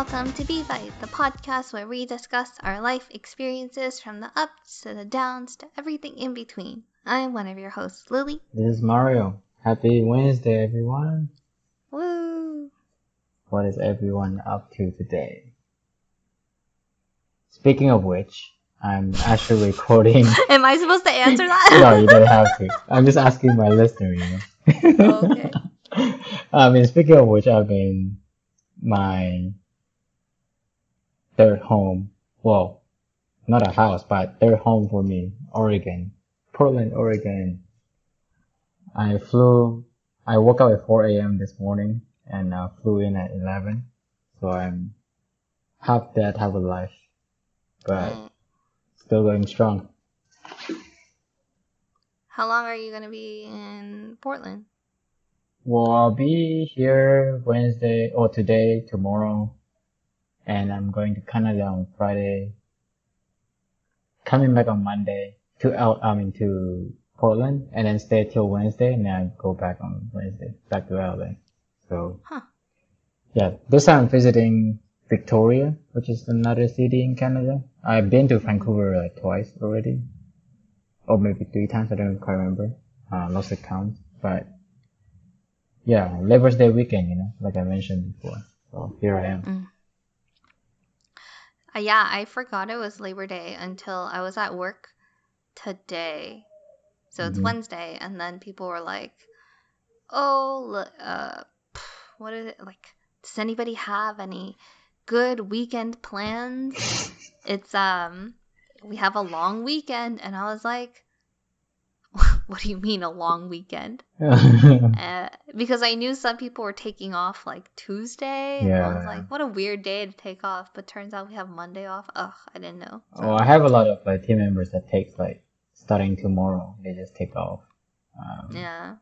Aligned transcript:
welcome 0.00 0.32
to 0.32 0.44
Bee 0.46 0.62
Byte, 0.62 0.98
the 1.02 1.06
podcast 1.08 1.74
where 1.74 1.86
we 1.86 2.06
discuss 2.06 2.50
our 2.62 2.80
life 2.80 3.06
experiences 3.10 4.00
from 4.00 4.20
the 4.20 4.30
ups 4.34 4.80
to 4.80 4.94
the 4.94 5.04
downs 5.04 5.56
to 5.56 5.66
everything 5.76 6.16
in 6.16 6.32
between. 6.32 6.84
I'm 7.04 7.34
one 7.34 7.46
of 7.46 7.58
your 7.58 7.68
hosts, 7.68 8.10
Lily. 8.10 8.40
This 8.54 8.76
is 8.76 8.82
Mario. 8.82 9.42
Happy 9.62 10.02
Wednesday, 10.02 10.64
everyone. 10.64 11.28
Woo! 11.90 12.70
What 13.50 13.66
is 13.66 13.76
everyone 13.76 14.40
up 14.46 14.72
to 14.76 14.90
today? 14.90 15.52
Speaking 17.50 17.90
of 17.90 18.02
which, 18.02 18.54
I'm 18.82 19.14
actually 19.26 19.66
recording. 19.66 20.24
Am 20.48 20.64
I 20.64 20.78
supposed 20.78 21.04
to 21.04 21.12
answer 21.12 21.46
that? 21.46 21.78
no, 21.78 22.00
you 22.00 22.06
don't 22.06 22.26
have 22.26 22.56
to. 22.56 22.70
I'm 22.88 23.04
just 23.04 23.18
asking 23.18 23.54
my 23.54 23.68
listener, 23.68 24.14
you 24.14 24.20
know. 24.20 24.94
Oh, 24.98 25.30
okay. 25.30 25.50
I 26.54 26.70
mean, 26.70 26.86
speaking 26.86 27.16
of 27.16 27.28
which, 27.28 27.46
I've 27.46 27.68
been 27.68 28.16
my 28.80 29.52
third 31.40 31.60
home. 31.60 32.10
Well, 32.42 32.82
not 33.46 33.66
a 33.66 33.70
house, 33.72 34.04
but 34.04 34.38
third 34.40 34.58
home 34.58 34.90
for 34.90 35.02
me, 35.02 35.32
Oregon. 35.52 36.12
Portland, 36.52 36.92
Oregon. 36.92 37.64
I 38.94 39.16
flew, 39.16 39.86
I 40.26 40.36
woke 40.36 40.60
up 40.60 40.70
at 40.70 40.86
4 40.86 41.06
a.m. 41.06 41.38
this 41.38 41.58
morning 41.58 42.02
and 42.26 42.52
uh, 42.52 42.68
flew 42.82 43.00
in 43.00 43.16
at 43.16 43.30
11. 43.30 43.84
So 44.38 44.50
I'm 44.50 44.94
half 45.80 46.14
dead, 46.14 46.36
half 46.36 46.52
alive, 46.52 46.90
but 47.86 48.12
Mm. 48.12 48.30
still 48.96 49.22
going 49.22 49.46
strong. 49.46 49.88
How 52.28 52.48
long 52.48 52.66
are 52.66 52.76
you 52.76 52.90
going 52.90 53.04
to 53.04 53.08
be 53.08 53.44
in 53.44 54.18
Portland? 54.20 54.66
Well, 55.64 55.90
I'll 55.90 56.14
be 56.14 56.70
here 56.74 57.40
Wednesday 57.46 58.12
or 58.14 58.28
today, 58.28 58.84
tomorrow, 58.88 59.54
and 60.50 60.72
I'm 60.72 60.90
going 60.90 61.14
to 61.14 61.20
Canada 61.20 61.62
on 61.62 61.86
Friday. 61.96 62.52
Coming 64.24 64.52
back 64.52 64.66
on 64.66 64.82
Monday 64.82 65.36
to 65.60 65.72
L, 65.72 66.00
I 66.02 66.14
mean 66.14 66.32
to 66.42 66.92
Portland, 67.18 67.68
and 67.72 67.86
then 67.86 67.98
stay 68.00 68.24
till 68.24 68.48
Wednesday, 68.48 68.92
and 68.94 69.06
then 69.06 69.14
I 69.14 69.30
go 69.38 69.54
back 69.54 69.78
on 69.80 70.10
Wednesday 70.12 70.54
back 70.68 70.88
to 70.88 70.94
LA. 70.94 71.30
So, 71.88 72.20
Huh. 72.24 72.40
yeah, 73.32 73.50
this 73.68 73.84
time 73.84 74.00
I'm 74.00 74.08
visiting 74.08 74.80
Victoria, 75.08 75.76
which 75.92 76.08
is 76.08 76.26
another 76.28 76.66
city 76.66 77.04
in 77.04 77.14
Canada. 77.14 77.62
I've 77.84 78.10
been 78.10 78.26
to 78.28 78.38
Vancouver 78.40 78.96
like 79.00 79.20
twice 79.20 79.52
already, 79.62 80.02
or 81.06 81.18
maybe 81.18 81.44
three 81.44 81.68
times. 81.68 81.92
I 81.92 81.94
don't 81.94 82.18
quite 82.18 82.34
remember. 82.34 82.74
Uh, 83.12 83.28
lost 83.30 83.50
the 83.50 83.56
count, 83.56 83.98
but 84.20 84.46
yeah, 85.84 86.18
Labor 86.20 86.50
Day 86.50 86.70
weekend, 86.70 87.08
you 87.08 87.16
know, 87.16 87.32
like 87.40 87.56
I 87.56 87.62
mentioned 87.62 88.14
before. 88.14 88.38
So 88.70 88.96
here 89.00 89.16
I 89.16 89.26
am. 89.26 89.42
Uh, 91.74 91.78
yeah, 91.80 92.06
I 92.10 92.24
forgot 92.24 92.70
it 92.70 92.76
was 92.76 93.00
Labor 93.00 93.26
Day 93.26 93.54
until 93.54 94.08
I 94.12 94.20
was 94.22 94.36
at 94.36 94.54
work 94.54 94.88
today. 95.54 96.46
So 97.10 97.26
it's 97.26 97.38
Mhm. 97.38 97.44
Wednesday, 97.44 97.98
and 98.00 98.20
then 98.20 98.40
people 98.40 98.68
were 98.68 98.80
like, 98.80 99.28
"Oh, 100.10 100.74
uh, 100.74 101.44
what 102.18 102.32
is 102.34 102.46
it 102.46 102.60
like? 102.60 102.94
Does 103.22 103.38
anybody 103.38 103.74
have 103.74 104.20
any 104.20 104.58
good 105.06 105.40
weekend 105.40 106.02
plans?" 106.02 106.74
it's 107.46 107.74
um, 107.74 108.34
we 108.82 108.96
have 108.96 109.16
a 109.16 109.22
long 109.22 109.64
weekend, 109.64 110.20
and 110.20 110.36
I 110.36 110.44
was 110.44 110.64
like, 110.64 111.04
"What 112.46 112.60
do 112.62 112.68
you 112.70 112.78
mean 112.78 113.02
a 113.02 113.10
long 113.10 113.48
weekend?" 113.48 114.02
Uh, 114.20 115.28
because 115.54 115.82
I 115.82 115.94
knew 115.94 116.14
some 116.14 116.36
people 116.36 116.64
were 116.64 116.72
taking 116.72 117.14
off 117.14 117.46
like 117.46 117.74
Tuesday, 117.76 118.60
and 118.60 118.74
I 118.74 118.94
was 118.94 119.04
like, 119.06 119.30
"What 119.30 119.40
a 119.40 119.46
weird 119.46 119.82
day 119.82 120.06
to 120.06 120.12
take 120.12 120.42
off." 120.44 120.72
But 120.74 120.86
turns 120.86 121.14
out 121.14 121.28
we 121.28 121.34
have 121.34 121.48
Monday 121.48 121.86
off. 121.86 122.08
Ugh, 122.14 122.32
I 122.54 122.58
didn't 122.58 122.78
know. 122.80 123.02
oh, 123.16 123.36
I 123.36 123.44
have 123.44 123.62
a 123.62 123.68
lot 123.68 123.86
of 123.86 124.02
team 124.26 124.38
members 124.38 124.70
that 124.72 124.88
take 124.88 125.18
like 125.18 125.42
starting 125.74 126.16
tomorrow. 126.16 126.76
They 126.82 126.92
just 126.94 127.14
take 127.14 127.36
off. 127.36 127.60
Um, 128.18 128.54
Yeah, 128.54 128.96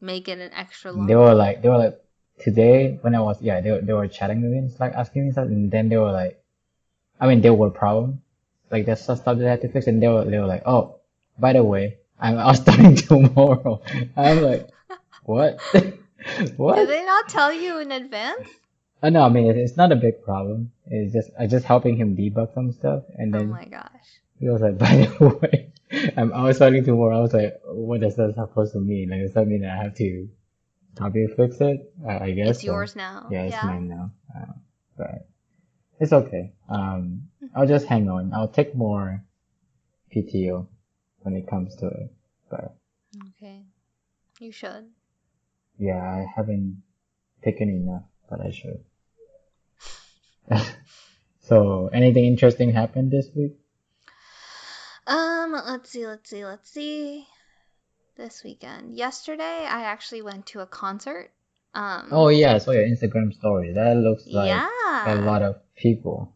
make 0.00 0.28
it 0.28 0.38
an 0.38 0.52
extra 0.52 0.92
long. 0.92 1.06
They 1.06 1.16
were 1.16 1.34
like, 1.34 1.62
they 1.62 1.68
were 1.68 1.78
like, 1.78 1.98
today 2.38 2.98
when 3.02 3.14
I 3.14 3.20
was, 3.20 3.40
yeah, 3.40 3.60
they, 3.60 3.70
were- 3.70 3.80
they 3.80 3.92
were 3.92 4.08
chatting 4.08 4.42
with 4.42 4.50
me, 4.52 4.58
it's 4.58 4.78
like 4.78 4.92
asking 4.94 5.26
me 5.26 5.32
stuff, 5.32 5.46
and 5.46 5.70
then 5.70 5.88
they 5.88 5.96
were 5.96 6.12
like, 6.12 6.42
I 7.20 7.26
mean, 7.28 7.40
there 7.40 7.54
were 7.54 7.70
problems, 7.70 8.18
like 8.70 8.86
there's 8.86 9.00
some 9.00 9.16
stuff 9.16 9.38
that 9.38 9.46
I 9.46 9.50
had 9.50 9.62
to 9.62 9.68
fix, 9.68 9.86
and 9.86 10.02
they 10.02 10.08
were, 10.08 10.24
they 10.24 10.38
were 10.38 10.46
like, 10.46 10.62
oh, 10.66 11.00
by 11.38 11.52
the 11.54 11.62
way, 11.64 11.98
I'm 12.22 12.38
out 12.38 12.56
starting 12.56 12.94
tomorrow. 12.96 13.82
I'm 14.16 14.42
like, 14.42 14.68
what? 15.24 15.60
What? 16.56 16.76
Did 16.76 16.88
they 16.88 17.04
not 17.04 17.28
tell 17.28 17.52
you 17.52 17.80
in 17.80 17.90
advance? 17.90 18.48
Uh, 19.02 19.10
no, 19.10 19.22
I 19.24 19.28
mean, 19.28 19.50
it's 19.58 19.76
not 19.76 19.90
a 19.90 19.96
big 19.96 20.22
problem. 20.22 20.70
It's 20.86 21.12
just, 21.12 21.30
I 21.36 21.48
just 21.48 21.64
helping 21.64 21.96
him 21.96 22.16
debug 22.16 22.54
some 22.54 22.70
stuff, 22.70 23.02
and 23.16 23.34
then 23.34 23.42
Oh 23.42 23.46
my 23.46 23.64
gosh. 23.64 24.06
he 24.38 24.48
was 24.48 24.60
like, 24.62 24.78
by 24.86 24.94
the 25.18 25.28
way, 25.42 25.72
I'm 26.16 26.32
out 26.32 26.54
starting 26.54 26.84
tomorrow. 26.84 27.18
I 27.18 27.20
was 27.20 27.32
like, 27.34 27.60
what 27.64 28.00
does 28.02 28.14
that 28.14 28.34
supposed 28.36 28.72
to 28.74 28.78
mean? 28.78 29.10
Like, 29.10 29.22
does 29.22 29.34
that 29.34 29.48
mean 29.48 29.62
that 29.62 29.72
I 29.76 29.82
have 29.82 29.96
to 29.96 30.28
help 30.96 31.16
you 31.16 31.26
fix 31.36 31.60
it? 31.60 31.92
I, 32.06 32.18
I 32.26 32.30
guess 32.30 32.50
It's 32.50 32.60
so. 32.60 32.66
yours 32.66 32.94
now. 32.94 33.26
Yeah, 33.28 33.42
it's 33.42 33.64
mine 33.64 33.88
now. 33.88 34.12
Uh, 34.32 34.52
but 34.96 35.26
it's 35.98 36.12
okay. 36.12 36.52
Um, 36.68 37.28
I'll 37.56 37.66
just 37.66 37.86
hang 37.86 38.08
on. 38.08 38.32
I'll 38.32 38.46
take 38.46 38.76
more 38.76 39.24
PTO 40.14 40.68
when 41.22 41.36
it 41.36 41.48
comes 41.48 41.76
to 41.76 41.86
it. 41.86 42.12
But 42.50 42.74
Okay. 43.36 43.62
You 44.40 44.52
should. 44.52 44.90
yeah, 45.78 46.00
I 46.02 46.26
haven't 46.34 46.82
taken 47.44 47.68
enough, 47.68 48.04
but 48.28 48.40
I 48.40 48.50
should. 48.50 48.84
so, 51.40 51.88
anything 51.92 52.24
interesting 52.24 52.72
happened 52.72 53.10
this 53.10 53.28
week? 53.34 53.52
Um, 55.06 55.52
let's 55.52 55.90
see, 55.90 56.06
let's 56.06 56.28
see, 56.30 56.44
let's 56.44 56.70
see. 56.70 57.26
This 58.16 58.42
weekend. 58.44 58.94
Yesterday, 58.94 59.42
I 59.66 59.84
actually 59.84 60.22
went 60.22 60.46
to 60.46 60.60
a 60.60 60.66
concert. 60.66 61.30
Um, 61.74 62.08
Oh 62.10 62.28
yeah, 62.28 62.54
I 62.54 62.58
saw 62.58 62.72
your 62.72 62.84
Instagram 62.84 63.32
story. 63.32 63.72
That 63.72 63.96
looks 63.96 64.26
like 64.26 64.48
yeah. 64.48 64.68
a 65.14 65.16
lot 65.22 65.42
of 65.42 65.56
people. 65.74 66.34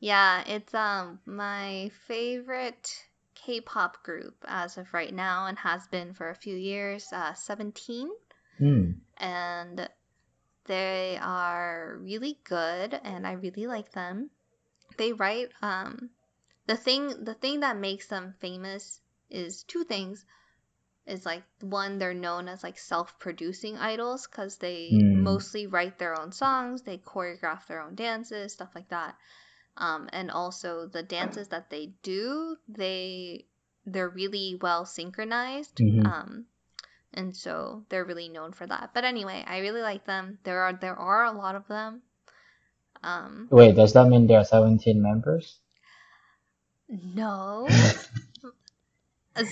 Yeah, 0.00 0.42
it's 0.46 0.74
um 0.74 1.20
my 1.26 1.90
favorite 2.08 2.90
K-pop 3.44 4.02
group 4.02 4.44
as 4.46 4.76
of 4.76 4.92
right 4.92 5.14
now 5.14 5.46
and 5.46 5.58
has 5.58 5.86
been 5.88 6.12
for 6.14 6.28
a 6.28 6.34
few 6.34 6.54
years, 6.56 7.12
uh 7.12 7.32
17, 7.34 8.10
Hmm. 8.58 8.90
and 9.16 9.88
they 10.66 11.18
are 11.20 11.96
really 12.00 12.38
good 12.44 12.94
and 12.94 13.26
I 13.26 13.32
really 13.32 13.66
like 13.66 13.92
them. 13.92 14.30
They 14.98 15.12
write 15.12 15.50
um 15.62 16.10
the 16.66 16.76
thing 16.76 17.24
the 17.24 17.34
thing 17.34 17.60
that 17.60 17.76
makes 17.78 18.06
them 18.08 18.34
famous 18.40 19.00
is 19.30 19.64
two 19.64 19.84
things. 19.84 20.26
Is 21.06 21.24
like 21.26 21.42
one 21.60 21.98
they're 21.98 22.14
known 22.14 22.46
as 22.48 22.62
like 22.62 22.78
self-producing 22.78 23.78
idols 23.78 24.26
cuz 24.26 24.58
they 24.58 24.90
Hmm. 24.90 25.24
mostly 25.24 25.66
write 25.66 25.98
their 25.98 26.20
own 26.20 26.30
songs, 26.32 26.82
they 26.82 26.98
choreograph 26.98 27.66
their 27.66 27.80
own 27.80 27.94
dances, 27.94 28.52
stuff 28.52 28.74
like 28.74 28.88
that 28.90 29.16
um, 29.76 30.08
and 30.12 30.30
also 30.30 30.86
the 30.86 31.02
dances 31.02 31.48
that 31.48 31.70
they 31.70 31.92
do 32.02 32.56
they 32.68 33.46
they're 33.86 34.08
really 34.08 34.58
well 34.60 34.84
synchronized 34.84 35.76
Mhm. 35.78 36.06
um, 36.06 36.46
and 37.12 37.36
so 37.36 37.84
they're 37.88 38.04
really 38.04 38.28
known 38.28 38.52
for 38.52 38.66
that. 38.66 38.90
But 38.94 39.04
anyway 39.04 39.44
i 39.46 39.58
really 39.58 39.82
like 39.82 40.04
them. 40.04 40.38
There 40.44 40.62
are 40.62 40.72
there 40.72 40.96
are 40.96 41.24
a 41.24 41.32
lot 41.32 41.54
of 41.54 41.66
them. 41.66 42.02
Um, 43.02 43.48
Wait, 43.50 43.74
does 43.74 43.94
that 43.94 44.08
mean 44.08 44.26
there 44.26 44.38
are 44.38 44.44
17 44.44 45.00
members? 45.00 45.58
no. 46.88 47.68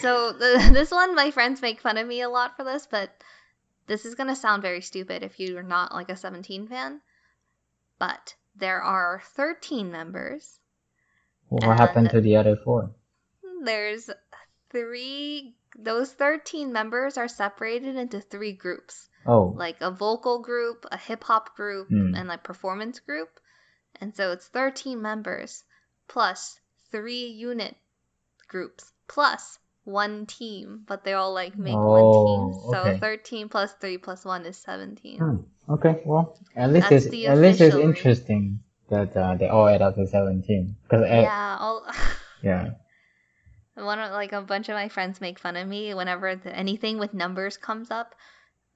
So 0.02 0.32
the, 0.32 0.70
this 0.72 0.90
one 0.90 1.14
my 1.14 1.30
friends 1.30 1.62
make 1.62 1.80
fun 1.80 1.98
of 1.98 2.06
me 2.06 2.20
a 2.20 2.28
lot 2.28 2.56
for 2.56 2.64
this 2.64 2.86
but 2.86 3.10
this 3.86 4.04
is 4.04 4.14
going 4.14 4.28
to 4.28 4.36
sound 4.36 4.60
very 4.62 4.82
stupid 4.82 5.22
if 5.22 5.40
you're 5.40 5.62
not 5.62 5.94
like 5.94 6.10
a 6.10 6.16
17 6.16 6.68
fan. 6.68 7.00
But 7.98 8.34
there 8.58 8.82
are 8.82 9.22
13 9.36 9.90
members 9.90 10.60
What 11.48 11.62
happened 11.78 12.10
to 12.10 12.20
the 12.20 12.36
other 12.36 12.56
four? 12.56 12.90
there's 13.64 14.10
three 14.70 15.54
those 15.78 16.12
13 16.12 16.72
members 16.72 17.16
are 17.18 17.28
separated 17.28 17.96
into 17.96 18.20
three 18.20 18.52
groups 18.52 19.08
Oh, 19.26 19.52
like 19.56 19.80
a 19.80 19.90
vocal 19.90 20.38
group 20.40 20.86
a 20.90 20.96
hip-hop 20.96 21.56
group 21.56 21.88
Hmm. 21.88 22.14
and 22.14 22.28
like 22.28 22.42
performance 22.44 23.00
group 23.00 23.40
and 24.00 24.14
so 24.14 24.32
it's 24.32 24.46
13 24.48 25.02
members 25.02 25.64
plus 26.06 26.58
three 26.90 27.26
unit 27.26 27.76
groups 28.46 28.92
plus 29.08 29.58
one 29.88 30.26
team 30.26 30.84
but 30.86 31.02
they 31.04 31.14
all 31.14 31.32
like 31.32 31.56
make 31.56 31.74
one 31.74 32.02
Oh, 32.04 32.26
team 32.26 32.72
so 32.72 32.90
okay. 32.90 32.98
13 32.98 33.48
plus 33.48 33.72
3 33.80 33.98
plus 33.98 34.24
1 34.24 34.44
is 34.46 34.56
17 34.58 35.18
Hmm. 35.18 35.36
Okay, 35.70 36.00
well, 36.06 36.38
at 36.56 36.72
least 36.72 36.88
That's 36.88 37.04
it's 37.04 37.26
at 37.26 37.36
least 37.36 37.60
it's 37.60 37.76
interesting 37.76 38.60
that 38.88 39.14
uh, 39.14 39.34
they 39.34 39.48
all 39.48 39.68
add 39.68 39.82
up 39.82 39.96
to 39.96 40.06
seventeen. 40.06 40.76
Because 40.82 41.06
yeah. 41.06 41.20
yeah 41.20 41.56
all 41.60 41.86
yeah, 42.42 42.70
One 43.74 43.98
of 43.98 44.10
like 44.12 44.32
a 44.32 44.40
bunch 44.40 44.70
of 44.70 44.74
my 44.74 44.88
friends 44.88 45.20
make 45.20 45.38
fun 45.38 45.56
of 45.56 45.68
me 45.68 45.92
whenever 45.92 46.36
the, 46.36 46.54
anything 46.56 46.98
with 46.98 47.12
numbers 47.12 47.58
comes 47.58 47.90
up, 47.90 48.14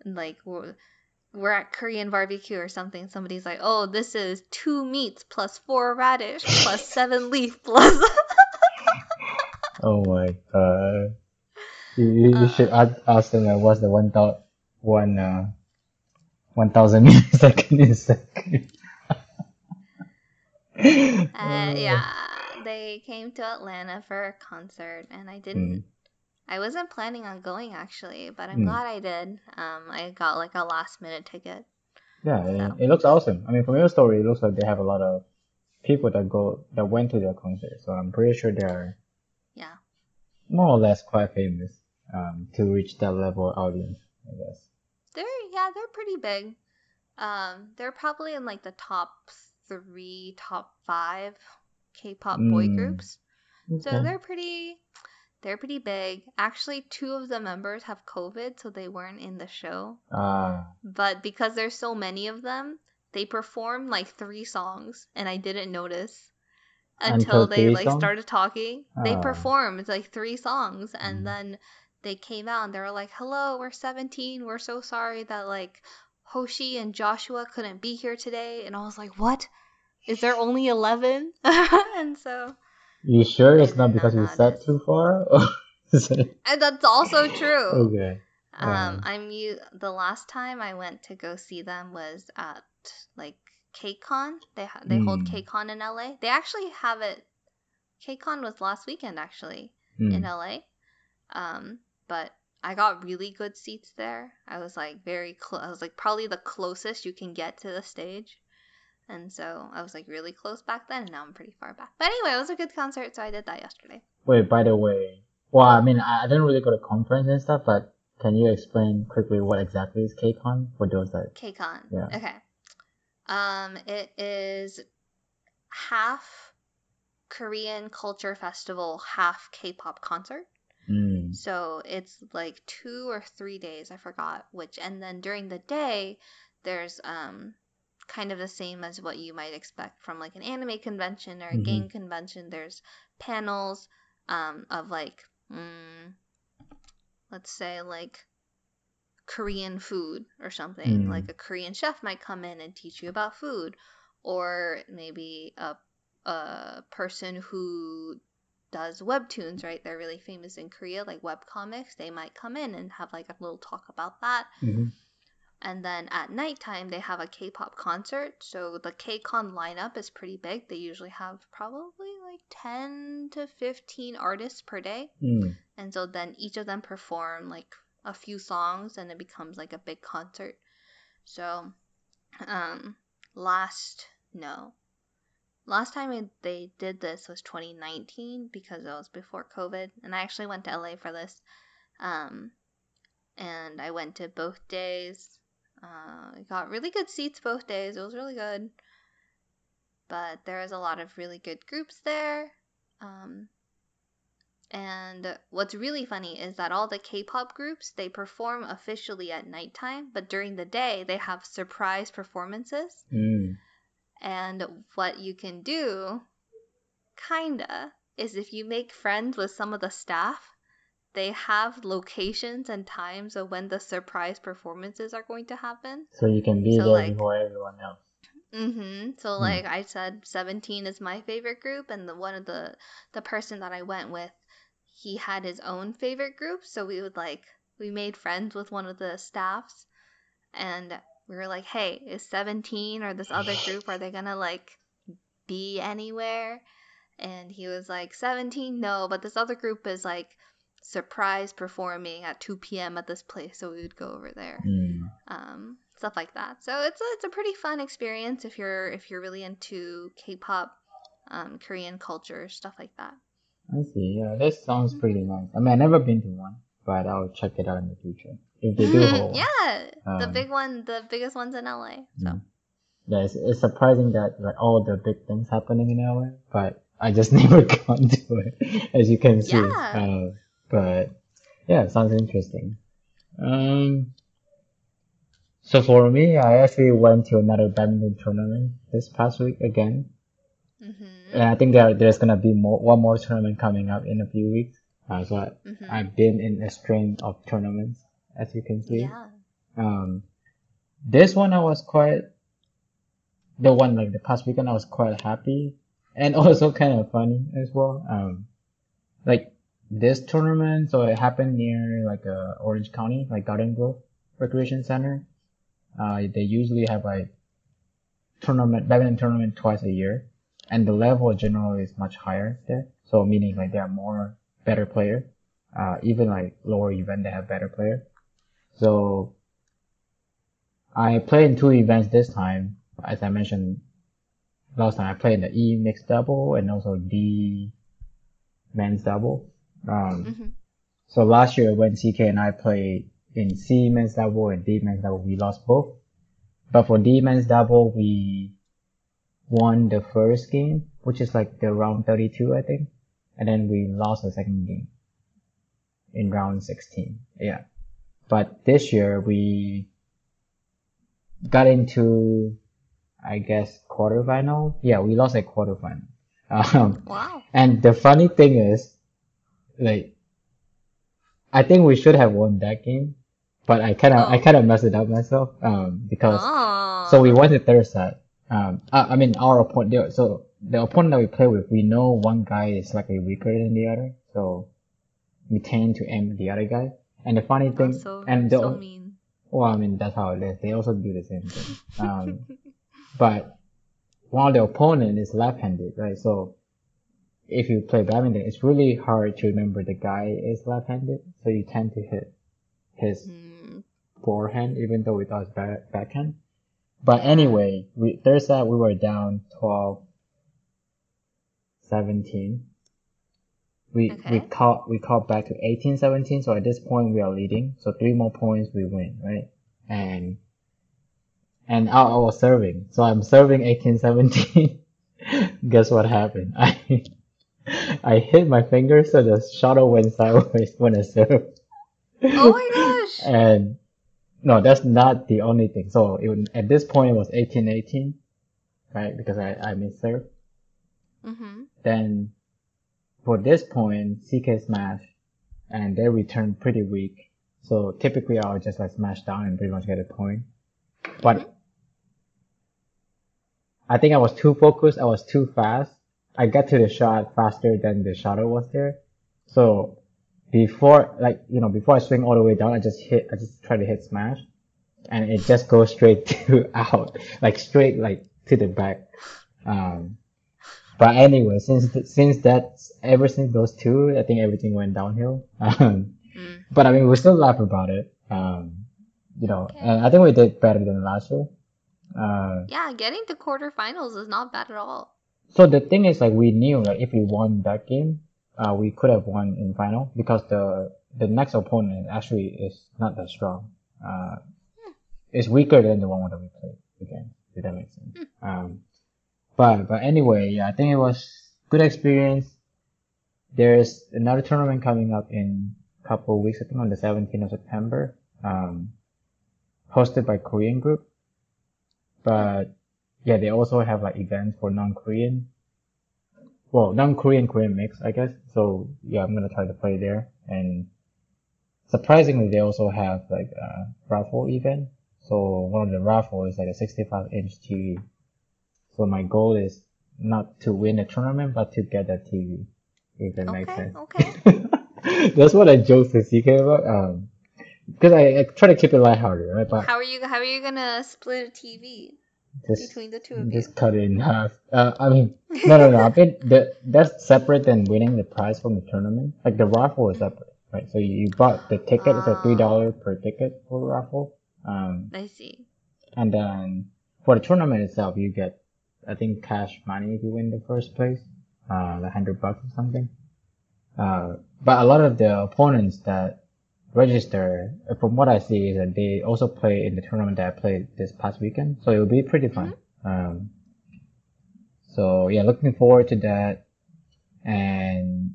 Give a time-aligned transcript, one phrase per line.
[0.04, 3.08] like we're at Korean barbecue or something.
[3.08, 8.04] Somebody's like, "Oh, this is two meats plus four radish plus seven leaf plus."
[9.82, 11.17] Oh my god.
[11.96, 14.43] You, you you should Uh, ask, ask them like, what's the one thou
[14.81, 15.50] one uh
[16.55, 18.73] one thousand millisecond in a second.
[21.34, 22.02] uh, yeah,
[22.64, 25.70] they came to Atlanta for a concert, and I didn't.
[25.70, 25.82] Mm,
[26.49, 28.62] I wasn't planning on going actually, but I'm mm.
[28.62, 29.40] glad I did.
[29.56, 31.67] Um, I got like a last minute ticket,
[32.25, 33.44] Yeah, it, so it looks awesome.
[33.49, 35.25] I mean, from your story, it looks like they have a lot of
[35.84, 37.81] people that go that went to their concert.
[37.84, 38.99] So I'm pretty sure they're.
[40.52, 41.81] More or less quite famous
[42.14, 44.69] um, to reach that level of audience, I guess.
[45.14, 46.56] They're yeah, they're pretty big.
[47.19, 49.31] Um, they're probably in like the top
[49.69, 51.37] three, top five
[51.94, 53.19] K-pop boy Mm, groups.
[53.78, 54.81] So they're pretty
[55.43, 56.25] they're pretty big.
[56.38, 59.98] Actually, two of the members have COVID, so they weren't in the show.
[60.12, 62.81] Ah, But because there's so many of them,
[63.12, 66.31] they performed like three songs and I didn't notice
[67.02, 68.00] until until they like songs?
[68.00, 68.84] started talking.
[68.96, 71.58] They Ah, performed like three songs and mm, then
[72.02, 74.44] they came out and they were like, "Hello, we're 17.
[74.44, 75.82] We're so sorry that like
[76.25, 79.46] Hoshi and Joshua couldn't be here today." And I was like, "What?
[80.06, 82.54] Is there only 11?" and so
[83.05, 85.25] you sure it's not because you sat too far?
[85.25, 85.40] Or
[85.93, 87.88] is it- And that's also true.
[87.88, 88.20] okay.
[88.58, 89.58] Um, Um, I'm you.
[89.72, 92.62] The last time I went to go see them was at
[93.16, 93.37] like
[93.74, 94.38] KCON.
[94.54, 96.16] They ha- they hold mm, KCON in LA.
[96.20, 97.24] They actually have it.
[98.06, 100.58] KCON was last weekend actually in mm, LA.
[101.32, 101.78] Um,
[102.08, 102.32] but
[102.62, 104.32] I got really good seats there.
[104.46, 105.62] I was like very close.
[105.62, 108.38] I was like probably the closest you can get to the stage.
[109.08, 111.90] And so I was like really close back then, and now I'm pretty far back.
[111.98, 114.02] But anyway, it was a good concert, so I did that yesterday.
[114.24, 117.42] Wait, by the way, well, I mean, I, I didn't really go to conference and
[117.42, 121.80] stuff, but can you explain quickly what exactly is KCON for those that, KCON.
[121.90, 122.16] yeah.
[122.16, 122.34] Okay.
[123.32, 124.81] Um, it is
[125.70, 126.52] half
[127.31, 130.46] Korean Culture Festival, half K-pop concert.
[130.88, 134.79] Mm, So it's like two or three days, I forgot which.
[134.79, 136.19] And then during the day,
[136.62, 137.55] there's um
[138.06, 141.50] kind of the same as what you might expect from like an anime convention or
[141.50, 142.50] a mm-hmm, game convention.
[142.50, 142.82] There's
[143.19, 143.88] panels
[144.29, 146.12] um of like mm,
[147.31, 148.26] let's say like
[149.26, 151.06] Korean food or something.
[151.06, 153.76] mm, Like a Korean chef might come in and teach you about food,
[154.22, 155.76] or maybe a
[156.24, 158.20] a person who
[158.70, 159.82] does webtoons, right?
[159.82, 161.96] They're really famous in Korea, like webcomics.
[161.96, 164.46] They might come in and have like a little talk about that.
[164.62, 164.84] mm-hmm,
[165.60, 168.42] And then at nighttime, they have a K-pop concert.
[168.42, 170.69] So the K-Con lineup is pretty big.
[170.69, 175.10] They usually have probably like 10 to 15 artists per day.
[175.22, 177.74] mm, And so then each of them perform like
[178.04, 180.56] a few songs and it becomes like a big concert.
[181.25, 181.72] So,
[182.46, 182.96] um,
[183.34, 184.72] last, no.
[185.66, 189.90] Last time they did this was 2019 because it was before COVID.
[190.02, 191.40] And I actually went to LA for this.
[192.00, 192.50] Um,
[193.38, 195.38] and I went to both days.
[195.82, 197.96] Uh, got really good seats both days.
[197.96, 198.70] It was really good.
[200.08, 202.50] But there was a lot of really good groups there.
[203.00, 203.48] Um,
[204.72, 210.10] and what's really funny is that all the K-pop groups they perform officially at nighttime,
[210.12, 213.05] but during the day they have surprise performances.
[213.12, 213.56] mm.
[214.22, 216.22] And what you can do,
[217.17, 220.56] kinda, is if you make friends with some of the staff,
[221.14, 226.06] they have locations and times of when the surprise performances are going to happen.
[226.12, 227.98] So you can be So there like before everyone else.
[228.55, 229.10] Mm-hmm.
[229.19, 232.76] So Mm, like I said, Seventeen is my favorite group, and the one of the
[233.12, 234.31] the person that I went with,
[234.94, 236.65] he had his own favorite group.
[236.65, 237.44] So we would like
[237.79, 239.87] we made friends with one of the staffs,
[240.55, 244.79] and we were like, "Hey, is Seventeen or this other group are they gonna like
[245.46, 246.63] be anywhere?"
[247.19, 250.37] And he was like, "17, no, but this other group is like
[250.82, 252.99] surprise performing at 2 p.m.
[252.99, 255.01] at this place, so we would go over there." mm.
[255.29, 256.63] um, stuff like that.
[256.65, 260.72] So it's a, it's a pretty fun experience if you're if you're really into K-pop,
[261.31, 263.15] um, Korean culture, stuff like that.
[263.72, 264.19] I see.
[264.20, 265.48] Yeah, that sounds pretty nice.
[265.55, 268.36] I mean, I've never been to one, but I'll check it out in the future
[268.60, 272.06] if they do Mhm, hold yeah, the Um, big one, the biggest one's in LA.
[272.19, 272.41] So mm.
[273.06, 277.12] yeah, it's, it's surprising that like all the big things happening in LA, but I
[277.12, 279.50] just never gone to it, as you can see.
[279.52, 280.31] yeah, Uh,
[280.70, 281.10] but
[281.67, 282.76] yeah, sounds interesting.
[283.38, 284.14] Um,
[285.62, 290.10] so for me, I actually went to another badminton tournament this past week again.
[290.81, 294.20] mhm, And I think there there's gonna be more one more tournament coming up in
[294.20, 294.79] a few weeks.
[295.10, 298.05] Uh, so I, mhm, I've been in a string of tournaments,
[298.36, 299.01] as you can see.
[299.01, 299.29] yeah,
[299.77, 300.22] Um,
[301.06, 302.22] this one I was quite
[303.58, 305.74] the one like the past weekend I was quite happy
[306.15, 308.05] and also kind of funny as well.
[308.10, 308.46] Um,
[309.27, 309.55] like
[309.91, 314.03] this tournament, so it happened near like uh, Orange County, like Garden Grove
[314.39, 315.24] Recreation Center.
[316.01, 317.34] Uh, they usually have like
[318.41, 320.27] tournament, badminton tournament twice a year,
[320.72, 322.88] and the level generally is much higher there.
[323.05, 325.29] So meaning like there are more better player.
[325.79, 328.06] Uh, even like lower event they have better player.
[328.76, 329.34] So
[330.96, 332.79] I played in two events this time.
[333.05, 333.82] As I mentioned
[334.76, 337.72] last time, I played in the E mixed double and also D
[338.74, 339.52] men's double.
[339.86, 340.48] Um, hmm
[341.08, 345.02] so last year when CK and I played in C men's double and D men's
[345.02, 345.96] double, we lost both.
[346.70, 348.55] But for D men's double, we
[349.52, 352.88] won the first game, which is like the round 32, I think.
[353.36, 354.88] And then we lost the second game
[356.14, 357.18] in round 16.
[357.38, 357.60] Yeah.
[358.28, 359.88] But this year we
[361.48, 362.56] got into,
[363.22, 364.76] I guess, quarterfinal.
[364.82, 366.02] Yeah, we lost a quarterfinal.
[366.52, 367.42] Um, Wow.
[367.54, 368.92] and the funny thing is,
[369.78, 370.14] like,
[371.52, 373.14] I think we should have won that game,
[373.66, 374.40] but I kind of I Oh.
[374.42, 375.50] kind of messed it up myself.
[375.62, 377.06] Um, because Oh.
[377.10, 378.21] so we won the third set.
[378.51, 380.13] Um, I, I mean our opponent.
[380.13, 383.75] So the opponent that we play with, we know one guy is slightly weaker than
[383.75, 384.69] the other, so
[385.49, 386.93] we tend to aim the other guy.
[387.25, 389.17] And the funny thing, so and the so mean.
[389.51, 390.58] well, I mean that's how it is.
[390.61, 391.77] They also do the same thing.
[391.99, 392.46] Um,
[393.19, 393.56] but
[394.31, 396.19] while the opponent is left-handed, right?
[396.19, 396.56] So
[397.49, 401.65] if you play badminton, it's really hard to remember the guy is left-handed, so you
[401.65, 402.32] tend to hit
[402.94, 403.82] his Mm,
[404.25, 406.34] forehand, even though it was back, backhand.
[407.04, 410.02] But anyway, we set we were down 12,
[411.82, 412.66] 17.
[413.92, 414.40] We we Okay.
[414.48, 416.42] caught we caught back to 18, 17.
[416.42, 417.76] So at this point we are leading.
[417.80, 419.48] So three more points we win, right?
[419.88, 420.38] And
[421.68, 424.80] and I, I was serving, so I'm serving 18, 17.
[425.68, 426.54] Guess what happened?
[426.58, 427.04] I
[428.04, 431.60] I hit my finger, so the shuttle went sideways when I served.
[432.22, 433.20] Oh my gosh.
[433.26, 433.78] And
[434.43, 435.91] no, that's not the only thing.
[435.91, 438.15] So it, would- at this point, it was 18 18,
[438.94, 439.17] right?
[439.17, 440.25] Because I, I missed serve.
[441.25, 441.63] Mm-hmm.
[441.84, 442.32] Then
[443.25, 445.03] for this point, CK smash,
[445.70, 447.31] and they return pretty weak.
[447.63, 450.43] So typically, I'll just like smash down and pretty much get a point.
[451.22, 451.55] But
[453.89, 454.99] I think I was too focused.
[454.99, 455.93] I was too fast.
[456.37, 458.96] I got to the shot faster than the shuttle was there.
[459.46, 459.99] So
[460.52, 463.36] before, like, you know, before I swing all the way down, I just hit, I
[463.36, 464.38] just try to hit smash
[465.08, 469.08] and it just goes straight to out, like straight, like to the back.
[469.66, 470.18] Um,
[470.98, 475.46] but anyway, since, th- since that's, ever since those two, I think everything went downhill.
[475.60, 476.64] Um, Mm.
[476.70, 478.10] but I mean, we still laugh about it.
[478.30, 478.86] Um,
[479.38, 479.76] you know, Okay.
[479.80, 481.44] and I think we did better than last year.
[482.18, 485.14] Uh, Yeah, getting to quarterfinals is not bad at all.
[485.50, 488.20] so the thing is, like, we knew, like, if we won that game,
[488.58, 493.16] uh, we could have won in final because the the next opponent actually is not
[493.16, 493.70] that strong.
[494.04, 494.36] Uh,
[495.32, 497.30] it's weaker than the one that we played again.
[497.54, 498.26] If that makes sense.
[498.40, 498.80] Um,
[499.56, 501.30] but but anyway, yeah, I think it was
[501.68, 502.46] good experience.
[503.54, 506.58] There's another tournament coming up in a couple of weeks.
[506.62, 508.16] I think on the 17th of September.
[508.42, 508.92] Um,
[509.94, 511.08] hosted by Korean group.
[512.24, 512.74] But
[513.24, 515.48] yeah, they also have like events for non-Korean.
[516.72, 518.33] Well, non-Korean Korean mix, I guess.
[518.55, 520.29] So yeah, I'm gonna try to play there.
[520.48, 520.88] And
[521.87, 524.88] surprisingly, they also have like a raffle event.
[525.20, 525.37] So
[525.70, 528.02] one of the raffle is like a 65 inch TV.
[528.96, 529.85] So my goal is
[530.18, 532.66] not to win a tournament, but to get that TV.
[533.18, 533.96] If that makes Okay, sense.
[533.96, 535.29] okay.
[535.37, 536.87] That's what I joked to CK about.
[536.87, 537.29] Um,
[537.87, 539.68] because I, I try to keep it lighthearted, right?
[539.68, 542.12] But How are you how are you gonna split a TV
[542.66, 543.52] just between the two of you?
[543.52, 544.52] just cut it in half.
[544.72, 545.35] Uh, I mean,
[545.66, 545.98] no, no, no.
[546.09, 549.35] I mean, the, that's separate than winning the prize from the tournament.
[549.44, 550.90] Like the raffle is separate, right?
[550.90, 552.16] So you, you bought the ticket.
[552.16, 554.37] It's like three dollar per ticket for the raffle.
[554.66, 555.66] Um, I see.
[556.16, 556.90] and then
[557.24, 558.61] for the tournament itself, you get,
[559.09, 561.20] I think, cash money if you win the first place,
[561.70, 563.09] uh, like hundred bucks or something.
[563.98, 566.41] Uh, but a lot of the opponents that
[566.94, 570.46] register, uh, from what I see, is that they also play in the tournament that
[570.46, 572.75] I played this past weekend, so it will be pretty fun.
[573.05, 573.51] Um,
[574.94, 576.66] so yeah, looking forward to that,
[577.44, 578.35] and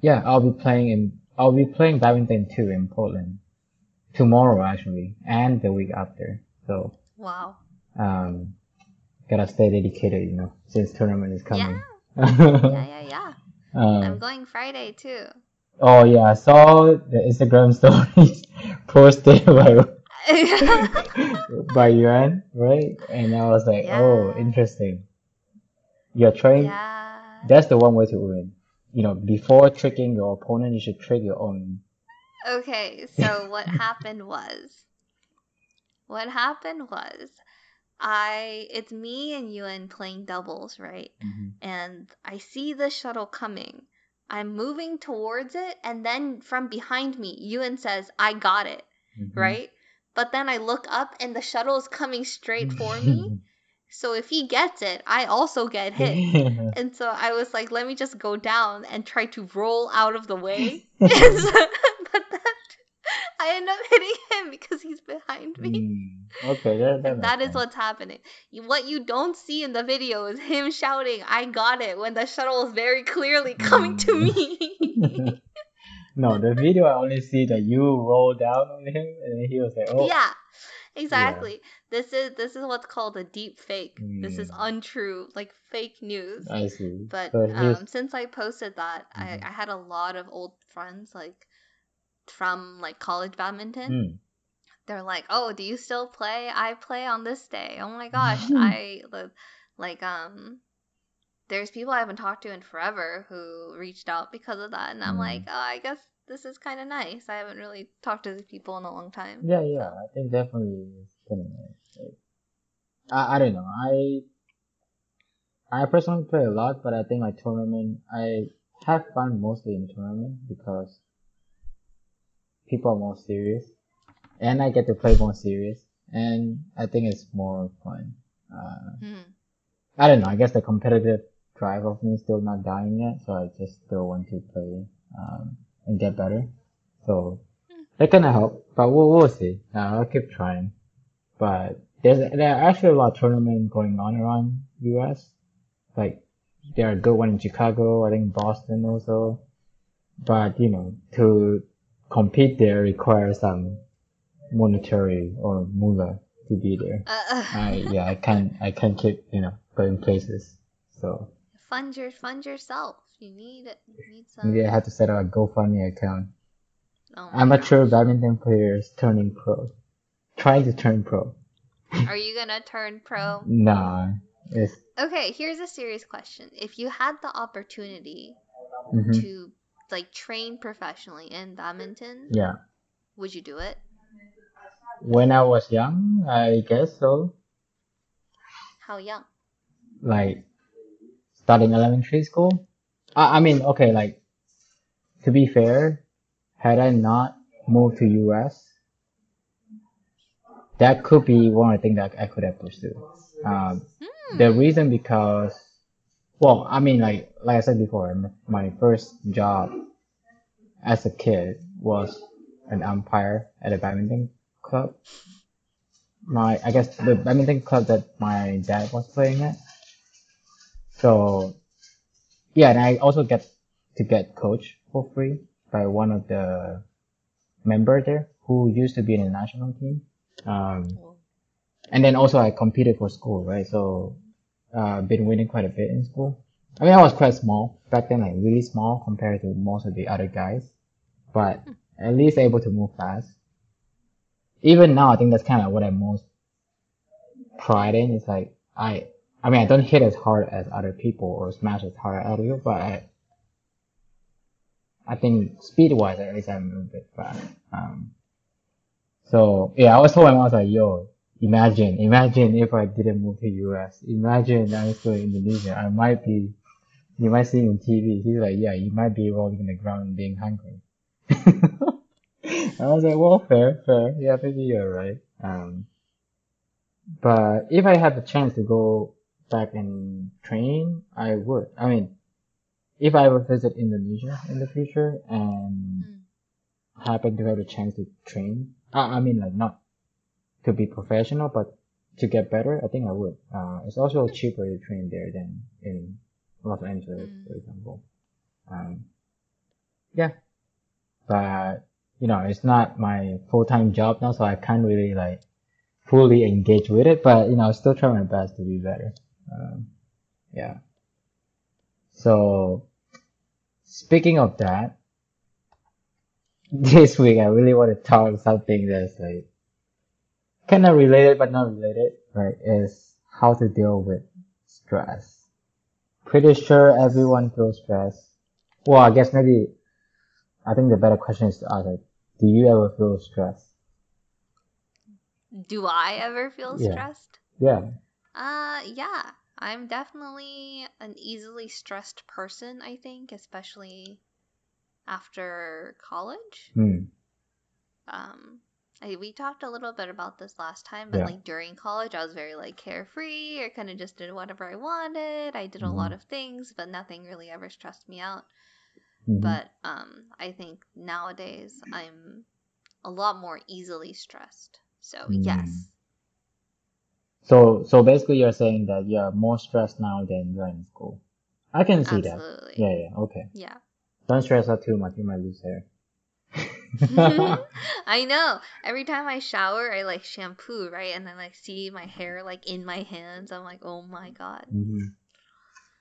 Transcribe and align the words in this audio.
yeah, 0.00 0.22
I'll 0.24 0.40
be 0.40 0.60
playing 0.60 0.90
in, 0.90 1.20
I'll 1.38 1.52
be 1.52 1.66
playing 1.66 1.98
badminton 1.98 2.48
too 2.54 2.70
in 2.70 2.88
Portland 2.88 3.38
tomorrow 4.14 4.62
actually, 4.62 5.16
and 5.26 5.60
the 5.60 5.72
week 5.72 5.90
after. 5.94 6.40
So 6.66 6.94
Wow. 7.16 7.56
um, 7.98 8.54
gotta 9.28 9.46
stay 9.48 9.70
dedicated, 9.70 10.28
you 10.28 10.36
know, 10.36 10.52
since 10.68 10.92
tournament 10.92 11.32
is 11.32 11.42
coming. 11.42 11.82
Yeah, 12.16 12.86
yeah, 12.86 13.00
yeah. 13.02 13.32
I'm 13.74 14.12
um, 14.12 14.18
going 14.18 14.46
Friday 14.46 14.92
too. 14.92 15.26
Oh 15.80 16.04
yeah, 16.04 16.22
I 16.22 16.34
saw 16.34 16.84
the 16.86 17.18
Instagram 17.30 17.74
stories 17.80 18.42
posted 18.86 19.44
by 19.46 19.84
by 21.74 21.88
yuan, 21.88 22.42
right? 22.54 22.96
And 23.08 23.34
I 23.34 23.48
was 23.48 23.66
like, 23.66 23.86
oh, 23.88 24.34
interesting. 24.36 25.04
You're 26.14 26.32
trying. 26.32 26.64
yeah. 26.64 27.18
That's 27.48 27.66
the 27.68 27.76
one 27.76 27.94
way 27.94 28.06
to 28.06 28.18
win. 28.18 28.52
You 28.92 29.02
know, 29.02 29.14
before 29.14 29.70
tricking 29.70 30.14
your 30.14 30.32
opponent, 30.32 30.72
you 30.74 30.80
should 30.80 30.98
trick 30.98 31.22
your 31.22 31.38
own. 31.38 31.80
Okay, 32.48 33.06
so 33.16 33.48
what 33.50 33.66
happened 33.66 34.26
was 34.26 34.84
what 36.06 36.28
happened 36.28 36.88
was 36.90 37.30
I 38.00 38.66
it's 38.70 38.92
me 38.92 39.34
and 39.34 39.52
Ewan 39.52 39.88
playing 39.88 40.24
doubles, 40.24 40.78
right? 40.78 41.10
Mhm. 41.22 41.52
And 41.60 42.08
I 42.24 42.38
see 42.38 42.72
the 42.72 42.90
shuttle 42.90 43.26
coming. 43.26 43.82
I'm 44.28 44.54
moving 44.56 44.98
towards 44.98 45.54
it 45.54 45.76
and 45.84 46.04
then 46.04 46.40
from 46.40 46.68
behind 46.68 47.18
me, 47.18 47.36
Ewan 47.38 47.76
says, 47.78 48.10
"I 48.18 48.32
got 48.34 48.66
it." 48.66 48.82
Mhm. 49.20 49.36
Right? 49.36 49.70
But 50.14 50.32
then 50.32 50.48
I 50.48 50.56
look 50.56 50.86
up 50.90 51.14
and 51.20 51.34
the 51.36 51.42
shuttle 51.42 51.76
is 51.76 51.88
coming 51.88 52.24
straight 52.24 52.72
for 52.72 53.00
me. 53.00 53.40
So 53.88 54.14
if 54.14 54.28
he 54.28 54.48
gets 54.48 54.82
it, 54.82 55.02
I 55.06 55.26
also 55.26 55.68
get 55.68 55.92
hit. 55.94 56.16
And 56.76 56.94
so 56.94 57.08
I 57.08 57.32
was 57.32 57.54
like, 57.54 57.70
let 57.70 57.86
me 57.86 57.94
just 57.94 58.18
go 58.18 58.36
down 58.36 58.84
and 58.84 59.06
try 59.06 59.26
to 59.26 59.48
roll 59.54 59.88
out 59.94 60.16
of 60.16 60.26
the 60.26 60.36
way. 60.36 60.88
And 61.00 61.38
so- 61.38 61.66
but 62.12 62.24
then 62.30 62.40
I 63.46 63.56
end 63.56 63.68
up 63.68 63.78
hitting 63.90 64.16
him 64.32 64.50
because 64.50 64.82
he's 64.82 65.00
behind 65.00 65.56
me. 65.60 65.72
Mm, 66.42 66.50
okay, 66.50 66.78
that, 66.78 67.00
that, 67.02 67.22
that 67.22 67.40
is 67.40 67.46
sense. 67.46 67.54
what's 67.54 67.74
happening. 67.74 68.18
What 68.52 68.86
you 68.86 69.04
don't 69.04 69.36
see 69.36 69.62
in 69.62 69.72
the 69.72 69.82
video 69.82 70.26
is 70.26 70.40
him 70.40 70.70
shouting, 70.70 71.22
I 71.26 71.44
got 71.46 71.80
it, 71.80 71.98
when 71.98 72.14
the 72.14 72.26
shuttle 72.26 72.66
is 72.66 72.72
very 72.72 73.02
clearly 73.04 73.54
coming 73.54 73.96
to 73.96 74.12
Mm. 74.12 74.24
me. 74.24 75.38
no, 76.16 76.38
the 76.38 76.54
video 76.58 76.84
I 76.84 76.94
only 76.94 77.20
see 77.20 77.46
that 77.46 77.62
you 77.62 77.82
roll 78.00 78.34
down 78.34 78.68
on 78.68 78.86
him, 78.86 79.06
and 79.24 79.46
he 79.48 79.60
was 79.60 79.74
like, 79.76 79.86
"Oh, 79.90 80.06
Yeah, 80.06 80.30
exactly. 80.96 81.60
This 81.90 82.12
is 82.12 82.34
this 82.34 82.56
is 82.56 82.64
what's 82.64 82.86
called 82.86 83.16
a 83.16 83.24
deep 83.24 83.60
fake. 83.60 84.00
This 84.22 84.38
is 84.38 84.50
Mm. 84.50 84.68
untrue, 84.68 85.28
like 85.34 85.52
fake 85.70 86.02
news. 86.02 86.46
I 86.50 86.66
see." 86.66 87.06
But 87.08 87.32
he's 87.32 87.78
um, 87.80 87.86
since 87.86 88.14
I 88.14 88.26
posted 88.26 88.76
that, 88.76 89.06
Mhm. 89.16 89.42
I, 89.42 89.48
I 89.48 89.52
had 89.52 89.68
a 89.68 89.76
lot 89.76 90.16
of 90.16 90.26
old 90.30 90.52
friends 90.74 91.14
like 91.14 91.46
from 92.30 92.80
like 92.80 92.98
college 92.98 93.36
badminton. 93.36 93.92
Mm. 93.92 94.18
They're 94.86 95.02
like, 95.02 95.24
"Oh, 95.30 95.52
do 95.52 95.62
you 95.62 95.76
still 95.76 96.06
play? 96.06 96.50
I 96.52 96.74
play 96.74 97.06
on 97.06 97.24
this 97.24 97.46
day. 97.48 97.78
Oh 97.80 97.90
my 97.90 98.08
gosh, 98.08 98.42
I 98.54 99.02
like 99.76 100.02
um." 100.02 100.60
There's 101.48 101.70
people 101.70 101.92
I 101.92 102.00
haven't 102.00 102.16
talked 102.16 102.42
to 102.42 102.52
in 102.52 102.60
forever 102.60 103.24
who 103.28 103.76
reached 103.78 104.08
out 104.08 104.32
because 104.32 104.58
of 104.58 104.72
that, 104.72 104.90
and 104.90 105.04
I'm 105.04 105.14
Mm. 105.14 105.18
like, 105.20 105.42
oh, 105.46 105.52
I 105.52 105.78
guess 105.78 105.98
this 106.26 106.44
is 106.44 106.58
kind 106.58 106.80
of 106.80 106.88
nice. 106.88 107.28
I 107.28 107.36
haven't 107.36 107.58
really 107.58 107.88
talked 108.02 108.24
to 108.24 108.32
these 108.34 108.42
people 108.46 108.76
in 108.78 108.84
a 108.84 108.90
long 108.92 109.12
time. 109.12 109.42
Yeah, 109.44 109.60
yeah, 109.60 109.88
I 109.90 110.06
think 110.12 110.32
definitely 110.32 110.90
it's 111.04 111.14
kind 111.28 111.42
of 111.42 111.46
nice. 111.46 111.98
Like, 111.98 112.18
I, 113.12 113.36
I 113.36 113.38
don't 113.38 113.52
know. 113.52 113.64
I 113.64 114.22
I 115.70 115.86
personally 115.86 116.24
play 116.24 116.44
a 116.44 116.50
lot, 116.50 116.82
but 116.82 116.94
I 116.94 117.02
think 117.04 117.20
my 117.20 117.30
tournament 117.32 118.00
I 118.12 118.46
have 118.86 119.04
fun 119.14 119.40
mostly 119.40 119.74
in 119.74 119.88
tournament 119.88 120.48
because 120.48 121.00
people 122.68 122.92
are 122.92 122.96
more 122.98 123.16
serious, 123.16 123.64
and 124.40 124.62
I 124.62 124.70
get 124.70 124.86
to 124.86 124.94
play 124.94 125.16
more 125.16 125.34
serious, 125.34 125.78
and 126.12 126.64
I 126.76 126.86
think 126.86 127.06
it's 127.12 127.26
more 127.32 127.70
fun. 127.84 128.14
Uh, 128.52 128.90
Hmm. 129.00 129.22
I 129.98 130.08
don't 130.08 130.20
know. 130.20 130.28
I 130.28 130.36
guess 130.36 130.52
the 130.52 130.60
competitive 130.62 131.20
drive 131.56 131.86
of 131.86 132.02
me 132.02 132.14
is 132.14 132.20
still 132.22 132.40
not 132.40 132.62
dying 132.62 133.00
yet, 133.00 133.20
so 133.24 133.32
I 133.32 133.48
just 133.58 133.82
still 133.86 134.06
want 134.08 134.28
to 134.28 134.40
play 134.52 134.86
um, 135.18 135.56
and 135.86 135.98
get 135.98 136.16
better. 136.16 136.48
So 137.06 137.40
that 137.98 138.10
kind 138.10 138.26
of 138.26 138.32
help, 138.32 138.66
but 138.76 138.90
we'll, 138.90 139.10
we'll 139.10 139.28
see. 139.28 139.60
Uh, 139.74 139.78
I'll 139.78 140.04
keep 140.04 140.30
trying. 140.30 140.72
But 141.38 141.80
there's 142.02 142.18
there 142.18 142.54
are 142.54 142.68
actually 142.68 142.90
a 142.90 142.94
lot 142.94 143.12
of 143.12 143.18
tournament 143.18 143.70
going 143.70 143.98
on 143.98 144.16
around 144.16 144.64
US. 144.80 145.30
Like 145.96 146.22
there 146.76 146.90
are 146.90 146.96
good 146.96 147.14
one 147.14 147.30
in 147.30 147.38
Chicago, 147.38 148.04
I 148.04 148.10
think 148.10 148.32
Boston 148.34 148.84
also. 148.84 149.40
But 150.18 150.60
you 150.60 150.68
know, 150.68 150.94
to 151.12 151.62
compete 152.10 152.58
there 152.58 152.82
requires 152.82 153.40
some 153.40 153.78
monetary 154.52 155.34
or 155.38 155.66
moolah 155.72 156.18
to 156.48 156.54
be 156.56 156.78
there. 156.80 157.02
Uh, 157.06 157.44
I 157.54 157.84
yeah, 157.90 158.06
I 158.06 158.14
can't 158.14 158.54
I 158.60 158.70
can't 158.70 158.98
keep 158.98 159.24
you 159.32 159.40
know 159.40 159.54
going 159.74 159.98
places. 159.98 160.56
So 161.00 161.28
fund 161.68 161.96
your 161.96 162.10
fund 162.10 162.46
yourself. 162.46 162.96
You 163.18 163.30
need. 163.30 163.64
You 163.86 164.12
need 164.12 164.28
some. 164.28 164.52
maybe 164.52 164.66
I 164.66 164.70
have 164.70 164.84
to 164.84 164.90
set 164.90 165.10
up 165.10 165.24
a 165.24 165.28
GoFundMe 165.28 165.88
account. 165.88 166.28
Oh 167.16 167.30
Amateur 167.32 167.86
badminton 167.86 168.36
players 168.36 168.90
turning 168.96 169.34
pro, 169.34 169.70
trying 170.36 170.64
to 170.64 170.72
turn 170.72 171.02
pro. 171.02 171.34
Are 172.08 172.16
you 172.16 172.34
gonna 172.34 172.60
turn 172.60 173.00
pro? 173.02 173.42
Nah, 173.46 174.08
it's 174.50 174.76
Okay, 174.98 175.32
here's 175.32 175.58
a 175.58 175.66
serious 175.66 176.04
question. 176.04 176.50
If 176.52 176.78
you 176.78 176.88
had 176.88 177.16
the 177.22 177.34
opportunity 177.34 178.34
mhm. 178.92 179.20
to 179.20 179.52
like 179.90 180.12
train 180.12 180.58
professionally 180.58 181.26
in 181.32 181.54
badminton, 181.54 182.28
yeah. 182.30 182.54
would 183.16 183.34
you 183.34 183.42
do 183.42 183.58
it? 183.58 183.78
When 185.00 185.30
I 185.30 185.42
was 185.42 185.70
young, 185.70 186.26
I 186.28 186.60
guess 186.66 186.98
so. 186.98 187.34
How 188.80 188.98
young? 188.98 189.24
Like 190.02 190.44
starting 191.34 191.74
elementary 191.74 192.24
school. 192.24 192.66
I 193.14 193.36
I 193.38 193.40
mean, 193.40 193.62
okay, 193.62 193.92
like 193.92 194.20
to 195.24 195.30
be 195.30 195.46
fair, 195.46 196.04
had 196.56 196.78
I 196.78 196.90
not 196.90 197.36
moved 197.68 197.98
to 197.98 198.06
US, 198.06 198.64
that 200.78 201.02
could 201.02 201.24
be 201.24 201.50
one 201.50 201.74
of 201.74 201.80
the 201.80 201.82
things 201.82 201.96
that 201.96 202.14
I 202.18 202.26
could 202.26 202.44
have 202.44 202.58
pursued. 202.58 202.96
Um, 203.44 203.82
Hmm. 204.00 204.38
the 204.38 204.52
reason 204.52 204.90
because, 204.90 205.54
well, 206.38 206.66
I 206.68 206.80
mean, 206.80 207.00
like 207.00 207.32
like 207.42 207.56
I 207.56 207.60
said 207.60 207.78
before, 207.78 208.10
m- 208.10 208.34
my 208.46 208.70
first 208.78 209.14
job 209.30 209.72
as 210.84 211.06
a 211.06 211.10
kid 211.10 211.60
was 211.80 212.22
an 212.68 212.82
umpire 212.82 213.48
at 213.62 213.72
a 213.72 213.78
badminton 213.78 214.30
club. 214.62 214.94
My, 216.24 216.58
I 216.64 216.72
guess 216.72 216.96
the 216.96 217.14
badminton 217.14 217.60
club 217.60 217.86
that 217.86 218.18
my 218.18 218.60
dad 218.66 218.92
was 218.92 219.06
playing 219.08 219.42
at. 219.42 219.56
So, 220.90 221.54
yeah, 222.54 222.70
and 222.70 222.80
I 222.80 222.96
also 222.96 223.22
get 223.22 223.46
to 223.96 224.04
get 224.04 224.34
coached 224.34 224.74
for 224.92 225.10
free 225.14 225.40
by 225.70 225.86
one 225.86 226.10
of 226.10 226.26
the 226.26 226.82
member 227.64 228.02
there 228.02 228.28
who 228.42 228.68
used 228.70 228.94
to 228.96 229.02
be 229.02 229.14
in 229.14 229.24
the 229.24 229.30
national 229.30 229.72
team. 229.74 230.02
Um, 230.46 230.98
and 231.90 232.04
then 232.04 232.16
also 232.16 232.38
I 232.38 232.50
competed 232.50 232.98
for 232.98 233.08
school, 233.08 233.44
right? 233.44 233.66
So, 233.66 234.16
uh, 234.76 235.00
been 235.00 235.24
winning 235.24 235.48
quite 235.48 235.64
a 235.64 235.68
bit 235.70 235.90
in 235.90 236.04
school. 236.04 236.44
I 236.80 236.84
mean, 236.84 236.92
I 236.92 237.00
was 237.02 237.14
quite 237.14 237.34
small 237.34 237.80
back 237.90 238.08
then, 238.08 238.20
like 238.20 238.34
really 238.36 238.60
small 238.60 239.02
compared 239.04 239.40
to 239.40 239.46
most 239.54 239.86
of 239.86 239.94
the 239.94 240.08
other 240.08 240.26
guys, 240.26 240.62
but 241.32 241.62
at 241.98 242.14
least 242.14 242.36
able 242.36 242.60
to 242.60 242.68
move 242.68 242.90
fast. 242.96 243.28
Even 244.62 244.94
now, 244.94 245.10
I 245.10 245.16
think 245.16 245.30
that's 245.30 245.42
kind 245.42 245.64
of 245.64 245.72
what 245.72 245.82
I'm 245.82 245.98
most 245.98 246.24
pride 247.58 247.94
in. 247.94 248.12
Is 248.12 248.28
like 248.28 248.54
I, 248.76 249.06
I 249.42 249.48
mean, 249.48 249.62
I 249.62 249.66
don't 249.66 249.80
hit 249.80 250.02
as 250.02 250.14
hard 250.14 250.48
as 250.50 250.68
other 250.70 250.92
people 250.92 251.28
or 251.28 251.52
smash 251.52 251.82
as 251.82 251.94
hard 251.96 252.24
as 252.24 252.32
other 252.32 252.42
people, 252.42 252.60
but 252.62 252.80
I, 252.80 253.04
I 255.06 255.14
think 255.16 255.62
speed 255.62 255.92
wise, 255.92 256.18
at 256.18 256.34
least 256.34 256.48
I'm 256.48 256.72
a 256.76 256.92
bit 256.92 257.08
fast. 257.16 257.42
Um, 257.72 258.10
so 259.30 259.72
yeah, 259.76 259.96
I 259.96 260.00
was 260.00 260.12
told 260.12 260.26
my 260.26 260.32
mom, 260.32 260.40
I 260.40 260.44
was 260.44 260.52
like, 260.52 260.68
yo, 260.68 261.08
imagine, 261.40 261.98
imagine 261.98 262.56
if 262.56 262.72
I 262.74 262.86
didn't 262.86 263.22
move 263.22 263.36
to 263.40 263.42
the 263.42 263.56
US. 263.68 264.02
Imagine 264.02 264.74
I'm 264.74 264.94
still 264.94 265.12
in 265.12 265.34
Indonesia. 265.34 265.76
I 265.76 265.88
might 265.88 266.24
be, 266.24 266.52
you 267.18 267.30
might 267.30 267.44
see 267.44 267.68
on 267.68 267.78
TV. 267.78 268.22
He's 268.22 268.38
like, 268.38 268.56
yeah, 268.58 268.74
you 268.74 268.90
might 268.92 269.14
be 269.14 269.30
rolling 269.30 269.60
in 269.60 269.66
the 269.66 269.74
ground 269.74 270.16
being 270.16 270.36
hungry. 270.36 270.80
I 272.80 272.86
was 272.86 273.04
like, 273.04 273.16
well, 273.16 273.38
fair, 273.48 273.82
fair. 273.86 274.14
Yeah, 274.18 274.36
maybe 274.42 274.62
you're 274.62 274.90
right. 274.94 275.18
Um, 275.42 275.86
but 277.20 277.66
if 277.70 277.86
I 277.86 277.96
had 277.96 278.16
the 278.16 278.22
chance 278.22 278.54
to 278.54 278.62
go 278.62 279.14
back 279.50 279.74
and 279.74 280.30
train, 280.42 281.02
I 281.16 281.34
would. 281.36 281.68
I 281.78 281.86
mean, 281.86 282.16
if 282.98 283.14
I 283.14 283.26
ever 283.26 283.40
visit 283.40 283.74
Indonesia 283.76 284.38
in 284.48 284.58
the 284.58 284.66
future 284.66 285.18
and 285.28 286.04
Hmm. 286.04 287.02
happen 287.04 287.36
to 287.36 287.44
have 287.46 287.58
the 287.58 287.64
chance 287.64 287.94
to 287.96 288.06
train, 288.24 288.74
I, 288.92 289.16
I 289.16 289.20
mean, 289.20 289.40
like 289.40 289.54
not 289.54 289.80
to 290.66 290.72
be 290.72 290.86
professional, 290.86 291.48
but 291.48 291.78
to 292.18 292.26
get 292.26 292.50
better, 292.50 292.80
I 292.84 292.88
think 292.88 293.08
I 293.08 293.12
would. 293.12 293.36
Uh, 293.54 293.80
it's 293.86 293.98
also 293.98 294.28
cheaper 294.28 294.64
to 294.66 294.78
train 294.78 295.08
there 295.10 295.30
than 295.32 295.62
in 295.82 296.18
Los 296.64 296.82
Angeles, 296.82 297.30
Mm. 297.30 297.46
for 297.46 297.54
example. 297.54 298.02
Um, 298.70 299.04
yeah, 300.12 300.32
but 301.28 301.86
you 302.18 302.26
know, 302.26 302.40
it's 302.40 302.64
not 302.64 302.98
my 302.98 303.38
full-time 303.50 303.92
job 303.92 304.20
now, 304.22 304.32
so 304.32 304.44
I 304.44 304.56
can't 304.56 304.84
really 304.84 305.14
like 305.14 305.42
fully 306.06 306.44
engage 306.44 306.88
with 306.88 307.06
it, 307.06 307.22
but 307.22 307.48
you 307.50 307.56
know, 307.56 307.68
I 307.68 307.72
still 307.72 307.94
try 307.94 308.12
my 308.12 308.22
best 308.22 308.56
to 308.56 308.62
be 308.62 308.78
better. 308.78 309.14
Um, 309.52 309.88
yeah. 310.52 310.78
So, 312.12 312.86
speaking 313.84 314.38
of 314.38 314.56
that, 314.58 314.98
this 316.72 317.18
week 317.18 317.38
I 317.38 317.44
really 317.46 317.74
want 317.74 317.90
to 317.94 318.02
talk 318.02 318.40
something 318.40 318.88
that's 318.88 319.18
like 319.20 319.46
kind 320.68 320.86
of 320.86 320.96
related 320.96 321.38
but 321.38 321.52
not 321.52 321.74
related, 321.74 322.12
right? 322.34 322.54
Is 322.64 323.16
how 323.30 323.54
to 323.54 323.68
deal 323.68 324.02
with 324.02 324.22
stress. 324.66 325.48
Pretty 326.24 326.54
sure 326.54 326.98
everyone 326.98 327.50
feels 327.50 327.78
stress. 327.82 328.36
Well, 328.86 329.00
I 329.00 329.10
guess 329.10 329.32
maybe 329.32 329.68
I 330.66 330.74
think 330.74 330.90
the 330.90 330.96
better 330.96 331.16
question 331.16 331.48
is 331.48 331.58
to 331.58 331.66
ask 331.72 331.86
like, 331.86 332.00
do 332.38 332.46
you 332.46 332.68
ever 332.68 332.90
feel 332.96 333.18
stress? 333.18 333.72
Do 335.68 335.86
I 335.86 336.14
ever 336.14 336.50
feel 336.50 336.78
Yeah. 336.78 336.90
stressed? 336.90 337.38
Yeah. 337.58 337.82
Uh, 338.34 338.82
yeah. 338.84 339.30
I'm 339.58 339.86
definitely 339.86 340.86
an 341.00 341.14
easily 341.16 341.68
stressed 341.68 342.26
person, 342.26 342.82
I 342.82 342.96
think, 342.96 343.32
especially 343.32 344.20
after 345.08 345.96
college. 346.02 346.72
Hmm. 346.74 347.04
Um, 348.08 348.60
I, 349.00 349.16
we 349.16 349.32
talked 349.32 349.62
a 349.62 349.70
little 349.70 349.92
bit 349.92 350.08
about 350.10 350.36
this 350.38 350.58
last 350.58 350.84
time, 350.84 351.10
but 351.10 351.18
Yeah. 351.18 351.24
like 351.24 351.44
during 351.44 351.76
college, 351.76 352.14
I 352.14 352.22
was 352.24 352.34
very 352.34 352.54
like 352.54 352.76
carefree. 352.76 353.64
I 353.64 353.70
kind 353.70 353.88
of 353.88 353.96
just 353.96 354.16
did 354.18 354.32
whatever 354.34 354.70
I 354.70 354.76
wanted. 354.76 355.56
I 355.56 355.66
did 355.66 355.82
a 355.82 355.90
lot 355.90 356.12
Mhm. 356.12 356.14
of 356.14 356.22
things, 356.24 356.74
but 356.76 356.88
nothing 356.90 357.24
really 357.24 357.50
ever 357.50 357.70
stressed 357.70 358.06
me 358.08 358.20
out. 358.20 358.44
Mhm. 359.26 359.42
But 359.42 359.70
um, 359.84 360.26
I 360.38 360.52
think 360.52 360.84
nowadays 360.94 361.82
I'm 361.92 362.44
a 363.04 363.10
lot 363.10 363.38
more 363.38 363.60
easily 363.68 364.12
stressed. 364.14 364.80
So 365.00 365.30
Mm. 365.30 365.42
yes, 365.42 365.90
So 367.40 367.82
so 367.84 368.02
basically 368.02 368.36
you're 368.36 368.52
saying 368.52 368.84
that 368.86 369.06
you're 369.08 369.32
more 369.32 369.58
stressed 369.58 369.98
now 370.00 370.22
than 370.26 370.52
you're 370.54 370.68
in 370.68 370.84
school. 370.84 371.18
I 371.72 371.84
can 371.84 372.04
see 372.04 372.20
that. 372.22 372.44
Yeah, 372.74 372.94
yeah, 372.94 373.10
okay. 373.16 373.48
Yeah. 373.52 373.78
Don't 374.28 374.42
stress 374.42 374.68
out 374.68 374.82
too 374.82 374.96
much, 374.98 375.16
you 375.18 375.24
might 375.24 375.40
lose 375.40 375.62
hair. 375.62 375.84
I 378.06 378.24
know. 378.24 378.60
Every 378.84 379.04
time 379.04 379.26
I 379.26 379.38
shower, 379.38 379.92
I 379.92 380.02
like 380.02 380.24
shampoo, 380.24 380.88
right? 380.90 381.14
And 381.14 381.26
then 381.26 381.36
like 381.36 381.54
see 381.54 381.90
my 381.90 382.06
hair 382.06 382.42
like 382.42 382.66
in 382.66 382.84
my 382.84 383.02
hands. 383.02 383.52
I'm 383.52 383.64
like, 383.64 383.80
oh 383.84 384.02
my 384.02 384.30
god. 384.30 384.66
hmm 384.70 384.98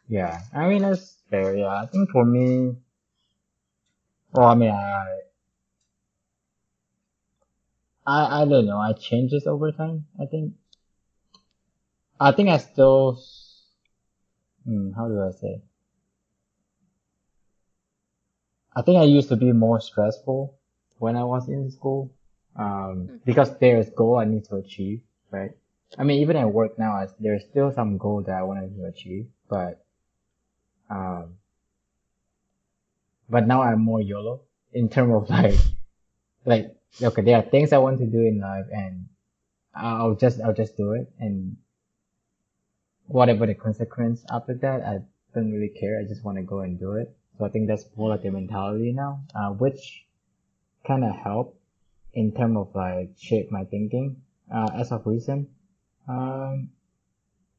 Yeah, 0.07 0.39
I 0.53 0.67
mean 0.67 0.81
that's 0.83 1.17
fair. 1.29 1.55
Yeah, 1.55 1.67
I 1.67 1.85
think 1.87 2.09
for 2.11 2.25
me, 2.25 2.75
well, 4.33 4.47
I 4.47 4.55
mean, 4.55 4.71
I, 4.71 5.19
I, 8.05 8.41
I 8.41 8.45
don't 8.45 8.65
know. 8.65 8.77
I 8.77 8.93
change 8.93 9.31
this 9.31 9.47
over 9.47 9.71
time. 9.71 10.05
I 10.19 10.25
think. 10.25 10.53
I 12.19 12.31
think 12.33 12.49
I 12.49 12.57
still. 12.57 13.17
Hmm, 14.65 14.91
how 14.91 15.07
do 15.07 15.21
I 15.21 15.31
say? 15.31 15.61
I 18.75 18.81
think 18.83 18.99
I 18.99 19.03
used 19.05 19.29
to 19.29 19.35
be 19.35 19.51
more 19.51 19.79
stressful 19.81 20.59
when 20.97 21.15
I 21.15 21.23
was 21.23 21.47
in 21.47 21.69
school, 21.71 22.11
um, 22.55 23.19
because 23.25 23.57
there's 23.59 23.89
goal 23.89 24.17
I 24.17 24.25
need 24.25 24.45
to 24.45 24.55
achieve, 24.55 25.01
right? 25.31 25.51
I 25.97 26.03
mean, 26.03 26.21
even 26.21 26.35
at 26.35 26.51
work 26.51 26.77
now, 26.79 26.93
I, 26.93 27.07
there's 27.19 27.43
still 27.43 27.71
some 27.71 27.97
goal 27.97 28.23
that 28.23 28.35
I 28.35 28.43
wanted 28.43 28.75
to 28.75 28.85
achieve, 28.85 29.27
but, 29.49 29.85
um, 30.89 31.35
but 33.29 33.47
now 33.47 33.61
I'm 33.61 33.81
more 33.81 34.01
YOLO 34.01 34.41
in 34.73 34.89
terms 34.89 35.13
of 35.13 35.29
like, 35.29 35.55
like, 36.45 36.75
okay, 37.01 37.21
there 37.21 37.37
are 37.37 37.43
things 37.43 37.73
I 37.73 37.77
want 37.77 37.99
to 37.99 38.05
do 38.05 38.19
in 38.19 38.39
life 38.39 38.65
and 38.71 39.07
I'll 39.73 40.15
just, 40.15 40.39
I'll 40.41 40.53
just 40.53 40.77
do 40.77 40.93
it 40.93 41.11
and 41.19 41.57
whatever 43.07 43.45
the 43.45 43.53
consequence 43.53 44.23
after 44.29 44.53
that, 44.55 44.81
I 44.81 44.99
don't 45.33 45.51
really 45.51 45.69
care. 45.69 45.99
I 45.99 46.07
just 46.07 46.23
want 46.23 46.37
to 46.37 46.43
go 46.43 46.59
and 46.59 46.79
do 46.79 46.93
it. 46.93 47.15
So 47.37 47.45
I 47.45 47.49
think 47.49 47.67
that's 47.67 47.85
more 47.95 48.09
like 48.09 48.23
the 48.23 48.31
mentality 48.31 48.93
now, 48.93 49.21
uh, 49.35 49.49
which 49.49 50.04
kind 50.85 51.03
of 51.03 51.15
help 51.15 51.59
in 52.13 52.31
terms 52.31 52.57
of 52.57 52.75
like 52.75 53.11
shape 53.17 53.51
my 53.51 53.65
thinking, 53.65 54.21
uh, 54.53 54.69
as 54.75 54.91
of 54.91 55.05
recent. 55.05 55.49
Um, 56.07 56.69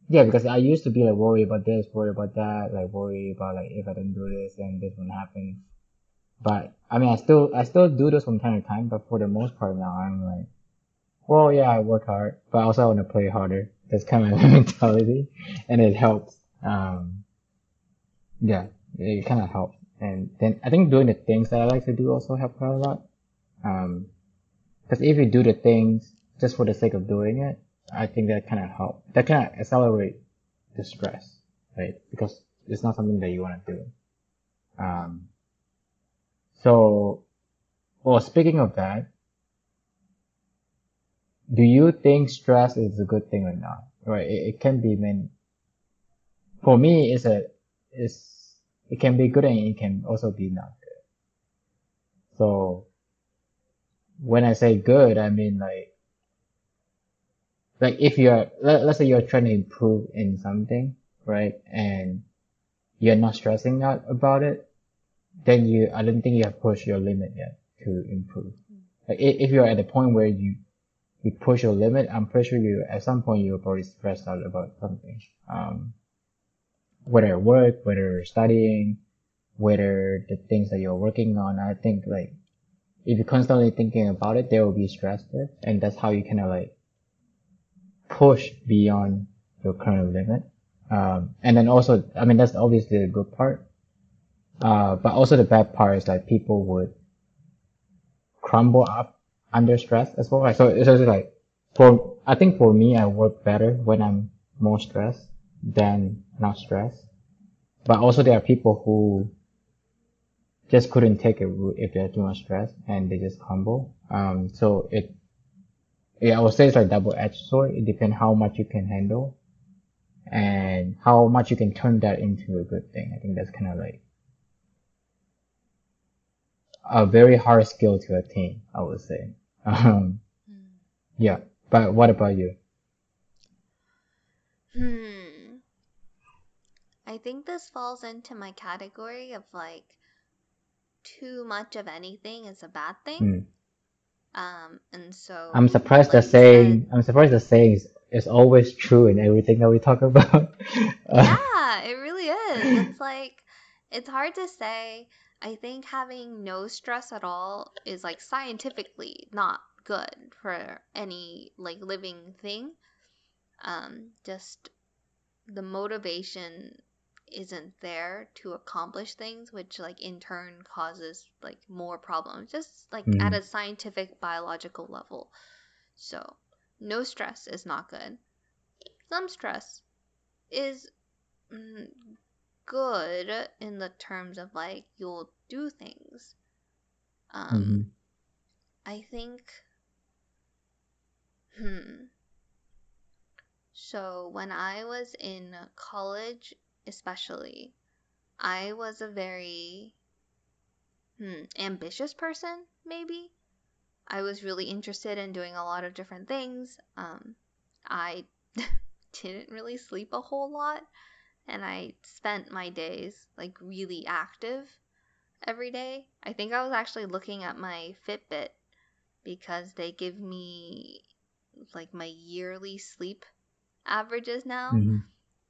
yeah, 0.09 0.23
because 0.25 0.47
I 0.47 0.59
used 0.59 0.85
to 0.85 0.91
be 0.91 1.03
like 1.05 1.15
worried 1.15 1.45
about 1.45 1.65
this, 1.65 1.87
worried 1.93 2.11
about 2.11 2.35
that, 2.35 2.71
like 2.73 2.89
worry 2.89 3.33
about 3.37 3.57
like 3.57 3.71
if 3.71 3.89
I 3.89 3.95
don't 3.95 4.13
do 4.13 4.29
this, 4.29 4.55
then 4.57 4.79
this 4.81 4.93
won't 4.97 5.13
happen. 5.13 5.63
But 6.41 6.75
I 6.91 6.99
mean, 6.99 7.09
I 7.09 7.17
still, 7.17 7.51
I 7.55 7.65
still 7.65 7.89
do 7.89 8.11
this 8.11 8.25
from 8.25 8.39
time 8.39 8.61
to 8.61 8.69
time, 8.69 8.89
but 8.89 9.09
for 9.09 9.19
the 9.19 9.27
most 9.27 9.59
part 9.59 9.77
now, 9.77 9.91
I'm 9.91 10.25
like, 10.25 10.47
well, 11.27 11.53
yeah, 11.53 11.71
I 11.71 11.81
work 11.81 12.07
hard, 12.07 12.39
but 12.53 12.59
also 12.59 12.83
I 12.83 12.87
want 12.87 12.99
to 12.99 13.05
play 13.05 13.29
harder. 13.29 13.71
That's 13.91 14.05
kind 14.05 14.33
of 14.33 14.39
my 14.43 14.49
mentality, 14.49 15.29
and 15.69 15.81
it 15.81 15.97
helps. 15.97 16.37
Um, 16.65 17.25
yeah, 18.41 18.67
it 18.99 19.27
kind 19.27 19.41
of 19.41 19.49
helps. 19.51 19.77
And 20.01 20.31
then 20.39 20.61
I 20.63 20.71
think 20.71 20.91
doing 20.91 21.07
the 21.07 21.15
things 21.15 21.51
that 21.51 21.61
I 21.61 21.65
like 21.65 21.87
to 21.87 21.93
do 21.93 22.13
also 22.13 22.37
help 22.37 22.59
quite 22.59 22.69
a 22.69 22.77
lot. 22.77 23.06
Um, 23.65 24.07
because 24.83 25.03
if 25.03 25.17
you 25.17 25.27
do 25.27 25.43
the 25.43 25.53
things 25.53 26.15
just 26.41 26.57
for 26.57 26.65
the 26.65 26.75
sake 26.75 26.95
of 26.95 27.09
doing 27.09 27.39
it, 27.39 27.59
I 27.93 28.07
think 28.07 28.29
that 28.29 28.49
kind 28.49 28.63
of 28.63 28.71
help. 28.71 29.05
That 29.15 29.27
kind 29.27 29.47
of 29.47 29.59
accelerate 29.59 30.17
the 30.77 30.85
stress, 30.85 31.39
right? 31.77 31.95
Because 32.11 32.43
it's 32.69 32.83
not 32.83 32.97
something 32.97 33.21
that 33.21 33.31
you 33.31 33.43
want 33.43 33.67
to 33.67 33.73
do. 33.73 33.85
Um, 34.79 35.29
so, 36.63 37.25
well, 38.03 38.21
speaking 38.21 38.61
of 38.61 38.77
that, 38.77 39.11
do 41.53 41.63
you 41.63 41.93
think 41.93 42.29
stress 42.29 42.77
is 42.77 42.99
a 42.99 43.05
good 43.05 43.31
thing 43.31 43.45
or 43.45 43.55
not? 43.55 43.85
Right? 44.05 44.27
It, 44.27 44.55
it 44.55 44.61
can 44.61 44.81
be 44.81 44.97
meant, 44.97 45.31
for 46.63 46.77
me, 46.77 47.13
it's 47.13 47.25
a, 47.25 47.45
it's, 47.93 48.57
it 48.91 49.01
can 49.01 49.17
be 49.17 49.29
good 49.29 49.45
and 49.45 49.59
it 49.59 49.79
can 49.79 50.05
also 50.09 50.31
be 50.31 50.51
not 50.51 50.73
good. 50.81 52.39
So, 52.39 52.86
when 54.23 54.45
I 54.45 54.55
say 54.55 54.77
good, 54.77 55.19
I 55.19 55.31
mean 55.31 55.59
like, 55.59 55.93
like 57.81 57.97
if 58.01 58.19
you're, 58.19 58.51
let, 58.63 58.85
let's 58.85 58.99
say 58.99 59.05
you're 59.05 59.23
trying 59.23 59.45
to 59.45 59.51
improve 59.51 60.09
in 60.15 60.39
something, 60.39 60.97
right? 61.25 61.55
And 61.71 62.23
you're 62.99 63.17
not 63.17 63.35
stressing 63.35 63.83
out 63.83 64.05
about 64.09 64.43
it, 64.43 64.69
then 65.45 65.67
you, 65.67 65.91
I 65.95 66.03
don't 66.03 66.23
think 66.23 66.37
you 66.37 66.45
have 66.45 66.61
pushed 66.61 66.87
your 66.87 66.99
limit 66.99 67.33
yet 67.37 67.59
to 67.85 68.05
improve. 68.11 68.55
Like 69.09 69.19
if 69.21 69.51
you're 69.51 69.67
at 69.67 69.77
the 69.77 69.85
point 69.85 70.15
where 70.15 70.27
you, 70.27 70.57
you 71.23 71.33
push 71.33 71.63
your 71.63 71.73
limit, 71.73 72.09
I'm 72.13 72.27
pretty 72.27 72.49
sure 72.49 72.59
you, 72.59 72.85
at 72.89 73.03
some 73.03 73.23
point 73.23 73.45
you're 73.45 73.59
probably 73.59 73.83
stressed 73.83 74.27
out 74.27 74.45
about 74.45 74.73
something. 74.81 75.21
Um, 75.49 75.93
whether 77.05 77.39
work, 77.39 77.85
whether 77.85 78.25
studying, 78.25 78.99
whether 79.59 80.25
the 80.29 80.37
things 80.37 80.71
that 80.71 80.79
you're 80.79 80.95
working 80.95 81.37
on, 81.39 81.59
I 81.59 81.75
think 81.75 82.05
like, 82.07 82.33
if 83.07 83.19
you're 83.19 83.25
constantly 83.25 83.71
thinking 83.71 84.09
about 84.09 84.37
it, 84.37 84.51
there 84.51 84.67
will 84.67 84.73
be 84.73 84.89
stress 84.89 85.23
there. 85.33 85.49
And 85.63 85.81
that's 85.81 85.97
how 85.97 86.11
you 86.11 86.25
kind 86.25 86.41
of 86.41 86.49
like 86.49 86.77
push 88.09 88.51
beyond 88.67 89.29
your 89.63 89.75
current 89.75 90.13
limit. 90.13 90.43
Um, 90.91 91.37
and 91.43 91.57
then 91.57 91.69
also, 91.69 92.05
I 92.19 92.25
mean, 92.25 92.37
that's 92.37 92.57
obviously 92.57 92.99
the 92.99 93.07
good 93.07 93.33
part. 93.33 93.65
Uh, 94.61 94.97
but 94.97 95.13
also 95.13 95.37
the 95.37 95.45
bad 95.45 95.73
part 95.73 95.99
is 95.99 96.09
like 96.09 96.27
people 96.27 96.65
would 96.65 96.95
crumble 98.41 98.87
up 98.89 99.21
under 99.53 99.79
stress 99.79 100.13
as 100.15 100.31
well. 100.31 100.41
Like, 100.41 100.57
so 100.57 100.69
it's 100.69 100.87
just 100.87 101.03
like, 101.05 101.33
for, 101.77 102.17
I 102.27 102.35
think 102.35 102.59
for 102.59 102.73
me, 102.73 102.97
I 102.97 103.07
work 103.07 103.45
better 103.45 103.75
when 103.75 104.03
I'm 104.03 104.31
more 104.59 104.81
stressed 104.81 105.29
than 105.63 106.25
not 106.41 106.59
stressed. 106.59 107.05
But 107.85 108.01
also 108.01 108.25
there 108.25 108.37
are 108.37 108.41
people 108.41 108.83
who 108.85 109.31
just 110.69 110.91
couldn't 110.91 111.19
take 111.19 111.41
it 111.41 111.49
if 111.77 111.93
they're 111.93 112.09
too 112.09 112.23
much 112.23 112.39
stress 112.39 112.73
and 112.89 113.11
they 113.11 113.19
just 113.19 113.39
crumble. 113.39 113.95
Um, 114.11 114.49
so 114.49 114.89
it, 114.91 115.15
yeah, 116.21 116.39
I 116.39 116.41
would 116.41 116.55
say 116.55 116.67
it's 116.67 116.77
like 116.77 116.89
double-edged 116.89 117.47
sword. 117.47 117.73
It 117.73 117.85
depends 117.85 118.17
how 118.17 118.35
much 118.35 118.59
you 118.59 118.65
can 118.65 118.87
handle 118.87 119.37
and 120.31 120.97
how 121.05 121.29
much 121.29 121.51
you 121.51 121.57
can 121.57 121.73
turn 121.73 122.01
that 122.01 122.19
into 122.19 122.59
a 122.59 122.65
good 122.65 122.93
thing. 122.93 123.13
I 123.15 123.21
think 123.21 123.37
that's 123.37 123.51
kind 123.51 123.69
of 123.73 123.79
like 123.79 124.01
a 126.89 127.07
very 127.07 127.37
hard 127.37 127.67
skill 127.67 127.99
to 128.01 128.17
attain, 128.17 128.63
I 128.75 128.83
would 128.83 129.01
say. 129.01 129.31
Um, 129.67 130.21
yeah, 131.19 131.39
but 131.71 131.93
what 131.93 132.09
about 132.09 132.37
you? 132.37 132.55
Hmm. 134.77 135.57
I 137.05 137.19
think 137.19 137.47
this 137.47 137.69
falls 137.69 138.05
into 138.05 138.37
my 138.37 138.53
category 138.53 139.33
of 139.33 139.43
like 139.53 139.96
too 141.19 141.45
much 141.45 141.77
of 141.77 141.89
anything 141.89 142.47
is 142.47 142.63
a 142.63 142.69
bad 142.69 142.97
thing. 143.05 143.21
Hmm. 143.21 143.39
Um, 144.35 144.81
and 144.93 145.15
so 145.15 145.51
I'm 145.55 145.69
surprised 145.69 146.13
like 146.13 146.23
the 146.25 146.29
saying, 146.29 146.89
I'm 146.93 147.03
surprised 147.03 147.33
the 147.33 147.41
saying 147.41 147.73
is, 147.75 147.89
is 148.11 148.27
always 148.27 148.75
true 148.75 149.07
in 149.07 149.19
everything 149.19 149.59
that 149.61 149.71
we 149.71 149.79
talk 149.79 150.03
about. 150.11 150.55
Uh, 151.09 151.37
Yeah, 151.39 151.83
it 151.83 151.95
really 151.95 152.29
is. 152.29 152.89
It's 152.91 153.01
like 153.01 153.43
it's 153.91 154.09
hard 154.09 154.35
to 154.37 154.49
say. 154.49 155.09
I 155.43 155.55
think 155.57 155.85
having 155.85 156.45
no 156.45 156.67
stress 156.67 157.13
at 157.13 157.25
all 157.25 157.73
is 157.85 158.03
like 158.05 158.21
scientifically 158.21 159.29
not 159.33 159.61
good 159.85 160.35
for 160.43 160.81
any 160.95 161.53
like 161.59 161.79
living 161.81 162.35
thing. 162.41 162.73
Um, 163.63 164.13
just 164.25 164.71
the 165.49 165.63
motivation 165.63 166.79
isn't 167.33 167.81
there 167.81 168.29
to 168.37 168.53
accomplish 168.53 169.15
things, 169.15 169.53
which 169.53 169.79
like 169.79 170.01
in 170.01 170.21
turn 170.21 170.63
causes 170.63 171.31
like 171.43 171.59
more 171.69 171.99
problems, 171.99 172.51
just 172.53 172.93
like 172.93 173.07
at 173.21 173.33
Mm. 173.33 173.39
a 173.39 173.43
scientific 173.43 174.21
biological 174.21 174.87
level. 174.87 175.33
So 175.97 176.37
no 176.81 177.03
stress 177.05 177.47
is 177.47 177.67
not 177.67 177.89
good. 177.89 178.19
Some 179.09 179.29
stress 179.29 179.83
is 180.51 180.91
mm, 181.53 181.91
good 182.67 183.51
in 183.61 183.79
the 183.79 183.91
terms 183.91 184.39
of 184.39 184.55
like 184.55 184.85
you'll 184.97 185.31
do 185.49 185.71
things. 185.71 186.35
Um, 187.33 187.83
hmm 187.83 187.83
I 188.87 189.03
think. 189.03 189.53
Hmm. 191.59 192.07
So 193.75 194.29
when 194.29 194.51
I 194.51 194.85
was 194.85 195.15
in 195.21 195.57
college, 195.77 196.55
especially, 196.87 197.75
I 198.41 198.73
was 198.75 199.01
a 199.01 199.09
very 199.09 199.95
hmm, 201.19 201.45
ambitious 201.59 202.15
person, 202.15 202.65
maybe. 202.85 203.31
I 204.09 204.23
was 204.23 204.45
really 204.45 204.67
interested 204.67 205.19
in 205.19 205.33
doing 205.33 205.55
a 205.55 205.65
lot 205.65 205.85
of 205.85 205.95
different 205.95 206.29
things. 206.29 206.79
Um, 206.97 207.35
I 207.89 208.27
didn't 209.23 209.51
really 209.51 209.77
sleep 209.77 210.11
a 210.13 210.21
whole 210.21 210.51
lot, 210.51 210.83
and 211.49 211.65
I 211.65 211.95
spent 212.03 212.51
my 212.53 212.71
days 212.71 213.27
like 213.37 213.59
really 213.61 214.07
active 214.07 214.69
every 215.47 215.71
day. 215.71 216.07
I 216.23 216.33
think 216.33 216.53
I 216.53 216.63
was 216.65 216.73
actually 216.73 217.07
looking 217.07 217.45
at 217.45 217.59
my 217.59 217.97
Fitbit 218.07 218.51
because 219.25 219.73
they 219.75 219.93
give 219.93 220.19
me 220.19 221.03
like 221.75 221.93
my 221.95 222.07
yearly 222.07 222.79
sleep 222.79 223.25
averages 223.87 224.47
now. 224.47 224.73
hmm 224.73 224.99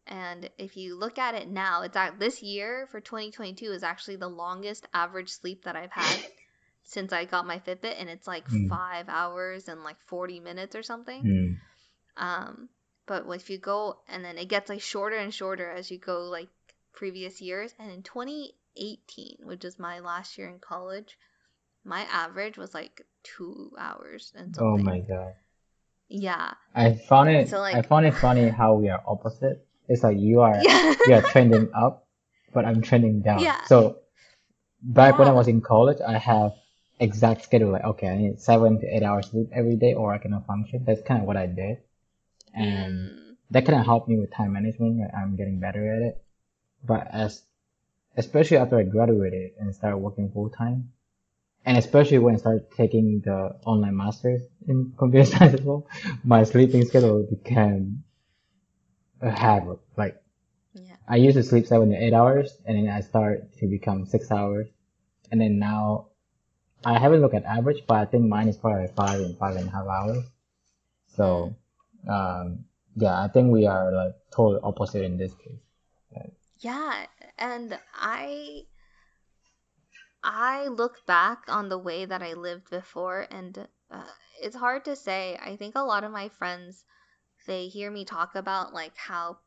And 0.06 0.48
if 0.58 0.76
you 0.76 0.96
look 0.96 1.18
at 1.18 1.34
it 1.34 1.48
now, 1.48 1.82
it's 1.82 1.96
at 1.96 2.18
this 2.18 2.42
year 2.42 2.86
for 2.90 3.00
2022 3.00 3.72
is 3.72 3.82
actually 3.82 4.16
the 4.16 4.28
longest 4.28 4.86
average 4.94 5.30
sleep 5.30 5.64
that 5.64 5.74
I've 5.76 5.90
had 5.90 6.16
since 6.84 7.12
I 7.12 7.24
got 7.24 7.46
my 7.46 7.58
Fitbit, 7.58 7.96
and 8.00 8.08
it's 8.08 8.26
like 8.26 8.46
Mm. 8.48 8.68
five 8.68 9.08
hours 9.08 9.66
and 9.68 9.82
like 9.82 9.96
40 10.06 10.38
minutes 10.40 10.76
or 10.76 10.82
something. 10.84 11.24
Mm. 11.24 12.22
Um, 12.22 12.68
but 13.06 13.24
if 13.28 13.50
you 13.50 13.58
go 13.58 13.98
and 14.08 14.24
then 14.24 14.38
it 14.38 14.48
gets 14.48 14.68
like 14.68 14.80
shorter 14.80 15.16
and 15.16 15.34
shorter 15.34 15.70
as 15.70 15.90
you 15.90 15.98
go 15.98 16.24
like 16.24 16.48
previous 16.92 17.40
years. 17.40 17.74
And 17.78 17.90
in 17.90 18.02
2018, 18.02 19.38
which 19.44 19.64
is 19.64 19.78
my 19.78 20.00
last 20.00 20.38
year 20.38 20.48
in 20.48 20.58
college, 20.58 21.18
my 21.84 22.02
average 22.10 22.56
was 22.58 22.74
like 22.74 23.02
two 23.22 23.72
hours 23.78 24.32
and 24.36 24.56
Oh 24.58 24.76
my 24.78 25.00
god. 25.00 25.34
Yeah. 26.08 26.54
I 26.74 26.94
found 26.94 27.30
it 27.30 27.48
So, 27.48 27.58
like- 27.60 27.74
I 27.74 27.82
found 27.82 28.06
it 28.06 28.14
funny 28.14 28.48
how 28.48 28.74
we 28.74 28.88
are 28.88 29.02
opposite. 29.06 29.65
It's 29.88 30.02
like 30.02 30.18
you 30.18 30.40
are 30.40 30.60
Yeah. 30.62 30.94
you 31.06 31.14
are 31.14 31.22
trending 31.22 31.70
up, 31.74 32.06
but 32.52 32.64
I'm 32.64 32.82
trending 32.82 33.22
down. 33.22 33.42
Yeah. 33.42 33.62
So 33.64 34.00
back 34.82 35.18
when 35.18 35.28
I 35.28 35.32
was 35.32 35.48
in 35.48 35.60
college, 35.60 35.98
I 36.06 36.18
have 36.18 36.52
exact 36.98 37.44
schedule 37.44 37.70
like 37.72 37.84
okay, 37.84 38.08
I 38.08 38.16
need 38.16 38.40
seven 38.40 38.80
to 38.80 38.86
eight 38.86 39.02
hours 39.02 39.30
sleep 39.30 39.50
every 39.52 39.76
day 39.76 39.94
or 39.94 40.12
I 40.14 40.18
cannot 40.18 40.46
function. 40.46 40.84
That's 40.84 41.02
kind 41.02 41.20
of 41.20 41.26
what 41.26 41.36
I 41.36 41.46
did. 41.46 41.78
And 42.54 43.10
Mm, 43.10 43.36
that 43.50 43.66
kind 43.66 43.78
of 43.78 43.86
helped 43.86 44.08
me 44.08 44.18
with 44.18 44.32
time 44.32 44.52
management. 44.52 44.98
Like 45.00 45.14
I'm 45.14 45.36
getting 45.36 45.60
better 45.60 45.94
at 45.94 46.02
it. 46.02 46.24
But 46.84 47.08
as, 47.12 47.42
especially 48.16 48.56
after 48.58 48.78
I 48.78 48.84
graduated 48.84 49.52
and 49.58 49.74
started 49.74 49.98
working 49.98 50.30
full 50.30 50.50
time, 50.50 50.92
and 51.64 51.76
especially 51.76 52.18
when 52.18 52.34
I 52.34 52.38
started 52.38 52.70
taking 52.76 53.20
the 53.24 53.56
online 53.64 53.96
masters 53.96 54.42
in 54.68 54.92
computer 54.96 55.26
science 55.30 55.54
as 55.54 55.62
well, 55.62 55.86
my 56.24 56.44
sleeping 56.44 56.84
schedule 56.86 57.24
became 57.28 58.04
a 59.20 59.30
habit. 59.30 59.78
Like 59.96 60.20
yeah. 60.74 60.96
I 61.08 61.16
used 61.16 61.36
to 61.36 61.42
sleep 61.42 61.66
seven 61.66 61.90
to 61.90 61.96
eight 61.96 62.12
hours, 62.12 62.58
and 62.66 62.76
then 62.76 62.92
I 62.92 63.00
start 63.00 63.56
to 63.58 63.66
become 63.66 64.06
six 64.06 64.30
hours, 64.30 64.68
and 65.30 65.40
then 65.40 65.58
now 65.58 66.08
I 66.84 66.98
haven't 66.98 67.20
looked 67.20 67.34
at 67.34 67.44
average, 67.44 67.82
but 67.86 67.96
I 67.96 68.04
think 68.04 68.26
mine 68.26 68.48
is 68.48 68.56
probably 68.56 68.88
five 68.88 69.20
and 69.20 69.36
five 69.38 69.56
and 69.56 69.68
a 69.68 69.70
half 69.70 69.86
hours. 69.86 70.24
So, 71.16 71.56
um, 72.08 72.64
yeah, 72.94 73.20
I 73.22 73.28
think 73.28 73.52
we 73.52 73.66
are 73.66 73.92
like 73.92 74.14
totally 74.30 74.60
opposite 74.62 75.02
in 75.02 75.16
this 75.16 75.34
case. 75.34 75.60
Yeah, 76.58 77.06
and 77.38 77.78
I 77.94 78.62
I 80.24 80.68
look 80.68 81.04
back 81.06 81.44
on 81.48 81.68
the 81.68 81.78
way 81.78 82.04
that 82.04 82.22
I 82.22 82.32
lived 82.32 82.70
before 82.70 83.26
and 83.30 83.68
uh, 83.90 84.04
it's 84.42 84.56
hard 84.56 84.84
to 84.86 84.96
say. 84.96 85.38
I 85.40 85.56
think 85.56 85.74
a 85.76 85.82
lot 85.82 86.02
of 86.02 86.12
my 86.12 86.28
friends 86.28 86.84
they 87.46 87.68
hear 87.68 87.90
me 87.90 88.04
talk 88.04 88.34
about 88.34 88.74
like 88.74 88.96
how 88.96 89.38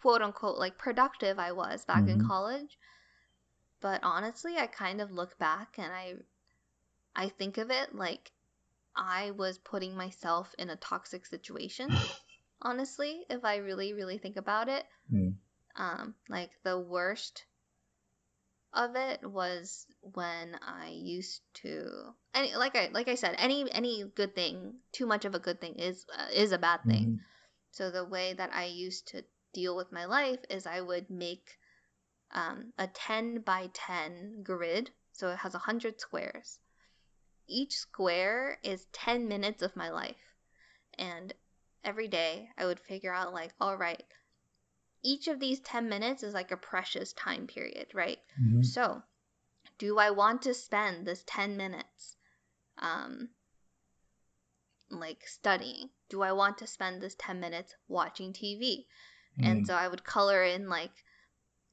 quote 0.00 0.22
unquote 0.22 0.58
like 0.58 0.78
productive 0.78 1.38
I 1.38 1.52
was 1.52 1.84
back 1.84 2.08
in 2.08 2.18
Mhm. 2.18 2.26
college. 2.26 2.78
But 3.80 4.00
honestly, 4.02 4.56
I 4.58 4.66
kind 4.66 5.00
of 5.00 5.10
look 5.12 5.38
back 5.38 5.78
and 5.78 5.92
I 5.92 6.14
I 7.14 7.28
think 7.28 7.58
of 7.58 7.70
it 7.70 7.94
like 7.94 8.32
I 8.96 9.30
was 9.32 9.58
putting 9.58 9.96
myself 9.96 10.54
in 10.58 10.70
a 10.70 10.76
toxic 10.76 11.26
situation. 11.26 11.90
Honestly, 12.62 13.24
if 13.30 13.44
I 13.44 13.56
really 13.56 13.92
really 13.92 14.18
think 14.18 14.36
about 14.36 14.68
it, 14.68 14.86
Mm. 15.12 15.34
um 15.76 16.14
like 16.28 16.50
the 16.62 16.78
worst 16.78 17.44
of 18.72 18.96
it 18.96 19.24
was 19.28 19.86
when 20.00 20.58
I 20.62 20.88
used 20.88 21.42
to 21.54 22.14
any 22.34 22.54
like 22.56 22.76
I 22.76 22.88
like 22.92 23.08
I 23.08 23.14
said 23.16 23.34
any 23.38 23.70
any 23.72 24.04
good 24.04 24.34
thing 24.34 24.80
too 24.92 25.06
much 25.06 25.24
of 25.24 25.34
a 25.34 25.38
good 25.40 25.60
thing 25.60 25.74
is 25.76 26.06
uh, 26.16 26.28
is 26.32 26.52
a 26.52 26.58
bad 26.58 26.80
thing. 26.86 27.12
Mhm. 27.12 27.20
So 27.72 27.90
the 27.90 28.04
way 28.04 28.34
that 28.34 28.52
I 28.52 28.64
used 28.66 29.08
to 29.08 29.24
deal 29.52 29.76
with 29.76 29.92
my 29.92 30.04
life 30.06 30.40
is 30.50 30.66
I 30.66 30.80
would 30.80 31.10
make 31.10 31.58
um, 32.32 32.72
a 32.78 32.86
10 32.88 33.40
by 33.42 33.70
10 33.72 34.42
grid. 34.42 34.90
So 35.12 35.28
it 35.30 35.38
has 35.38 35.54
100 35.54 36.00
squares. 36.00 36.58
Each 37.48 37.74
square 37.74 38.58
is 38.62 38.86
10 38.92 39.28
minutes 39.28 39.62
of 39.62 39.76
my 39.76 39.90
life. 39.90 40.34
And 40.98 41.34
every 41.84 42.08
day 42.08 42.50
I 42.56 42.66
would 42.66 42.80
figure 42.80 43.12
out, 43.12 43.32
like, 43.34 43.52
all 43.60 43.76
right, 43.76 44.04
each 45.02 45.28
of 45.28 45.38
these 45.40 45.60
10 45.60 45.88
minutes 45.88 46.22
is 46.22 46.34
like 46.34 46.50
a 46.52 46.56
precious 46.56 47.12
time 47.12 47.46
period, 47.46 47.88
right? 47.94 48.18
Mhm. 48.40 48.64
So, 48.64 49.02
do 49.78 49.98
I 49.98 50.10
want 50.10 50.42
to 50.42 50.54
spend 50.54 51.06
this 51.06 51.24
10 51.26 51.56
minutes 51.56 52.16
um 52.80 53.30
like 54.90 55.26
studying? 55.26 55.90
Do 56.08 56.22
I 56.22 56.32
want 56.32 56.58
to 56.58 56.66
spend 56.66 57.00
this 57.00 57.14
10 57.18 57.40
minutes 57.40 57.74
watching 57.88 58.32
TV? 58.32 58.86
And 59.38 59.62
Mm. 59.62 59.66
so 59.66 59.74
I 59.74 59.88
would 59.88 60.04
color 60.04 60.42
in 60.42 60.68
like 60.68 60.92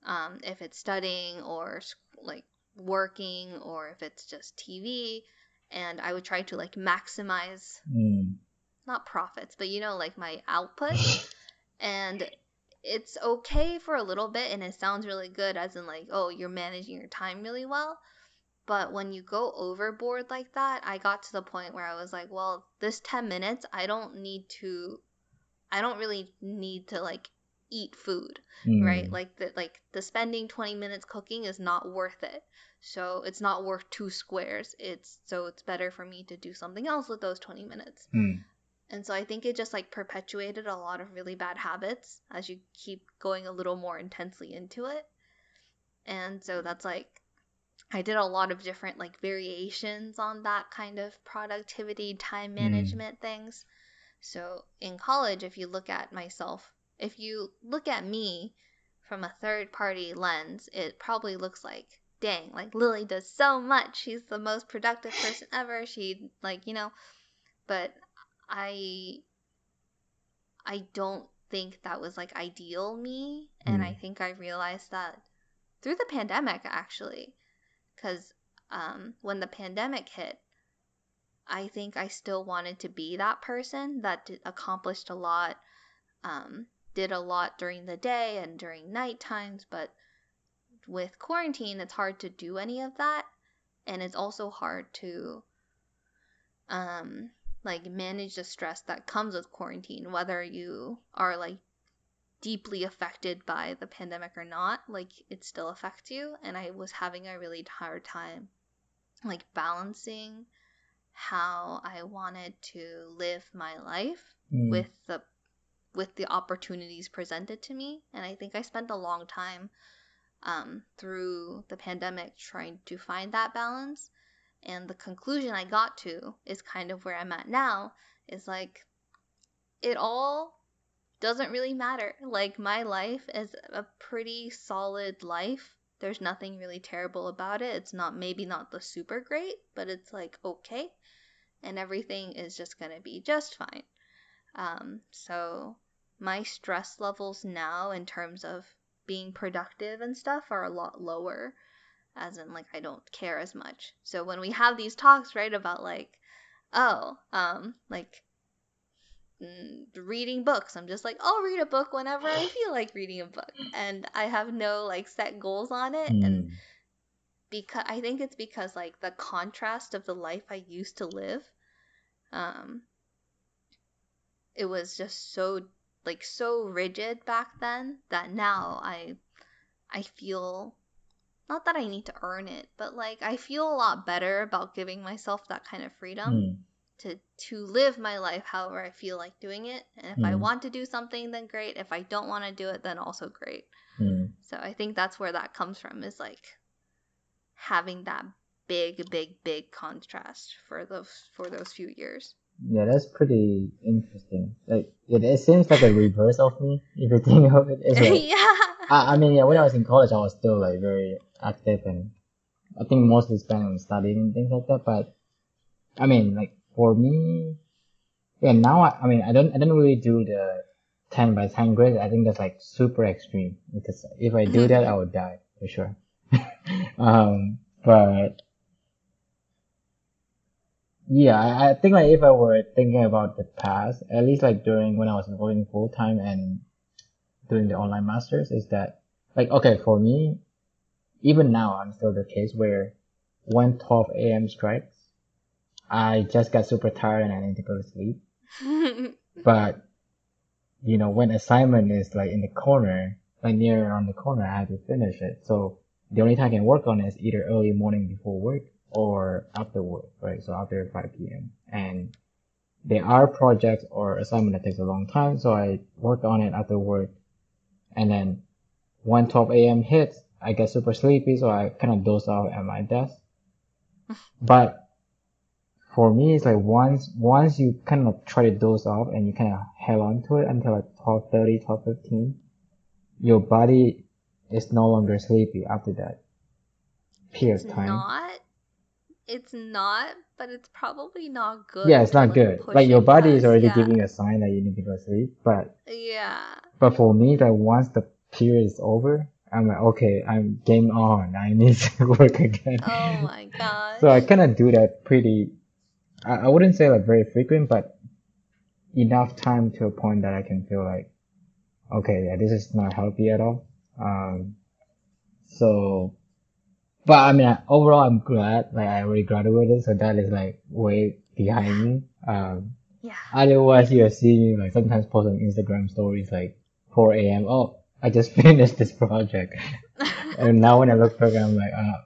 um 0.05 0.39
if 0.43 0.61
it's 0.61 0.77
studying 0.77 1.41
or 1.41 1.81
like 2.21 2.45
working 2.75 3.57
or 3.57 3.89
if 3.89 4.03
it's 4.03 4.25
just 4.25 4.57
TV 4.57 5.23
and 5.71 5.99
I 5.99 6.13
would 6.13 6.23
try 6.23 6.43
to 6.43 6.55
like 6.55 6.75
maximize 6.75 7.81
Mm. 7.93 8.35
not 8.85 9.05
profits, 9.05 9.55
but 9.57 9.67
you 9.69 9.81
know 9.81 9.97
like 9.97 10.17
my 10.17 10.41
output 10.47 10.95
and 11.79 12.29
it's 12.83 13.17
okay 13.21 13.79
for 13.79 13.95
a 13.95 14.03
little 14.03 14.29
bit 14.29 14.51
and 14.51 14.63
it 14.63 14.79
sounds 14.79 15.05
really 15.05 15.29
good 15.29 15.57
as 15.57 15.75
in 15.75 15.85
like 15.85 16.07
oh 16.11 16.29
you're 16.29 16.47
managing 16.49 16.95
your 16.97 17.07
time 17.07 17.41
really 17.41 17.65
well 17.65 17.99
but 18.67 18.93
when 18.93 19.11
you 19.11 19.23
go 19.23 19.51
overboard 19.55 20.29
like 20.29 20.53
that 20.53 20.81
i 20.85 20.97
got 20.99 21.23
to 21.23 21.31
the 21.31 21.41
point 21.41 21.73
where 21.73 21.85
i 21.85 21.95
was 21.95 22.13
like 22.13 22.29
well 22.29 22.63
this 22.79 22.99
10 22.99 23.27
minutes 23.27 23.65
i 23.73 23.87
don't 23.87 24.15
need 24.17 24.47
to 24.49 24.99
i 25.71 25.81
don't 25.81 25.97
really 25.97 26.31
need 26.41 26.87
to 26.87 27.01
like 27.01 27.29
eat 27.69 27.95
food 27.95 28.39
right 28.81 29.09
Mm. 29.09 29.11
like 29.11 29.35
the 29.37 29.51
like 29.55 29.81
the 29.91 30.01
spending 30.01 30.47
20 30.47 30.75
minutes 30.75 31.05
cooking 31.05 31.43
is 31.45 31.59
not 31.59 31.89
worth 31.91 32.23
it 32.23 32.43
so 32.79 33.23
it's 33.25 33.41
not 33.41 33.65
worth 33.65 33.89
two 33.89 34.09
squares 34.09 34.75
it's 34.79 35.19
so 35.25 35.47
it's 35.47 35.63
better 35.63 35.91
for 35.91 36.05
me 36.05 36.23
to 36.25 36.37
do 36.37 36.53
something 36.53 36.87
else 36.87 37.09
with 37.09 37.19
those 37.21 37.39
20 37.39 37.65
minutes 37.65 38.07
Mm. 38.13 38.43
and 38.89 39.05
so 39.05 39.13
I 39.13 39.25
think 39.25 39.45
it 39.45 39.57
just 39.57 39.73
like 39.73 39.91
perpetuated 39.91 40.65
a 40.65 40.75
lot 40.77 41.01
of 41.01 41.13
really 41.13 41.35
bad 41.35 41.57
habits 41.57 42.21
as 42.31 42.47
you 42.47 42.59
keep 42.73 43.01
going 43.19 43.47
a 43.47 43.51
little 43.51 43.75
more 43.75 43.97
intensely 43.97 44.53
into 44.53 44.85
it. 44.85 45.05
And 46.05 46.41
so 46.41 46.61
that's 46.61 46.85
like 46.85 47.21
I 47.91 48.01
did 48.01 48.15
a 48.17 48.25
lot 48.25 48.51
of 48.51 48.63
different 48.63 48.97
like 48.97 49.19
variations 49.21 50.19
on 50.19 50.43
that 50.43 50.69
kind 50.71 50.99
of 50.99 51.23
productivity, 51.23 52.15
time 52.15 52.51
Mm. 52.51 52.55
management 52.55 53.21
things. 53.21 53.65
So 54.19 54.65
in 54.81 54.97
college, 54.97 55.43
if 55.43 55.57
you 55.57 55.67
look 55.67 55.89
at 55.89 56.11
myself, 56.11 56.73
if 56.99 57.19
you 57.19 57.53
look 57.63 57.87
at 57.87 58.03
me 58.05 58.55
from 59.01 59.23
a 59.23 59.35
third 59.39 59.71
party 59.71 60.13
lens, 60.13 60.67
it 60.73 60.99
probably 60.99 61.37
looks 61.37 61.63
like, 61.63 62.01
dang, 62.19 62.51
like 62.51 62.75
Lily 62.75 63.05
does 63.05 63.29
so 63.31 63.61
much. 63.61 63.97
She's 63.97 64.23
the 64.25 64.39
most 64.39 64.67
productive 64.67 65.11
person 65.21 65.47
ever. 65.53 65.85
She 65.85 66.29
like, 66.41 66.67
you 66.67 66.73
know, 66.73 66.91
but 67.67 67.93
I 68.49 69.19
I 70.65 70.79
don't 70.93 71.27
think 71.49 71.81
that 71.83 72.01
was 72.01 72.17
like 72.17 72.35
ideal 72.35 72.95
me 72.97 73.49
and 73.65 73.81
I 73.81 73.93
Mm. 73.93 73.99
think 74.01 74.21
I 74.21 74.31
realized 74.31 74.91
that 74.91 75.21
through 75.81 75.95
the 75.95 76.05
pandemic 76.09 76.61
actually 76.65 77.33
cuz 77.97 78.33
um 78.69 79.15
when 79.21 79.39
the 79.39 79.47
pandemic 79.47 80.09
hit 80.09 80.39
I 81.47 81.67
think 81.69 81.95
I 81.95 82.09
still 82.09 82.43
wanted 82.43 82.79
to 82.79 82.89
be 82.89 83.17
that 83.17 83.41
person 83.41 84.01
that 84.01 84.29
accomplished 84.45 85.09
a 85.09 85.15
lot 85.15 85.57
um 86.23 86.67
did 86.93 87.11
a 87.11 87.19
lot 87.19 87.57
during 87.57 87.85
the 87.85 87.97
day 87.97 88.37
and 88.37 88.59
during 88.59 88.91
night 88.91 89.19
times 89.19 89.65
but 89.69 89.93
with 90.87 91.19
quarantine 91.19 91.79
it's 91.79 91.93
hard 91.93 92.19
to 92.19 92.29
do 92.29 92.57
any 92.57 92.81
of 92.81 92.97
that 92.97 93.25
and 93.85 94.01
it's 94.01 94.15
also 94.15 94.49
hard 94.49 94.93
to 94.93 95.43
um 96.69 97.31
like 97.67 97.85
manage 97.85 98.35
the 98.35 98.43
stress 98.43 98.81
that 98.83 99.05
comes 99.05 99.35
with 99.35 99.51
quarantine, 99.51 100.11
whether 100.11 100.41
you 100.41 100.97
are 101.13 101.35
like 101.35 101.57
deeply 102.41 102.83
affected 102.83 103.45
by 103.45 103.75
the 103.79 103.87
pandemic 103.87 104.37
or 104.37 104.45
not, 104.45 104.81
like 104.87 105.11
it 105.29 105.43
still 105.43 105.69
affects 105.69 106.11
you. 106.11 106.35
And 106.43 106.57
I 106.57 106.71
was 106.71 106.91
having 106.91 107.27
a 107.27 107.39
really 107.39 107.65
hard 107.69 108.05
time 108.05 108.49
like 109.23 109.45
balancing 109.53 110.45
how 111.13 111.81
I 111.83 112.03
wanted 112.03 112.61
to 112.73 113.07
live 113.17 113.49
my 113.53 113.77
life 113.79 114.35
Mm. 114.53 114.69
with 114.71 115.05
the 115.07 115.21
with 115.93 116.15
the 116.15 116.31
opportunities 116.31 117.09
presented 117.09 117.61
to 117.63 117.73
me. 117.73 118.03
And 118.13 118.23
I 118.23 118.35
think 118.35 118.55
I 118.55 118.61
spent 118.61 118.91
a 118.91 118.95
long 118.95 119.25
time 119.27 119.69
um, 120.43 120.83
through 120.97 121.65
the 121.67 121.75
pandemic 121.75 122.37
trying 122.37 122.79
to 122.85 122.97
find 122.97 123.31
that 123.33 123.53
balance. 123.53 124.11
And 124.63 124.87
the 124.87 124.93
conclusion 124.93 125.53
I 125.53 125.65
got 125.65 125.97
to 125.99 126.35
is 126.45 126.61
kind 126.61 126.91
of 126.91 127.03
where 127.03 127.17
I'm 127.17 127.31
at 127.31 127.49
now 127.49 127.93
is 128.27 128.47
like 128.47 128.85
it 129.81 129.97
all 129.97 130.56
doesn't 131.19 131.51
really 131.51 131.73
matter. 131.73 132.15
Like 132.21 132.59
my 132.59 132.83
life 132.83 133.23
is 133.33 133.55
a 133.71 133.85
pretty 133.99 134.49
solid 134.49 135.23
life. 135.23 135.73
There's 135.99 136.21
nothing 136.21 136.57
really 136.57 136.79
terrible 136.79 137.27
about 137.27 137.61
it. 137.61 137.75
It's 137.75 137.93
not 137.93 138.15
maybe 138.15 138.45
not 138.45 138.71
the 138.71 138.81
super 138.81 139.19
great, 139.19 139.55
but 139.75 139.87
it's 139.87 140.13
like 140.13 140.37
okay. 140.45 140.89
And 141.63 141.79
everything 141.79 142.33
is 142.33 142.55
just 142.55 142.77
going 142.77 142.91
to 142.91 143.01
be 143.01 143.21
just 143.21 143.55
fine. 143.55 143.83
Um, 144.55 145.01
so 145.11 145.77
my 146.19 146.43
stress 146.43 146.99
levels 146.99 147.43
now 147.43 147.91
in 147.91 148.05
terms 148.05 148.43
of 148.43 148.65
being 149.05 149.31
productive 149.31 150.01
and 150.01 150.15
stuff 150.15 150.45
are 150.51 150.63
a 150.63 150.69
lot 150.69 151.01
lower 151.01 151.53
as 152.15 152.37
in 152.37 152.53
like 152.53 152.65
I 152.73 152.79
don't 152.79 153.11
care 153.11 153.39
as 153.39 153.53
much. 153.55 153.93
So 154.03 154.23
when 154.23 154.39
we 154.39 154.51
have 154.51 154.77
these 154.77 154.95
talks 154.95 155.35
right 155.35 155.53
about 155.53 155.83
like 155.83 156.17
oh, 156.73 157.17
um 157.31 157.75
like 157.89 158.23
reading 159.95 160.43
books, 160.43 160.75
I'm 160.75 160.87
just 160.87 161.05
like 161.05 161.17
I'll 161.21 161.41
read 161.41 161.59
a 161.59 161.65
book 161.65 161.93
whenever 161.93 162.27
I 162.27 162.47
feel 162.47 162.71
like 162.71 162.93
reading 162.95 163.21
a 163.21 163.25
book 163.25 163.51
and 163.73 164.07
I 164.13 164.25
have 164.25 164.53
no 164.53 164.85
like 164.85 165.07
set 165.07 165.39
goals 165.39 165.71
on 165.71 165.95
it 165.95 166.13
and 166.21 166.43
Mm. 166.43 166.51
because 167.49 167.83
I 167.87 168.01
think 168.01 168.21
it's 168.21 168.35
because 168.35 168.75
like 168.75 168.99
the 168.99 169.11
contrast 169.11 169.93
of 169.93 170.05
the 170.05 170.15
life 170.15 170.43
I 170.49 170.63
used 170.67 170.97
to 170.97 171.05
live 171.05 171.43
um 172.31 172.81
it 174.55 174.65
was 174.65 174.97
just 174.97 175.33
so 175.33 175.61
like 176.05 176.23
so 176.23 176.63
rigid 176.65 177.23
back 177.25 177.59
then 177.59 177.99
that 178.09 178.31
now 178.31 178.79
I 178.83 179.15
I 179.91 180.01
feel 180.01 180.75
not 181.49 181.65
that 181.65 181.75
I 181.77 181.87
need 181.87 182.05
to 182.07 182.13
earn 182.21 182.47
it, 182.47 182.67
but 182.77 182.95
like 182.95 183.21
I 183.21 183.37
feel 183.37 183.67
a 183.71 183.75
lot 183.75 184.05
better 184.05 184.41
about 184.41 184.75
giving 184.75 185.01
myself 185.01 185.47
that 185.47 185.65
kind 185.65 185.83
of 185.83 185.93
freedom 185.93 186.33
Mm. 186.33 186.57
To 186.99 187.19
to 187.37 187.65
live 187.65 187.97
my 187.97 188.17
life 188.17 188.43
however 188.45 188.83
I 188.83 188.91
feel 188.91 189.17
like 189.17 189.39
doing 189.39 189.65
it. 189.67 189.83
And 189.97 190.17
if 190.17 190.23
I 190.23 190.33
Mm. 190.33 190.39
want 190.39 190.61
to 190.63 190.69
do 190.69 190.85
something 190.85 191.31
then 191.31 191.47
great. 191.47 191.77
If 191.77 191.91
I 191.91 192.01
don't 192.01 192.27
want 192.27 192.45
to 192.45 192.51
do 192.51 192.69
it 192.69 192.83
then 192.83 192.97
also 192.97 193.29
great. 193.29 193.65
Mm. 193.99 194.31
So 194.41 194.57
I 194.57 194.73
think 194.73 194.95
that's 194.95 195.19
where 195.19 195.31
that 195.31 195.53
comes 195.53 195.79
from 195.79 196.03
is 196.03 196.19
like 196.19 196.57
having 197.55 198.03
that 198.05 198.25
big 198.67 199.09
big 199.09 199.43
big 199.43 199.71
contrast 199.71 200.55
for 200.67 200.85
those 200.85 201.29
for 201.33 201.49
those 201.49 201.73
few 201.73 201.93
years. 201.95 202.35
Yeah, 202.69 202.85
that's 202.85 203.05
pretty 203.05 203.71
interesting. 203.85 204.55
Like 204.67 204.91
it, 205.07 205.23
it 205.23 205.39
seems 205.39 205.69
like 205.69 205.81
a 205.83 205.93
reverse 205.93 206.39
of 206.39 206.59
me 206.59 206.81
if 206.95 207.11
you 207.11 207.19
think 207.19 207.53
of 207.53 207.69
it. 207.69 207.79
It's 207.83 207.99
like 207.99 208.23
yeah. 208.29 208.55
I, 208.89 209.13
I 209.13 209.17
mean, 209.17 209.33
yeah, 209.33 209.43
when 209.43 209.57
I 209.57 209.63
was 209.63 209.73
in 209.73 209.83
college, 209.83 210.11
I 210.11 210.17
was 210.17 210.33
still 210.33 210.59
like 210.59 210.79
very 210.79 211.17
active 211.41 211.81
and 211.85 212.11
I 212.79 212.83
think 212.85 213.05
mostly 213.05 213.37
spent 213.37 213.63
on 213.63 213.77
studying 213.79 214.17
and 214.17 214.33
things 214.33 214.51
like 214.51 214.67
that. 214.67 214.85
But 214.85 215.15
I 215.97 216.05
mean, 216.05 216.35
like 216.35 216.55
for 216.77 216.93
me, 216.93 217.57
yeah, 218.39 218.53
now 218.53 218.81
I, 218.81 218.95
I 219.01 219.07
mean, 219.07 219.23
I 219.23 219.33
don't, 219.33 219.53
I 219.53 219.57
don't 219.57 219.75
really 219.75 219.95
do 219.95 220.23
the 220.23 220.63
10 221.09 221.33
by 221.33 221.47
10 221.47 221.73
grid. 221.73 221.97
I 221.97 222.07
think 222.07 222.25
that's 222.25 222.39
like 222.39 222.57
super 222.59 223.03
extreme 223.03 223.57
because 223.73 224.05
if 224.19 224.35
I 224.35 224.45
do 224.45 224.67
that, 224.67 224.85
I 224.85 224.93
would 224.93 225.11
die 225.11 225.39
for 225.59 225.67
sure. 225.67 225.95
um, 226.99 227.57
but 227.83 228.41
yeah, 231.09 231.39
I, 231.39 231.71
I 231.71 231.73
think 231.73 231.93
like 231.93 232.11
if 232.11 232.21
I 232.21 232.31
were 232.31 232.61
thinking 232.75 233.03
about 233.03 233.37
the 233.37 233.45
past, 233.45 234.03
at 234.11 234.23
least 234.23 234.43
like 234.43 234.63
during 234.63 234.97
when 234.97 235.09
I 235.09 235.15
was 235.15 235.27
working 235.27 235.65
full 235.71 235.89
time 235.89 236.19
and 236.19 236.59
doing 237.49 237.67
the 237.67 237.75
online 237.75 238.05
masters, 238.05 238.51
is 238.51 238.67
that 238.67 238.99
like 239.35 239.49
okay 239.49 239.79
for 239.83 239.97
me, 239.99 240.37
even 241.21 241.51
now 241.51 241.79
I'm 241.81 241.93
still 241.93 242.13
the 242.13 242.23
case 242.25 242.53
where 242.53 242.93
when 243.45 243.79
12 243.79 244.11
a.m. 244.15 244.47
strikes, 244.47 244.96
I 245.89 246.23
just 246.23 246.51
got 246.51 246.65
super 246.65 246.89
tired 246.89 247.23
and 247.23 247.33
I 247.33 247.39
need 247.39 247.55
to 247.57 247.61
go 247.61 247.77
to 247.77 247.83
sleep. 247.83 248.21
But 249.43 249.85
you 250.81 250.97
know 250.97 251.09
when 251.09 251.31
assignment 251.31 251.91
is 251.91 252.15
like 252.15 252.31
in 252.31 252.41
the 252.41 252.47
corner, 252.47 253.17
like 253.43 253.55
near 253.55 253.87
around 253.87 254.07
the 254.07 254.13
corner, 254.13 254.45
I 254.45 254.59
have 254.59 254.69
to 254.69 254.77
finish 254.87 255.21
it. 255.21 255.41
So 255.45 255.79
the 256.11 256.21
only 256.21 256.35
time 256.35 256.47
I 256.47 256.49
can 256.49 256.65
work 256.65 256.87
on 256.87 257.01
it 257.01 257.07
is 257.07 257.17
either 257.19 257.43
early 257.43 257.71
morning 257.71 258.07
before 258.07 258.39
work 258.39 258.63
or 258.91 259.47
after 259.57 259.83
work, 259.83 260.09
right? 260.21 260.41
So 260.43 260.53
after 260.53 260.89
5 260.91 261.17
p.m. 261.17 261.51
And 261.71 262.15
there 262.85 263.05
are 263.05 263.27
projects 263.27 263.85
or 263.91 264.17
assignment 264.17 264.53
that 264.53 264.63
takes 264.63 264.79
a 264.79 264.83
long 264.83 265.07
time, 265.07 265.37
so 265.37 265.53
I 265.53 265.79
work 265.97 266.23
on 266.23 266.41
it 266.41 266.53
after 266.53 266.79
work. 266.79 267.09
And 267.95 268.09
then 268.09 268.43
when 269.03 269.27
12 269.27 269.51
a.m. 269.51 269.81
hits, 269.81 270.19
I 270.41 270.53
get 270.53 270.69
super 270.69 270.93
sleepy, 270.93 271.37
so 271.37 271.49
I 271.49 271.69
kind 271.69 271.93
of 271.93 272.03
doze 272.03 272.27
off 272.27 272.51
at 272.51 272.63
my 272.63 272.81
desk. 272.81 273.13
But 274.41 274.86
for 275.97 276.13
me, 276.13 276.35
it's 276.35 276.45
like 276.45 276.57
once 276.57 277.09
once 277.17 277.57
you 277.57 277.81
kind 277.83 278.07
of 278.07 278.23
try 278.23 278.43
to 278.43 278.51
doze 278.51 278.85
off 278.85 279.07
and 279.07 279.25
you 279.25 279.33
kind 279.33 279.51
of 279.51 279.61
held 279.79 280.01
on 280.01 280.21
to 280.27 280.35
it 280.37 280.47
until 280.47 280.73
like 280.73 280.85
12:30, 281.03 281.65
12:15, 281.65 282.35
your 283.19 283.39
body 283.39 284.05
is 284.51 284.71
no 284.71 284.87
longer 284.89 285.17
sleepy 285.17 285.65
after 285.67 285.93
that 285.93 286.21
period 287.33 287.65
of 287.65 287.71
time. 287.73 287.87
not 287.87 288.31
it's 289.27 289.55
not, 289.55 290.09
but 290.37 290.51
it's 290.51 290.69
probably 290.71 291.29
not 291.29 291.67
good. 291.67 291.89
Yeah, 291.89 292.03
it's 292.03 292.13
not 292.13 292.31
good. 292.31 292.59
Like 292.67 292.87
your 292.87 293.01
body 293.01 293.31
is 293.31 293.43
already 293.43 293.65
yeah. 293.65 293.73
giving 293.73 293.99
a 293.99 294.07
sign 294.07 294.41
that 294.41 294.51
you 294.51 294.61
need 294.61 294.75
to 294.75 294.83
go 294.83 294.97
sleep. 294.97 295.35
But 295.43 295.79
Yeah. 295.87 296.43
but 296.77 296.95
for 296.95 297.11
me, 297.11 297.37
like 297.37 297.53
once 297.53 297.89
the 297.89 298.03
period 298.31 298.67
is 298.67 298.79
over, 298.79 299.27
I'm 299.51 299.67
like, 299.67 299.79
okay, 299.79 300.23
I'm 300.29 300.61
game 300.63 300.91
on. 300.91 301.35
I 301.35 301.53
need 301.53 301.75
to 301.75 302.05
work 302.19 302.39
again. 302.39 302.81
Oh 302.83 303.13
my 303.23 303.49
god. 303.57 303.99
So 303.99 304.09
I 304.09 304.21
kind 304.21 304.41
of 304.41 304.55
do 304.55 304.71
that 304.73 305.03
pretty. 305.03 305.56
I, 306.25 306.35
I 306.35 306.47
wouldn't 306.47 306.75
say 306.75 306.89
like 306.89 307.05
very 307.05 307.23
frequent, 307.23 307.69
but 307.69 307.99
enough 308.95 309.35
time 309.35 309.71
to 309.71 309.85
a 309.85 309.91
point 309.91 310.23
that 310.23 310.33
I 310.33 310.41
can 310.41 310.65
feel 310.65 310.83
like, 310.83 311.11
okay, 311.91 312.25
yeah, 312.27 312.35
this 312.37 312.51
is 312.51 312.73
not 312.73 312.93
healthy 312.93 313.29
at 313.29 313.41
all. 313.41 313.67
Um, 313.99 314.55
so, 315.45 316.15
but 317.05 317.19
I 317.19 317.31
mean, 317.31 317.47
I, 317.47 317.59
overall, 317.67 318.03
I'm 318.03 318.19
glad 318.19 318.69
like 318.73 318.87
I 318.87 319.03
already 319.03 319.23
graduated, 319.23 319.83
so 319.83 319.93
that 319.93 320.17
is 320.17 320.31
like 320.31 320.61
way 320.69 321.19
behind 321.35 321.83
me. 321.83 322.03
Um, 322.27 322.73
yeah. 323.01 323.13
otherwise 323.33 323.91
you'll 323.91 324.09
see 324.09 324.37
me 324.37 324.57
like 324.57 324.73
sometimes 324.73 325.05
post 325.05 325.27
on 325.27 325.37
Instagram 325.39 325.89
stories 325.89 326.29
like 326.31 326.59
4 326.93 327.13
a.m. 327.13 327.45
Oh, 327.47 327.79
I 328.01 328.09
just 328.09 328.31
finished 328.41 328.77
this 328.77 328.91
project. 328.91 329.55
and 330.37 330.59
now 330.59 330.79
when 330.79 330.91
I 330.91 330.95
look 330.95 331.17
back, 331.19 331.33
I'm 331.35 331.55
like, 331.55 331.73
uh, 331.77 332.01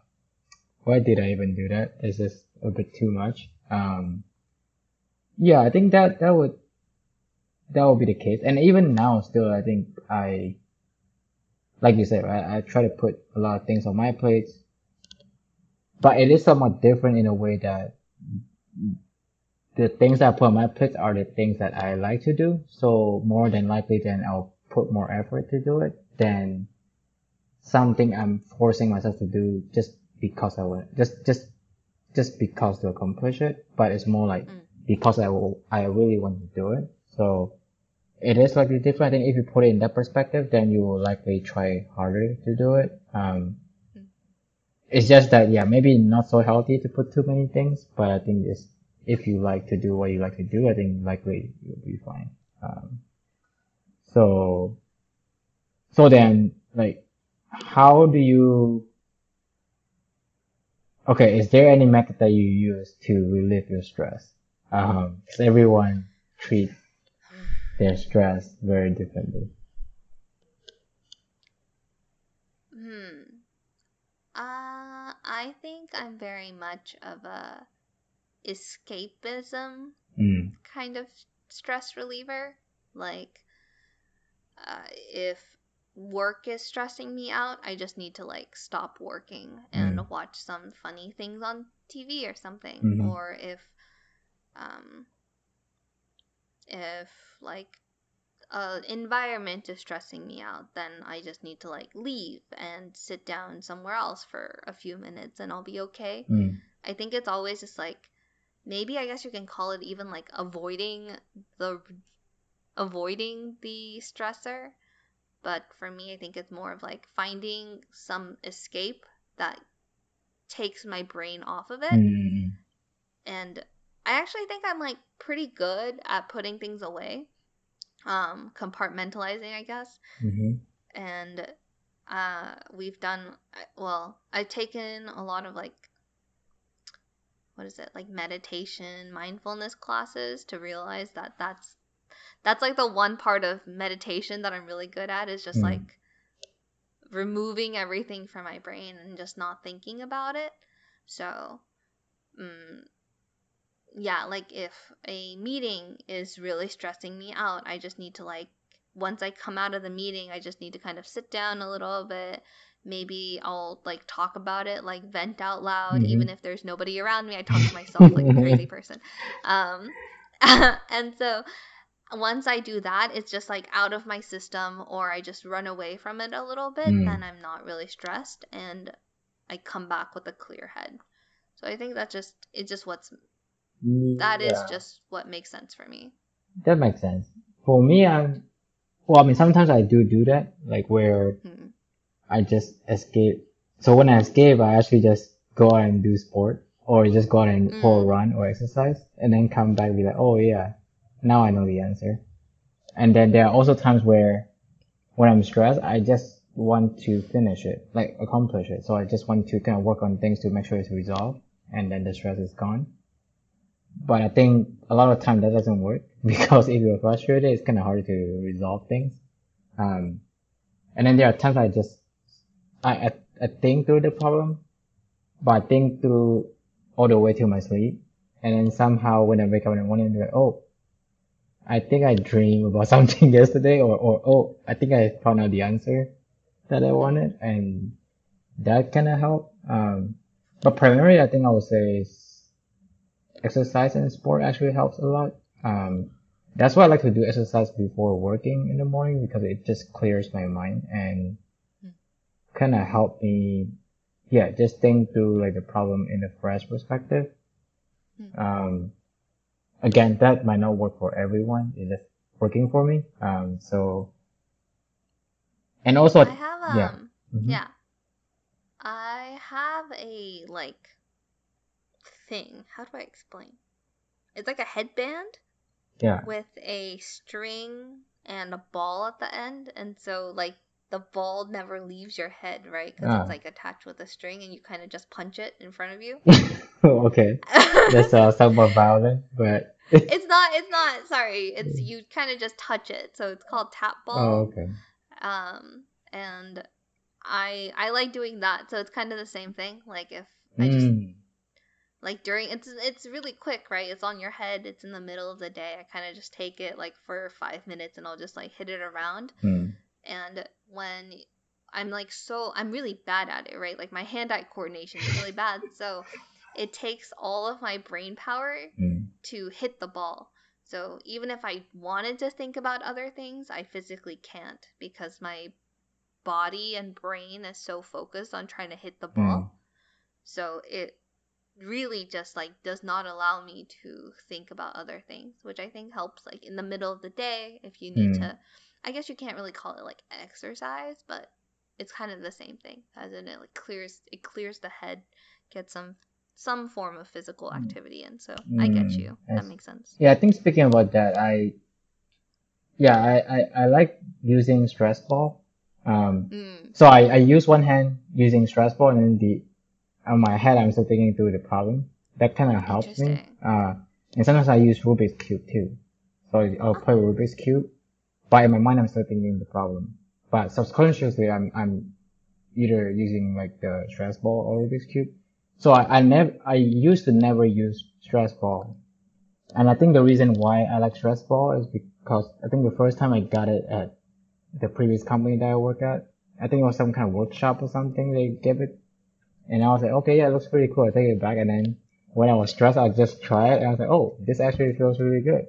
why 0.83 0.99
did 0.99 1.19
I 1.19 1.31
even 1.31 1.55
do 1.55 1.67
that? 1.69 2.01
this 2.01 2.17
just 2.17 2.43
a 2.61 2.69
bit 2.69 2.93
too 2.95 3.11
much. 3.11 3.49
Um, 3.71 4.25
yeah, 5.37 5.61
I 5.61 5.71
think 5.71 5.93
that 5.93 6.19
that 6.19 6.35
would 6.35 6.59
that 7.71 7.85
would 7.85 7.99
be 7.99 8.05
the 8.05 8.13
case. 8.15 8.41
And 8.45 8.59
even 8.59 8.93
now, 8.95 9.21
still, 9.21 9.51
I 9.51 9.61
think 9.61 9.87
I, 10.09 10.55
like 11.81 11.95
you 11.95 12.05
said, 12.05 12.25
I, 12.25 12.57
I 12.57 12.61
try 12.61 12.83
to 12.83 12.89
put 12.89 13.19
a 13.35 13.39
lot 13.39 13.61
of 13.61 13.67
things 13.67 13.85
on 13.85 13.95
my 13.95 14.11
plate, 14.11 14.49
but 16.01 16.19
it 16.19 16.29
is 16.31 16.43
somewhat 16.43 16.81
different 16.81 17.17
in 17.17 17.27
a 17.27 17.33
way 17.33 17.57
that 17.57 17.95
the 19.75 19.89
things 19.89 20.19
that 20.19 20.33
I 20.33 20.37
put 20.37 20.47
on 20.47 20.53
my 20.55 20.67
plate 20.67 20.95
are 20.97 21.13
the 21.13 21.25
things 21.25 21.59
that 21.59 21.75
I 21.75 21.95
like 21.95 22.23
to 22.23 22.33
do. 22.33 22.63
So 22.67 23.21
more 23.25 23.49
than 23.49 23.67
likely, 23.67 24.01
then 24.03 24.23
I'll 24.27 24.53
put 24.69 24.91
more 24.91 25.11
effort 25.11 25.49
to 25.51 25.59
do 25.61 25.81
it 25.81 25.93
than 26.17 26.67
something 27.61 28.15
I'm 28.15 28.43
forcing 28.57 28.89
myself 28.89 29.17
to 29.19 29.25
do 29.25 29.63
just 29.73 29.95
because 30.19 30.59
I 30.59 30.63
want, 30.63 30.95
just 30.97 31.25
just 31.25 31.47
just 32.15 32.39
because 32.39 32.79
to 32.79 32.87
accomplish 32.89 33.41
it. 33.41 33.65
But 33.75 33.91
it's 33.91 34.07
more 34.07 34.27
like 34.27 34.47
Mm. 34.47 34.61
because 34.87 35.19
I 35.19 35.29
will, 35.29 35.59
I 35.71 35.83
really 35.85 36.19
want 36.19 36.39
to 36.41 36.47
do 36.55 36.73
it. 36.73 36.91
So 37.15 37.53
it 38.21 38.37
is 38.37 38.53
slightly 38.53 38.79
different. 38.79 39.13
I 39.13 39.17
think 39.17 39.29
if 39.29 39.35
you 39.35 39.43
put 39.43 39.63
it 39.63 39.69
in 39.69 39.79
that 39.79 39.95
perspective, 39.95 40.49
then 40.51 40.71
you 40.71 40.81
will 40.81 40.99
likely 40.99 41.41
try 41.41 41.87
harder 41.95 42.35
to 42.35 42.55
do 42.55 42.75
it. 42.75 43.01
Um, 43.13 43.57
Mm. 43.97 44.05
it's 44.89 45.07
just 45.07 45.31
that 45.31 45.49
yeah, 45.49 45.63
maybe 45.65 45.97
not 45.97 46.29
so 46.29 46.39
healthy 46.39 46.79
to 46.79 46.89
put 46.89 47.13
too 47.13 47.23
many 47.23 47.47
things, 47.47 47.85
but 47.95 48.09
I 48.09 48.19
think 48.19 48.45
it's 48.47 48.67
if 49.05 49.27
you 49.27 49.39
like 49.41 49.67
to 49.67 49.77
do 49.77 49.95
what 49.95 50.11
you 50.11 50.19
like 50.19 50.37
to 50.37 50.43
do, 50.43 50.69
I 50.69 50.73
think 50.73 51.03
likely 51.05 51.51
you'll 51.65 51.85
be 51.85 51.97
fine. 51.97 52.29
Um, 52.61 52.99
so, 54.13 54.77
so 55.91 56.09
then, 56.09 56.53
like, 56.75 57.03
how 57.49 58.05
do 58.05 58.17
you, 58.17 58.85
okay, 61.07 61.37
is 61.39 61.49
there 61.49 61.69
any 61.69 61.85
method 61.85 62.19
that 62.19 62.31
you 62.31 62.43
use 62.43 62.93
to 63.01 63.29
relieve 63.31 63.69
your 63.69 63.81
stress? 63.81 64.33
Um, 64.71 65.21
'cause 65.27 65.39
everyone 65.39 66.07
treat 66.37 66.71
their 67.77 67.97
stress 67.97 68.55
very 68.61 68.91
differently. 68.91 69.49
Hmm. 72.73 73.21
Uh, 74.35 75.13
I 75.25 75.55
think 75.61 75.89
I'm 75.93 76.17
very 76.17 76.51
much 76.51 76.95
of 77.01 77.25
a 77.25 77.67
escapism 78.47 79.91
Mm, 80.19 80.51
kind 80.63 80.97
of 80.97 81.07
stress 81.49 81.97
reliever. 81.97 82.55
Like, 82.93 83.41
uh, 84.57 84.87
if 84.91 85.50
work 85.95 86.47
is 86.47 86.65
stressing 86.65 87.13
me 87.15 87.31
out, 87.31 87.59
I 87.63 87.75
just 87.75 87.97
need 87.97 88.15
to 88.15 88.25
like 88.25 88.55
stop 88.55 88.99
working 88.99 89.59
and 89.73 89.97
Mm. 89.97 90.09
watch 90.09 90.35
some 90.37 90.71
funny 90.71 91.11
things 91.11 91.41
on 91.43 91.67
TV 91.89 92.27
or 92.27 92.35
something. 92.35 92.81
Mhm. 92.83 92.99
Or 92.99 93.37
if, 93.39 93.59
um, 94.55 95.05
if 96.67 97.09
like 97.41 97.77
a 98.51 98.81
environment 98.87 99.69
is 99.69 99.79
stressing 99.79 100.25
me 100.27 100.41
out, 100.41 100.73
then 100.75 100.91
I 101.05 101.21
just 101.21 101.43
need 101.43 101.59
to 101.61 101.69
like 101.69 101.89
leave 101.95 102.41
and 102.57 102.95
sit 102.97 103.25
down 103.25 103.61
somewhere 103.61 103.95
else 103.95 104.23
for 104.25 104.63
a 104.67 104.73
few 104.73 104.97
minutes 104.97 105.39
and 105.39 105.51
I'll 105.51 105.63
be 105.63 105.81
okay. 105.81 106.27
mm, 106.29 106.61
I 106.85 106.93
think 106.93 107.13
it's 107.13 107.27
always 107.29 107.61
just 107.61 107.77
like 107.77 108.09
maybe 108.65 108.97
I 108.97 109.05
guess 109.07 109.25
you 109.25 109.31
can 109.31 109.47
call 109.47 109.71
it 109.71 109.83
even 109.83 110.09
like 110.11 110.29
avoiding 110.33 111.15
the 111.57 111.81
avoiding 112.77 113.55
the 113.61 113.99
stressor. 114.01 114.71
But 115.43 115.63
for 115.79 115.89
me, 115.89 116.13
I 116.13 116.17
think 116.17 116.37
it's 116.37 116.51
more 116.51 116.71
of 116.71 116.83
like 116.83 117.07
finding 117.15 117.83
some 117.91 118.37
escape 118.43 119.05
that 119.37 119.59
takes 120.49 120.85
my 120.85 121.03
brain 121.03 121.43
off 121.43 121.71
of 121.71 121.81
it. 121.83 121.91
mm, 121.91 122.51
And 123.25 123.63
I 124.05 124.11
actually 124.13 124.45
think 124.45 124.63
I'm 124.65 124.79
like 124.79 124.97
pretty 125.19 125.47
good 125.47 125.99
at 126.05 126.29
putting 126.29 126.59
things 126.59 126.81
away. 126.81 127.27
Um 128.05 128.51
compartmentalizing, 128.55 129.53
I 129.53 129.63
guess 129.63 129.99
mm, 130.23 130.59
and 130.95 131.47
uh, 132.09 132.55
we've 132.73 132.99
done 132.99 133.35
well 133.77 134.17
i've 134.33 134.49
taken 134.49 135.07
a 135.07 135.23
lot 135.23 135.45
of 135.45 135.55
like 135.55 135.89
what 137.55 137.67
is 137.67 137.79
it 137.79 137.89
like 137.93 138.09
meditation 138.09 139.11
mindfulness 139.11 139.75
classes 139.75 140.43
to 140.45 140.59
realize 140.59 141.11
that 141.11 141.33
that's 141.37 141.77
that's 142.43 142.61
like 142.61 142.75
the 142.75 142.87
one 142.91 143.17
part 143.17 143.43
of 143.43 143.65
meditation 143.67 144.41
that 144.43 144.53
i'm 144.53 144.65
really 144.65 144.87
good 144.87 145.09
at 145.09 145.29
is 145.29 145.43
just 145.43 145.61
Mm. 145.61 145.63
like 145.63 145.97
removing 147.11 147.77
everything 147.77 148.27
from 148.27 148.43
my 148.45 148.57
brain 148.57 148.97
and 148.97 149.15
just 149.17 149.37
not 149.37 149.63
thinking 149.63 150.01
about 150.01 150.35
it 150.35 150.51
so 151.05 151.59
mm, 152.39 152.83
yeah 153.95 154.25
like 154.25 154.51
if 154.53 154.71
a 155.07 155.35
meeting 155.37 155.97
is 156.07 156.39
really 156.39 156.67
stressing 156.67 157.17
me 157.17 157.33
out 157.35 157.63
i 157.65 157.77
just 157.77 157.99
need 157.99 158.15
to 158.15 158.23
like 158.23 158.47
once 158.93 159.23
I 159.23 159.31
come 159.31 159.57
out 159.57 159.73
of 159.73 159.83
the 159.83 159.89
meeting, 159.89 160.31
I 160.31 160.41
just 160.41 160.59
need 160.59 160.73
to 160.73 160.79
kind 160.79 160.99
of 160.99 161.07
sit 161.07 161.31
down 161.31 161.61
a 161.61 161.69
little 161.69 162.03
bit. 162.03 162.43
Maybe 162.83 163.39
I'll 163.41 163.79
like 163.85 164.01
talk 164.05 164.35
about 164.35 164.67
it, 164.67 164.83
like 164.83 165.09
vent 165.09 165.39
out 165.39 165.63
loud, 165.63 166.03
Mhm. 166.03 166.03
even 166.03 166.27
if 166.27 166.41
there's 166.41 166.65
nobody 166.65 166.99
around 166.99 167.25
me. 167.25 167.37
I 167.37 167.41
talk 167.41 167.63
to 167.67 167.73
myself 167.73 168.13
like 168.13 168.27
a 168.27 168.33
crazy 168.33 168.65
person. 168.67 168.99
Um, 169.45 169.95
and 170.41 171.13
so 171.17 171.43
once 172.13 172.47
I 172.47 172.59
do 172.59 172.81
that, 172.81 173.11
it's 173.15 173.31
just 173.31 173.49
like 173.49 173.67
out 173.73 173.93
of 173.93 174.05
my 174.05 174.19
system, 174.19 174.83
or 174.87 175.11
I 175.11 175.21
just 175.21 175.45
run 175.45 175.67
away 175.67 175.97
from 175.97 176.21
it 176.21 176.33
a 176.33 176.43
little 176.43 176.71
bit. 176.71 176.87
Mm. 176.87 177.05
Then 177.05 177.23
I'm 177.23 177.41
not 177.41 177.65
really 177.65 177.87
stressed, 177.87 178.45
and 178.51 178.91
I 179.49 179.57
come 179.57 179.87
back 179.89 180.15
with 180.15 180.27
a 180.27 180.31
clear 180.33 180.71
head. 180.75 180.99
So 181.55 181.67
I 181.67 181.77
think 181.77 181.95
that's 181.95 182.13
just 182.13 182.35
it's 182.53 182.69
just 182.69 182.85
what's 182.87 183.13
mm. 183.85 184.17
that 184.17 184.41
is 184.41 184.51
Yeah. 184.53 184.67
just 184.69 185.01
what 185.09 185.27
makes 185.27 185.51
sense 185.51 185.73
for 185.73 185.87
me. 185.87 186.11
That 186.65 186.77
makes 186.77 187.01
sense. 187.01 187.27
For 187.65 187.81
me, 187.81 188.05
I'm, 188.05 188.43
well, 189.07 189.23
I 189.23 189.25
mean, 189.25 189.35
sometimes 189.35 189.69
I 189.69 189.81
do 189.81 190.03
do 190.03 190.25
that, 190.25 190.53
like 190.65 190.89
where 190.89 191.33
Hmm. 191.43 191.67
I 192.29 192.41
just 192.41 192.75
escape. 192.87 193.47
So 193.79 193.95
when 193.95 194.09
I 194.09 194.19
escape, 194.19 194.59
I 194.59 194.75
actually 194.75 195.01
just 195.01 195.31
go 195.55 195.67
out 195.71 195.81
and 195.85 196.03
do 196.03 196.17
sport 196.17 196.65
or 196.85 197.07
just 197.07 197.29
go 197.29 197.39
out 197.39 197.47
and 197.49 197.69
for 197.81 198.01
a 198.01 198.05
Mm. 198.05 198.07
run 198.07 198.33
or 198.33 198.47
exercise 198.47 198.99
and 199.17 199.31
then 199.33 199.49
come 199.49 199.75
back 199.75 199.87
and 199.87 199.97
be 199.97 200.03
like, 200.03 200.17
oh 200.17 200.37
yeah, 200.37 200.73
now 201.21 201.43
I 201.43 201.51
know 201.51 201.65
the 201.65 201.81
answer. 201.81 202.19
And 202.95 203.15
then 203.15 203.31
there 203.31 203.45
are 203.45 203.53
also 203.53 203.73
times 203.73 204.03
where 204.03 204.49
when 205.15 205.29
I'm 205.29 205.43
stressed, 205.43 205.81
I 205.81 205.99
just 205.99 206.41
want 206.55 206.99
to 207.03 207.21
finish 207.21 207.65
it, 207.65 207.87
like 207.93 208.17
accomplish 208.19 208.69
it. 208.69 208.85
So 208.85 208.95
I 208.95 209.05
just 209.05 209.27
want 209.27 209.47
to 209.49 209.59
kind 209.59 209.77
of 209.77 209.83
work 209.83 210.03
on 210.03 210.17
things 210.17 210.39
to 210.39 210.49
make 210.49 210.65
sure 210.65 210.77
it's 210.77 210.91
resolved 210.91 211.41
and 211.71 211.91
then 211.91 212.03
the 212.03 212.13
stress 212.13 212.37
is 212.37 212.53
gone. 212.53 212.87
But 213.95 214.21
I 214.21 214.29
think 214.29 214.67
a 214.89 214.95
lot 214.95 215.11
of 215.11 215.23
time 215.23 215.41
that 215.41 215.51
doesn't 215.51 215.79
work 215.79 216.01
because 216.25 216.69
if 216.69 216.81
you're 216.81 216.99
frustrated, 216.99 217.51
it's 217.51 217.63
kind 217.63 217.77
of 217.77 217.85
hard 217.85 218.05
to 218.05 218.41
resolve 218.43 218.87
things. 218.87 219.13
Um, 219.77 220.21
and 220.95 221.07
then 221.07 221.17
there 221.17 221.29
are 221.29 221.33
times 221.33 221.57
I 221.57 221.67
just, 221.69 221.97
I, 222.83 222.91
I, 222.91 223.11
I 223.41 223.47
think 223.47 223.85
through 223.85 224.01
the 224.01 224.11
problem, 224.11 224.59
but 225.41 225.51
I 225.51 225.59
think 225.65 226.01
through 226.01 226.47
all 226.95 227.07
the 227.07 227.17
way 227.17 227.33
to 227.33 227.47
my 227.47 227.59
sleep. 227.59 228.01
And 228.43 228.53
then 228.53 228.71
somehow 228.71 229.23
when 229.23 229.39
I 229.39 229.45
wake 229.45 229.65
up 229.65 229.73
in 229.73 229.79
the 229.79 229.83
morning, 229.83 230.07
I'm 230.07 230.19
like, 230.19 230.33
oh, 230.33 230.63
I 231.67 231.79
think 231.79 232.05
I 232.05 232.15
dreamed 232.15 232.65
about 232.67 232.87
something 232.95 233.31
yesterday 233.31 233.81
or, 233.81 233.97
or, 233.97 234.21
oh, 234.25 234.57
I 234.67 234.73
think 234.73 234.93
I 234.93 235.11
found 235.23 235.39
out 235.39 235.51
the 235.51 235.61
answer 235.61 236.09
that 236.69 236.83
I 236.83 236.91
wanted. 236.91 237.37
And 237.41 237.97
that 238.59 238.91
kind 238.91 239.07
of 239.07 239.19
helped. 239.19 239.55
Um, 239.69 240.15
but 240.61 240.75
primarily, 240.75 241.19
I 241.19 241.27
think 241.27 241.45
I 241.45 241.49
would 241.49 241.63
say 241.63 241.97
is 241.97 242.43
exercise 243.43 243.95
and 243.95 244.11
sport 244.11 244.43
actually 244.43 244.73
helps 244.73 244.99
a 244.99 245.05
lot. 245.05 245.33
Um, 245.63 246.11
that's 246.55 246.75
why 246.75 246.83
I 246.83 246.87
like 246.87 247.01
to 247.01 247.11
do 247.11 247.25
exercise 247.25 247.71
before 247.71 248.19
working 248.19 248.69
in 248.69 248.77
the 248.77 248.85
morning 248.85 249.25
because 249.25 249.43
it 249.43 249.65
just 249.65 249.93
clears 249.93 250.33
my 250.33 250.45
mind 250.45 250.87
and 250.91 251.37
Mm. 251.83 251.93
kind 252.53 252.75
of 252.75 252.85
help 252.85 253.21
me, 253.23 253.71
yeah, 254.29 254.51
just 254.51 254.81
think 254.81 255.13
through 255.13 255.41
like 255.41 255.55
the 255.55 255.61
problem 255.61 256.07
in 256.09 256.23
a 256.23 256.29
fresh 256.41 256.67
perspective. 256.69 257.31
Mm. 258.21 258.37
Um, 258.37 258.91
again, 259.81 260.17
that 260.19 260.45
might 260.45 260.59
not 260.59 260.77
work 260.77 260.97
for 260.99 261.13
everyone. 261.15 261.73
It's 261.77 261.89
just 261.89 262.03
working 262.39 262.69
for 262.69 262.83
me. 262.83 263.03
Um, 263.21 263.59
so, 263.61 264.09
and 265.85 265.97
also, 265.97 266.25
I 266.25 266.31
have 266.31 266.61
um 266.61 267.09
yeah. 267.31 267.39
Mhm. 267.39 267.49
yeah. 267.49 267.67
I 268.81 269.39
have 269.49 269.91
a 269.93 270.45
like 270.47 270.97
thing. 272.27 272.65
How 272.75 272.83
do 272.85 272.91
I 272.97 273.01
explain? 273.01 273.53
It's 274.35 274.47
like 274.47 274.59
a 274.59 274.63
headband 274.65 275.39
yeah, 276.01 276.21
with 276.21 276.47
a 276.57 276.97
string 276.99 278.01
and 278.25 278.53
a 278.53 278.63
ball 278.71 279.07
at 279.07 279.19
the 279.19 279.33
end, 279.33 279.71
and 279.75 279.99
so 279.99 280.31
like 280.35 280.55
the 280.91 280.99
ball 280.99 281.45
never 281.45 281.81
leaves 281.81 282.17
your 282.17 282.29
head, 282.29 282.67
right? 282.67 282.95
Because 282.95 283.11
Ah. 283.11 283.21
it's 283.21 283.29
like 283.29 283.45
attached 283.45 283.85
with 283.85 283.99
a 283.99 284.07
string, 284.07 284.43
and 284.43 284.53
you 284.53 284.61
kind 284.61 284.83
of 284.83 284.89
just 284.89 285.09
punch 285.09 285.39
it 285.39 285.55
in 285.59 285.71
front 285.71 285.93
of 285.93 286.01
you. 286.01 286.19
okay. 286.83 287.39
That's 287.91 288.13
uh, 288.13 288.31
somewhat 288.31 288.73
violent, 288.73 289.23
but 289.35 289.75
it's 289.91 290.25
not. 290.25 290.51
It's 290.53 290.69
not. 290.69 291.07
Sorry. 291.07 291.47
It's 291.55 291.79
you 291.81 292.01
kind 292.13 292.31
of 292.31 292.39
just 292.39 292.57
touch 292.57 292.91
it, 292.91 293.17
so 293.17 293.29
it's 293.29 293.45
called 293.49 293.71
tap 293.71 293.95
ball. 294.05 294.17
oh, 294.17 294.35
okay. 294.47 294.67
um 295.21 295.83
and 296.13 296.63
i 297.23 297.71
i 297.77 297.89
like 297.91 298.11
doing 298.13 298.39
that 298.41 298.69
so 298.69 298.77
it's 298.79 298.89
kind 298.89 299.11
of 299.11 299.19
the 299.19 299.25
same 299.25 299.53
thing 299.53 299.81
like 299.85 300.11
if 300.11 300.25
i 300.59 300.67
just 300.67 300.87
Mm, 300.87 301.13
like 302.01 302.23
during 302.23 302.49
it's 302.49 302.67
it's 302.67 303.05
really 303.05 303.33
quick 303.33 303.65
right 303.69 303.89
it's 303.89 304.03
on 304.03 304.19
your 304.19 304.31
head 304.31 304.65
it's 304.65 304.83
in 304.83 304.91
the 304.91 304.99
middle 304.99 305.29
of 305.31 305.39
the 305.39 305.49
day 305.49 305.75
i 305.79 305.83
kind 305.83 306.09
of 306.09 306.15
just 306.15 306.33
take 306.33 306.59
it 306.59 306.77
like 306.77 306.95
for 307.05 307.29
five 307.29 307.65
minutes 307.67 307.97
and 307.97 308.07
i'll 308.07 308.17
just 308.17 308.35
like 308.35 308.51
hit 308.53 308.69
it 308.69 308.81
around 308.81 309.33
mm, 309.43 309.70
and 310.05 310.43
when 310.67 311.11
i'm 311.73 311.89
like 311.89 312.11
so 312.11 312.51
i'm 312.55 312.71
really 312.71 312.99
bad 313.05 313.29
at 313.29 313.51
it 313.51 313.57
right 313.57 313.77
like 313.77 313.91
my 313.91 314.03
hand-eye 314.03 314.45
coordination 314.53 315.01
is 315.01 315.15
really 315.15 315.31
bad 315.31 315.61
so 315.73 316.05
it 316.53 316.73
takes 316.73 317.13
all 317.17 317.47
of 317.47 317.61
my 317.61 317.77
brain 317.77 318.15
power 318.15 318.57
mm, 318.79 319.07
to 319.23 319.47
hit 319.49 319.79
the 319.79 319.87
ball. 319.87 320.31
So 320.63 320.99
even 321.05 321.31
if 321.31 321.45
I 321.45 321.63
wanted 321.73 322.19
to 322.19 322.29
think 322.29 322.57
about 322.57 322.81
other 322.83 323.09
things, 323.09 323.49
I 323.49 323.63
physically 323.63 324.17
can't 324.17 324.65
because 324.79 325.21
my 325.21 325.47
body 326.23 326.75
and 326.75 326.95
brain 326.95 327.45
is 327.45 327.57
so 327.57 327.81
focused 327.81 328.33
on 328.33 328.47
trying 328.47 328.69
to 328.69 328.75
hit 328.75 328.99
the 328.99 329.07
ball. 329.07 329.41
mm, 329.43 329.49
So 330.23 330.61
it 330.69 330.99
really 331.57 332.05
just 332.05 332.35
like 332.35 332.51
does 332.63 332.83
not 332.83 333.05
allow 333.05 333.43
me 333.43 333.67
to 333.83 334.13
think 334.29 334.51
about 334.51 334.75
other 334.75 335.01
things, 335.07 335.35
which 335.43 335.59
I 335.59 335.69
think 335.69 335.93
helps 335.93 336.25
like 336.25 336.43
in 336.45 336.55
the 336.55 336.63
middle 336.63 336.91
of 336.91 337.01
the 337.01 337.09
day 337.09 337.59
if 337.63 337.81
you 337.81 337.91
need 337.91 338.13
Mm. 338.13 338.19
to 338.19 338.39
I 338.83 338.91
guess 338.91 339.09
you 339.09 339.15
can't 339.15 339.35
really 339.35 339.51
call 339.51 339.75
it 339.75 339.83
like 339.83 340.01
exercise, 340.11 340.97
but 341.07 341.29
it's 341.79 341.91
kind 341.91 342.11
of 342.11 342.21
the 342.21 342.31
same 342.31 342.57
thing 342.57 342.81
as 342.95 343.13
in 343.13 343.27
it 343.27 343.39
like 343.39 343.53
clears 343.53 344.01
it 344.11 344.21
clears 344.23 344.59
the 344.59 344.69
head, 344.69 345.01
gets 345.51 345.73
some 345.73 345.95
some 346.35 346.69
form 346.69 346.97
of 346.97 347.07
physical 347.07 347.53
activity 347.53 348.03
in. 348.03 348.19
So 348.19 348.35
I 348.59 348.67
get 348.67 348.87
Mm, 348.87 348.99
you. 348.99 349.17
I 349.29 349.35
That 349.35 349.45
makes 349.47 349.65
sense. 349.65 349.95
Yeah, 349.99 350.11
I 350.11 350.15
think 350.15 350.33
speaking 350.35 350.63
about 350.63 350.91
that, 350.93 351.17
I, 351.17 351.53
yeah, 352.77 352.97
I, 352.97 353.35
I, 353.37 353.63
I 353.63 353.65
like 353.67 353.99
using 354.23 354.67
stress 354.67 355.01
ball. 355.01 355.41
Um, 355.85 356.29
Mm. 356.31 356.75
so 356.75 356.85
I, 356.85 357.01
I 357.01 357.15
use 357.17 357.47
one 357.47 357.63
hand 357.63 357.99
using 358.15 358.47
stress 358.47 358.73
ball 358.73 358.89
and 358.89 358.99
then 358.99 359.17
the, 359.17 359.43
on 360.05 360.19
my 360.19 360.37
head, 360.37 360.57
I'm 360.57 360.71
still 360.71 360.85
thinking 360.85 361.13
through 361.15 361.31
the 361.31 361.39
problem. 361.39 361.89
That 362.17 362.35
kind 362.35 362.55
of 362.55 362.63
helps 362.63 362.97
me. 362.99 363.17
Uh, 363.43 363.75
And 364.15 364.25
sometimes 364.25 364.49
I 364.49 364.55
use 364.57 364.79
Rubik's 364.81 365.13
Cube 365.23 365.47
too. 365.47 365.77
So 366.31 366.39
I'll 366.61 366.75
play 366.75 366.95
Rubik's 366.95 367.35
Cube, 367.35 367.69
but 368.31 368.43
in 368.45 368.49
my 368.51 368.57
mind 368.57 368.79
I'm 368.79 368.87
still 368.87 369.03
thinking 369.07 369.37
the 369.37 369.45
problem. 369.45 369.99
But 370.31 370.51
subconsciously 370.51 371.29
I'm, 371.29 371.51
I'm 371.53 371.93
either 372.55 372.89
using 372.89 373.35
like 373.37 373.61
the 373.61 373.85
stress 373.89 374.17
ball 374.17 374.45
or 374.47 374.63
Rubik's 374.63 374.85
Cube. 374.85 375.09
So 375.59 375.71
I, 375.71 375.97
I 375.97 376.01
never, 376.01 376.33
I 376.45 376.55
used 376.55 377.05
to 377.05 377.11
never 377.11 377.45
use 377.45 377.91
stress 378.01 378.33
ball. 378.33 378.77
And 379.53 379.69
I 379.69 379.75
think 379.75 379.93
the 379.93 380.01
reason 380.03 380.33
why 380.33 380.63
I 380.63 380.79
like 380.79 380.95
stress 380.95 381.21
ball 381.21 381.51
is 381.59 381.67
because 381.67 382.27
I 382.43 382.47
think 382.47 382.63
the 382.63 382.75
first 382.75 382.97
time 382.97 383.13
I 383.13 383.19
got 383.19 383.49
it 383.49 383.65
at 383.69 383.97
the 384.59 384.69
previous 384.69 385.03
company 385.03 385.37
that 385.37 385.45
I 385.49 385.55
work 385.57 385.81
at, 385.81 386.07
I 386.41 386.47
think 386.47 386.61
it 386.61 386.65
was 386.65 386.77
some 386.77 386.93
kind 386.93 387.09
of 387.09 387.13
workshop 387.13 387.61
or 387.61 387.67
something 387.67 388.11
they 388.11 388.29
gave 388.29 388.61
it. 388.61 388.79
And 389.49 389.63
I 389.63 389.67
was 389.67 389.81
like, 389.81 389.91
okay, 389.91 390.17
yeah, 390.17 390.29
it 390.29 390.31
looks 390.31 390.47
pretty 390.47 390.73
cool. 390.73 390.85
I 390.85 390.91
take 390.91 391.09
it 391.09 391.19
back. 391.19 391.37
And 391.37 391.49
then 391.49 391.77
when 392.13 392.29
I 392.29 392.33
was 392.33 392.51
stressed, 392.51 392.77
I 392.77 392.89
just 392.89 393.21
try 393.21 393.53
it. 393.53 393.57
And 393.57 393.67
I 393.67 393.69
was 393.71 393.79
like, 393.79 393.89
oh, 393.89 394.17
this 394.25 394.39
actually 394.39 394.73
feels 394.73 394.99
really 394.99 395.21
good. 395.21 395.45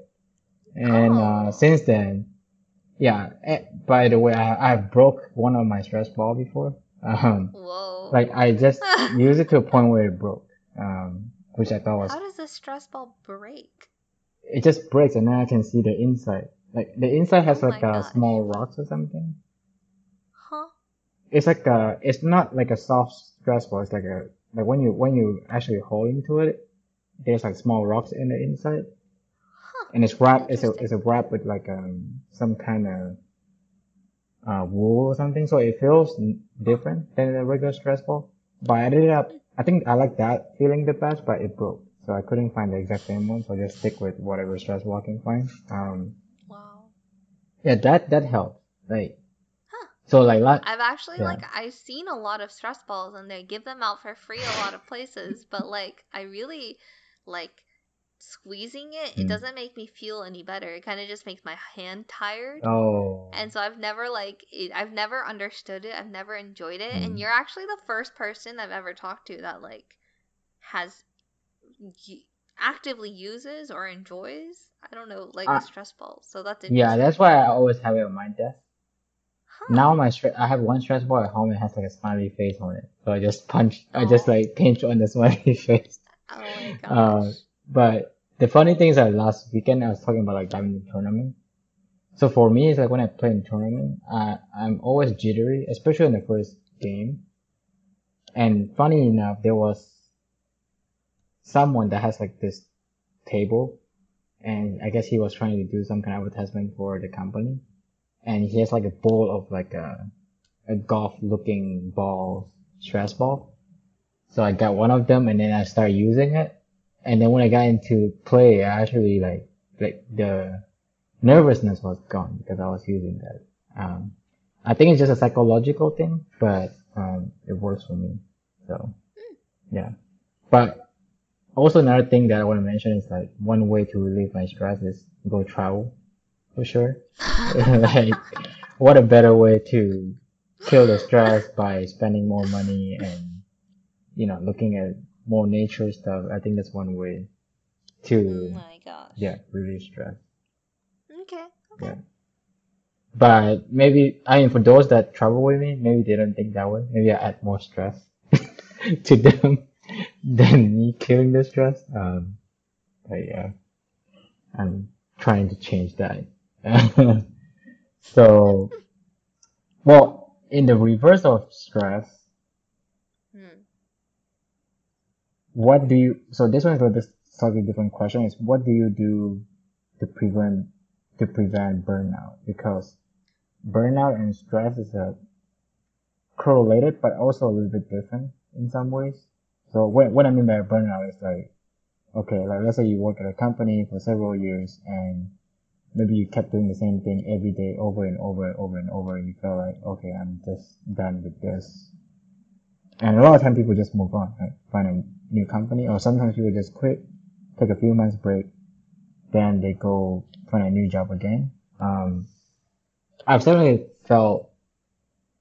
And, 0.74 1.14
uh, 1.14 1.44
Oh. 1.46 1.50
since 1.52 1.82
then, 1.82 2.31
yeah, 2.98 3.30
eh, 3.44 3.62
by 3.86 4.08
the 4.08 4.18
way, 4.18 4.32
I, 4.32 4.72
I 4.72 4.76
broke 4.76 5.22
one 5.34 5.56
of 5.56 5.66
my 5.66 5.82
stress 5.82 6.08
ball 6.08 6.34
before. 6.34 6.76
Um, 7.02 7.50
Whoa. 7.52 8.10
like 8.12 8.30
I 8.32 8.52
just 8.52 8.82
used 9.16 9.40
it 9.40 9.48
to 9.50 9.56
a 9.58 9.62
point 9.62 9.88
where 9.90 10.06
it 10.06 10.18
broke. 10.18 10.46
Um, 10.78 11.32
which 11.54 11.70
I 11.72 11.78
thought 11.78 11.98
was 11.98 12.10
How 12.10 12.20
does 12.20 12.38
a 12.38 12.48
stress 12.48 12.86
ball 12.86 13.16
break? 13.26 13.88
it 14.44 14.64
just 14.64 14.90
breaks 14.90 15.14
and 15.14 15.26
then 15.26 15.34
I 15.34 15.44
can 15.44 15.62
see 15.62 15.82
the 15.82 15.94
inside. 15.94 16.48
Like 16.72 16.94
the 16.96 17.08
inside 17.14 17.44
has 17.44 17.62
Oh 17.62 17.68
like 17.68 17.82
a 17.82 18.02
gosh. 18.02 18.12
small 18.12 18.42
rocks 18.42 18.78
or 18.78 18.84
something. 18.86 19.34
Huh? 20.32 20.68
It's 21.30 21.46
like 21.46 21.66
a 21.66 21.98
it's 22.02 22.22
not 22.22 22.54
like 22.54 22.70
a 22.70 22.76
soft 22.76 23.12
stress 23.12 23.66
ball, 23.66 23.80
it's 23.80 23.92
like 23.92 24.04
a 24.04 24.28
like 24.54 24.66
when 24.66 24.80
you 24.80 24.92
when 24.92 25.14
you 25.14 25.44
actually 25.48 25.80
hold 25.80 26.08
into 26.08 26.38
it, 26.40 26.68
there's 27.24 27.44
like 27.44 27.56
small 27.56 27.86
rocks 27.86 28.12
in 28.12 28.28
the 28.28 28.36
inside. 28.42 28.84
And 29.94 30.04
it's 30.04 30.20
wrapped 30.20 30.50
it's 30.50 30.64
a 30.64 30.70
it's 30.72 30.92
a 30.92 30.98
wrap 30.98 31.30
with 31.30 31.44
like 31.44 31.68
um 31.68 32.20
some 32.32 32.56
kind 32.56 32.86
of 32.86 33.16
uh 34.46 34.64
wool 34.68 35.06
or 35.08 35.14
something, 35.14 35.46
so 35.46 35.58
it 35.58 35.78
feels 35.80 36.18
different 36.62 37.14
than 37.16 37.34
a 37.36 37.44
regular 37.44 37.72
stress 37.72 38.00
ball. 38.02 38.30
But 38.62 38.74
I 38.74 38.84
ended 38.84 39.10
up 39.10 39.30
I 39.58 39.62
think 39.62 39.86
I 39.86 39.94
like 39.94 40.16
that 40.18 40.56
feeling 40.58 40.84
the 40.84 40.94
best, 40.94 41.24
but 41.24 41.40
it 41.40 41.56
broke. 41.56 41.82
So 42.06 42.12
I 42.12 42.22
couldn't 42.22 42.54
find 42.54 42.72
the 42.72 42.76
exact 42.76 43.06
same 43.06 43.28
one, 43.28 43.42
so 43.42 43.54
I 43.54 43.56
just 43.58 43.78
stick 43.78 44.00
with 44.00 44.18
whatever 44.18 44.58
stress 44.58 44.82
ball 44.84 44.96
I 45.02 45.04
can 45.04 45.20
find. 45.20 45.48
Um 45.70 46.16
Wow. 46.48 46.90
Yeah, 47.64 47.74
that 47.76 48.10
that 48.10 48.24
helped. 48.24 48.60
Like, 48.88 49.18
Huh. 49.70 49.86
so 50.06 50.22
like 50.22 50.40
la- 50.42 50.60
I've 50.62 50.80
actually 50.80 51.20
Yeah. 51.20 51.22
like 51.22 51.42
I've 51.54 51.74
seen 51.74 52.08
a 52.08 52.16
lot 52.18 52.40
of 52.40 52.50
stress 52.52 52.82
balls 52.84 53.14
and 53.14 53.30
they 53.30 53.42
give 53.42 53.64
them 53.64 53.82
out 53.82 54.00
for 54.02 54.14
free 54.14 54.44
a 54.44 54.52
lot 54.52 54.74
of 54.74 54.86
places, 54.86 55.44
but 55.50 55.68
like 55.68 56.04
I 56.12 56.22
really 56.22 56.78
like 57.26 57.64
squeezing 58.22 58.92
it. 58.92 59.18
It 59.18 59.26
Mm. 59.26 59.28
doesn't 59.28 59.54
make 59.54 59.76
me 59.76 59.86
feel 59.86 60.22
any 60.22 60.42
better. 60.42 60.68
It 60.68 60.84
kind 60.84 61.00
of 61.00 61.08
just 61.08 61.26
makes 61.26 61.44
my 61.44 61.56
hand 61.74 62.08
tired. 62.08 62.62
oh, 62.64 63.28
And 63.34 63.52
so 63.52 63.60
I've 63.60 63.78
never 63.78 64.08
like 64.08 64.44
it, 64.52 64.72
I've 64.74 64.92
never 64.92 65.24
understood 65.24 65.84
it. 65.84 65.94
I've 65.94 66.10
never 66.10 66.36
enjoyed 66.36 66.80
it. 66.80 66.92
Mm. 66.92 67.04
And 67.06 67.18
you're 67.18 67.30
actually 67.30 67.66
the 67.66 67.78
first 67.86 68.14
person 68.14 68.60
I've 68.60 68.70
ever 68.70 68.94
talked 68.94 69.26
to 69.28 69.42
that 69.42 69.62
like 69.62 69.96
has 70.60 71.04
actively 72.58 73.10
uses 73.10 73.70
or 73.70 73.86
enjoys. 73.86 74.68
I 74.90 74.94
don't 74.94 75.08
know, 75.08 75.30
like 75.34 75.48
Uh, 75.48 75.58
a 75.58 75.60
stress 75.60 75.92
ball. 75.92 76.22
So 76.24 76.42
that's 76.42 76.64
yeah, 76.70 76.96
that's 76.96 77.18
why 77.18 77.34
I 77.34 77.46
always 77.46 77.78
have 77.80 77.96
it 77.96 78.02
on 78.04 78.12
my 78.14 78.28
desk. 78.28 78.58
Huh. 79.46 79.74
Now 79.74 79.94
my 79.94 80.08
stre- 80.08 80.34
I 80.38 80.46
have 80.48 80.60
one 80.60 80.80
stress 80.80 81.04
ball 81.04 81.22
at 81.22 81.30
home. 81.30 81.52
It 81.52 81.56
has 81.56 81.76
like 81.76 81.86
a 81.86 81.90
smiley 81.90 82.30
face 82.30 82.56
on 82.60 82.76
it, 82.76 82.84
so 83.04 83.12
I 83.12 83.20
just 83.20 83.48
punch. 83.48 83.86
I 83.94 84.04
just 84.04 84.26
like 84.28 84.54
pinch 84.56 84.82
on 84.84 84.98
the 84.98 85.06
smiley 85.14 85.54
face. 85.54 86.00
Oh 86.30 86.40
my 86.40 86.72
gosh. 86.82 86.90
Uh, 86.90 87.30
but 87.68 88.11
the 88.42 88.48
funny 88.48 88.74
thing 88.74 88.88
is 88.88 88.96
that 88.96 89.14
last 89.14 89.54
weekend 89.54 89.84
I 89.84 89.90
was 89.90 90.00
talking 90.00 90.22
about 90.22 90.34
like 90.34 90.50
diving 90.50 90.84
tournament. 90.90 91.36
So 92.16 92.28
for 92.28 92.50
me, 92.50 92.70
it's 92.70 92.78
like 92.80 92.90
when 92.90 93.00
I 93.00 93.06
play 93.06 93.30
in 93.30 93.44
tournament, 93.44 94.00
I 94.12 94.38
I'm 94.58 94.80
always 94.82 95.12
jittery, 95.12 95.66
especially 95.70 96.06
in 96.06 96.12
the 96.12 96.26
first 96.26 96.56
game. 96.80 97.22
And 98.34 98.74
funny 98.76 99.06
enough, 99.06 99.44
there 99.44 99.54
was 99.54 99.78
someone 101.42 101.90
that 101.90 102.02
has 102.02 102.18
like 102.18 102.40
this 102.40 102.66
table, 103.26 103.78
and 104.40 104.80
I 104.82 104.90
guess 104.90 105.06
he 105.06 105.20
was 105.20 105.34
trying 105.34 105.58
to 105.58 105.72
do 105.76 105.84
some 105.84 106.02
kind 106.02 106.16
of 106.16 106.26
advertisement 106.26 106.74
for 106.76 106.98
the 106.98 107.06
company, 107.06 107.60
and 108.24 108.42
he 108.42 108.58
has 108.58 108.72
like 108.72 108.84
a 108.84 108.90
bowl 108.90 109.30
of 109.30 109.52
like 109.52 109.72
a 109.72 110.10
a 110.66 110.74
golf 110.74 111.14
looking 111.22 111.92
ball, 111.94 112.50
stress 112.80 113.12
ball. 113.12 113.54
So 114.30 114.42
I 114.42 114.50
got 114.50 114.74
one 114.74 114.90
of 114.90 115.06
them, 115.06 115.28
and 115.28 115.38
then 115.38 115.52
I 115.52 115.62
started 115.62 115.92
using 115.92 116.34
it, 116.34 116.60
and 117.04 117.20
then 117.20 117.30
when 117.30 117.42
I 117.42 117.48
got 117.48 117.66
into 117.66 118.12
play, 118.24 118.64
I 118.64 118.80
actually 118.82 119.20
like 119.20 119.48
like 119.80 120.04
the 120.14 120.62
nervousness 121.22 121.82
was 121.82 121.98
gone 122.08 122.36
because 122.38 122.60
I 122.60 122.66
was 122.66 122.86
using 122.86 123.18
that. 123.18 123.82
Um, 123.82 124.12
I 124.64 124.74
think 124.74 124.92
it's 124.92 125.00
just 125.00 125.12
a 125.12 125.16
psychological 125.16 125.90
thing, 125.90 126.24
but 126.38 126.70
um, 126.96 127.32
it 127.46 127.54
works 127.54 127.84
for 127.84 127.94
me. 127.94 128.18
So 128.66 128.94
yeah, 129.70 129.90
but 130.50 130.90
also 131.56 131.80
another 131.80 132.04
thing 132.04 132.28
that 132.28 132.40
I 132.40 132.44
want 132.44 132.58
to 132.58 132.62
mention 132.62 132.92
is 132.92 133.06
like 133.10 133.30
one 133.38 133.68
way 133.68 133.84
to 133.86 133.98
relieve 133.98 134.34
my 134.34 134.46
stress 134.46 134.80
is 134.82 135.04
go 135.28 135.42
travel, 135.42 135.94
for 136.54 136.64
sure. 136.64 136.96
like, 137.54 138.14
what 138.78 138.96
a 138.96 139.02
better 139.02 139.34
way 139.34 139.58
to 139.70 140.14
kill 140.66 140.86
the 140.86 140.98
stress 140.98 141.48
by 141.48 141.84
spending 141.84 142.28
more 142.28 142.46
money 142.46 142.96
and 143.02 143.42
you 144.14 144.26
know 144.26 144.38
looking 144.40 144.76
at 144.76 144.94
more 145.26 145.46
nature 145.46 145.92
stuff. 145.92 146.26
I 146.32 146.38
think 146.38 146.56
that's 146.56 146.72
one 146.72 146.94
way 146.94 147.26
oh 147.26 148.08
to 148.08 148.54
my 148.54 148.78
gosh. 148.84 149.12
yeah 149.16 149.36
release 149.52 149.84
stress. 149.84 150.14
Okay. 151.22 151.44
Okay. 151.74 151.86
Yeah. 151.86 151.94
But 153.14 153.72
maybe 153.72 154.22
I 154.26 154.40
mean 154.40 154.50
for 154.50 154.58
those 154.60 154.88
that 154.88 155.14
travel 155.14 155.42
with 155.42 155.60
me, 155.60 155.74
maybe 155.74 156.02
they 156.02 156.16
don't 156.16 156.34
think 156.34 156.54
that 156.54 156.70
way. 156.70 156.86
Maybe 156.90 157.12
I 157.12 157.16
add 157.28 157.42
more 157.42 157.60
stress 157.60 157.98
to 159.04 159.16
them 159.16 159.68
than 160.24 160.76
me 160.76 160.94
killing 160.98 161.32
the 161.32 161.44
stress. 161.44 161.82
Um, 161.94 162.38
but 163.08 163.26
yeah, 163.26 163.50
I'm 164.58 164.90
trying 165.18 165.48
to 165.50 165.56
change 165.56 165.96
that. 165.96 166.24
so, 168.00 168.70
well, 169.84 170.36
in 170.50 170.66
the 170.66 170.76
reverse 170.76 171.24
of 171.24 171.52
stress, 171.52 172.08
Hmm. 173.32 173.62
What 175.54 175.88
do 175.88 175.94
you? 175.94 176.20
So 176.30 176.48
this 176.48 176.64
one 176.64 176.74
is 176.74 176.82
a 176.82 176.88
bit 176.88 177.04
slightly 177.24 177.62
different 177.62 177.92
question. 177.92 178.24
Is 178.24 178.36
what 178.38 178.64
do 178.64 178.70
you 178.70 178.90
do 178.90 179.42
to 180.00 180.06
prevent 180.06 180.66
to 181.18 181.26
prevent 181.26 181.84
burnout? 181.84 182.36
Because 182.46 182.96
burnout 183.68 184.16
and 184.16 184.34
stress 184.34 184.78
is 184.78 184.94
a 184.94 185.14
correlated, 186.36 187.00
but 187.00 187.16
also 187.16 187.48
a 187.48 187.52
little 187.52 187.70
bit 187.70 187.88
different 187.90 188.32
in 188.56 188.70
some 188.70 188.90
ways. 188.90 189.26
So 189.72 189.86
what 189.86 190.10
what 190.10 190.26
I 190.26 190.30
mean 190.30 190.46
by 190.46 190.60
burnout 190.60 191.08
is 191.08 191.16
like, 191.20 191.52
okay, 192.14 192.46
like 192.46 192.60
let's 192.64 192.76
say 192.76 192.86
you 192.86 192.98
work 192.98 193.18
at 193.20 193.26
a 193.26 193.32
company 193.32 193.86
for 193.88 193.98
several 193.98 194.34
years 194.34 194.80
and 194.86 195.30
maybe 195.94 196.14
you 196.14 196.26
kept 196.26 196.52
doing 196.52 196.68
the 196.68 196.74
same 196.74 197.00
thing 197.00 197.24
every 197.28 197.52
day 197.52 197.76
over 197.78 198.04
and 198.04 198.18
over 198.18 198.48
and 198.48 198.56
over 198.58 198.78
and 198.78 198.90
over. 198.90 199.16
And 199.16 199.28
you 199.28 199.34
felt 199.40 199.58
like, 199.58 199.76
okay, 199.84 200.12
I'm 200.18 200.40
just 200.44 200.78
done 200.94 201.22
with 201.22 201.40
this. 201.40 201.90
And 203.00 203.18
a 203.18 203.22
lot 203.22 203.34
of 203.34 203.42
time 203.42 203.54
people 203.54 203.74
just 203.74 203.94
move 203.94 204.14
on, 204.14 204.34
right? 204.40 204.52
Find 204.70 204.86
a 204.86 205.02
new 205.32 205.46
company, 205.46 205.88
or 205.88 205.98
sometimes 205.98 206.36
people 206.36 206.52
just 206.52 206.74
quit, 206.74 207.04
take 207.58 207.70
a 207.70 207.74
few 207.74 207.94
months 207.94 208.16
break, 208.16 208.46
then 209.32 209.60
they 209.60 209.72
go 209.72 210.24
find 210.50 210.66
a 210.66 210.70
new 210.70 210.88
job 210.88 211.10
again. 211.10 211.50
Um, 211.80 212.28
I've 213.26 213.42
certainly 213.42 213.86
felt 214.06 214.50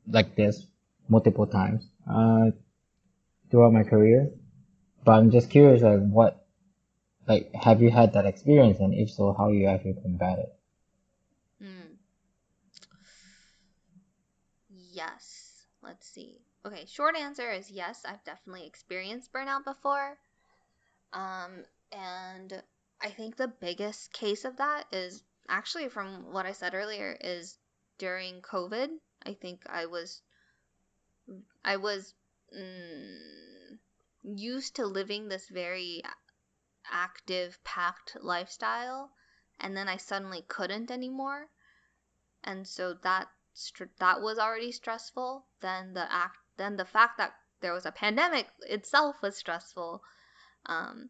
like 0.07 0.35
this 0.35 0.65
multiple 1.09 1.45
times 1.45 1.87
uh, 2.09 2.51
throughout 3.49 3.73
my 3.73 3.83
career, 3.83 4.31
but 5.03 5.11
I'm 5.11 5.31
just 5.31 5.49
curious, 5.49 5.81
like 5.81 5.99
what, 5.99 6.45
like, 7.27 7.53
have 7.53 7.81
you 7.81 7.91
had 7.91 8.13
that 8.13 8.25
experience, 8.25 8.79
and 8.79 8.93
if 8.93 9.11
so, 9.11 9.33
how 9.37 9.49
you 9.49 9.67
actually 9.67 9.95
combat 10.01 10.39
it? 10.39 10.55
Hmm. 11.59 11.93
Yes. 14.69 15.41
Let's 15.83 16.07
see. 16.07 16.37
Okay, 16.65 16.85
short 16.85 17.15
answer 17.17 17.49
is 17.51 17.71
yes, 17.71 18.03
I've 18.05 18.23
definitely 18.23 18.67
experienced 18.67 19.33
burnout 19.33 19.65
before. 19.65 20.17
Um, 21.13 21.65
and 21.91 22.61
I 23.01 23.09
think 23.09 23.35
the 23.35 23.47
biggest 23.47 24.13
case 24.13 24.45
of 24.45 24.57
that 24.57 24.85
is 24.91 25.23
actually 25.49 25.89
from 25.89 26.31
what 26.31 26.45
I 26.45 26.51
said 26.51 26.73
earlier 26.73 27.17
is 27.19 27.57
during 27.97 28.41
COVID. 28.41 28.89
I 29.25 29.33
think 29.33 29.63
I 29.67 29.85
was 29.87 30.21
I 31.63 31.77
was 31.77 32.13
mm, 32.55 33.77
used 34.23 34.75
to 34.75 34.85
living 34.85 35.27
this 35.27 35.47
very 35.49 36.03
active, 36.91 37.57
packed 37.63 38.17
lifestyle, 38.21 39.11
and 39.59 39.75
then 39.75 39.87
I 39.87 39.97
suddenly 39.97 40.43
couldn't 40.47 40.91
anymore. 40.91 41.47
And 42.43 42.67
so 42.67 42.93
that 43.03 43.27
that 43.99 44.21
was 44.21 44.39
already 44.39 44.71
stressful. 44.71 45.45
Then 45.61 45.93
the 45.93 46.11
act, 46.11 46.37
then 46.61 46.77
the 46.77 46.85
fact 46.85 47.17
that 47.17 47.33
there 47.61 47.73
was 47.73 47.85
a 47.85 47.91
pandemic 47.91 48.47
itself 48.61 49.21
was 49.21 49.35
stressful. 49.35 50.01
Um, 50.65 51.09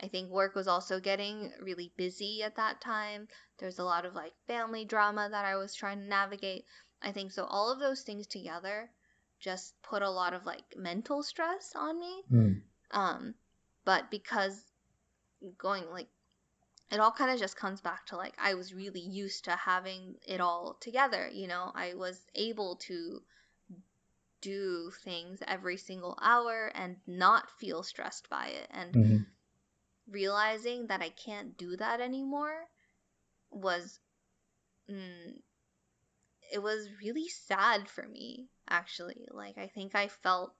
I 0.00 0.08
think 0.08 0.30
work 0.30 0.54
was 0.54 0.68
also 0.68 1.00
getting 1.00 1.52
really 1.60 1.92
busy 1.96 2.42
at 2.42 2.56
that 2.56 2.80
time. 2.80 3.28
There's 3.58 3.78
a 3.78 3.84
lot 3.84 4.04
of 4.04 4.14
like 4.14 4.32
family 4.46 4.84
drama 4.84 5.28
that 5.30 5.44
I 5.44 5.56
was 5.56 5.74
trying 5.74 6.00
to 6.00 6.08
navigate. 6.08 6.64
I 7.00 7.12
think 7.12 7.32
so 7.32 7.44
all 7.44 7.72
of 7.72 7.78
those 7.78 8.02
things 8.02 8.26
together 8.26 8.90
just 9.40 9.74
put 9.82 10.02
a 10.02 10.10
lot 10.10 10.32
of 10.32 10.46
like 10.46 10.64
mental 10.76 11.22
stress 11.22 11.72
on 11.76 12.00
me. 12.00 12.22
Mm. 12.32 12.62
Um 12.90 13.34
but 13.84 14.10
because 14.10 14.64
going 15.58 15.84
like 15.90 16.08
it 16.90 17.00
all 17.00 17.12
kind 17.12 17.30
of 17.30 17.38
just 17.38 17.56
comes 17.56 17.80
back 17.80 18.06
to 18.06 18.16
like 18.16 18.34
I 18.42 18.54
was 18.54 18.74
really 18.74 19.00
used 19.00 19.44
to 19.44 19.52
having 19.52 20.16
it 20.26 20.40
all 20.40 20.76
together, 20.80 21.28
you 21.32 21.46
know. 21.46 21.72
I 21.74 21.94
was 21.94 22.20
able 22.34 22.76
to 22.86 23.22
do 24.44 24.92
things 25.04 25.42
every 25.48 25.78
single 25.78 26.18
hour 26.22 26.70
and 26.74 26.96
not 27.06 27.50
feel 27.58 27.82
stressed 27.82 28.30
by 28.30 28.48
it. 28.48 28.68
And 28.70 28.96
hmm 28.96 29.26
realizing 30.08 30.86
that 30.88 31.02
I 31.02 31.10
can't 31.10 31.56
do 31.58 31.76
that 31.76 32.00
anymore 32.00 32.68
was 33.50 34.00
mm, 34.90 35.34
it 36.52 36.58
was 36.62 36.88
really 37.02 37.28
sad 37.28 37.88
for 37.88 38.06
me 38.08 38.48
actually. 38.68 39.28
Like 39.32 39.58
I 39.58 39.66
think 39.68 39.94
I 39.96 40.08
felt 40.08 40.54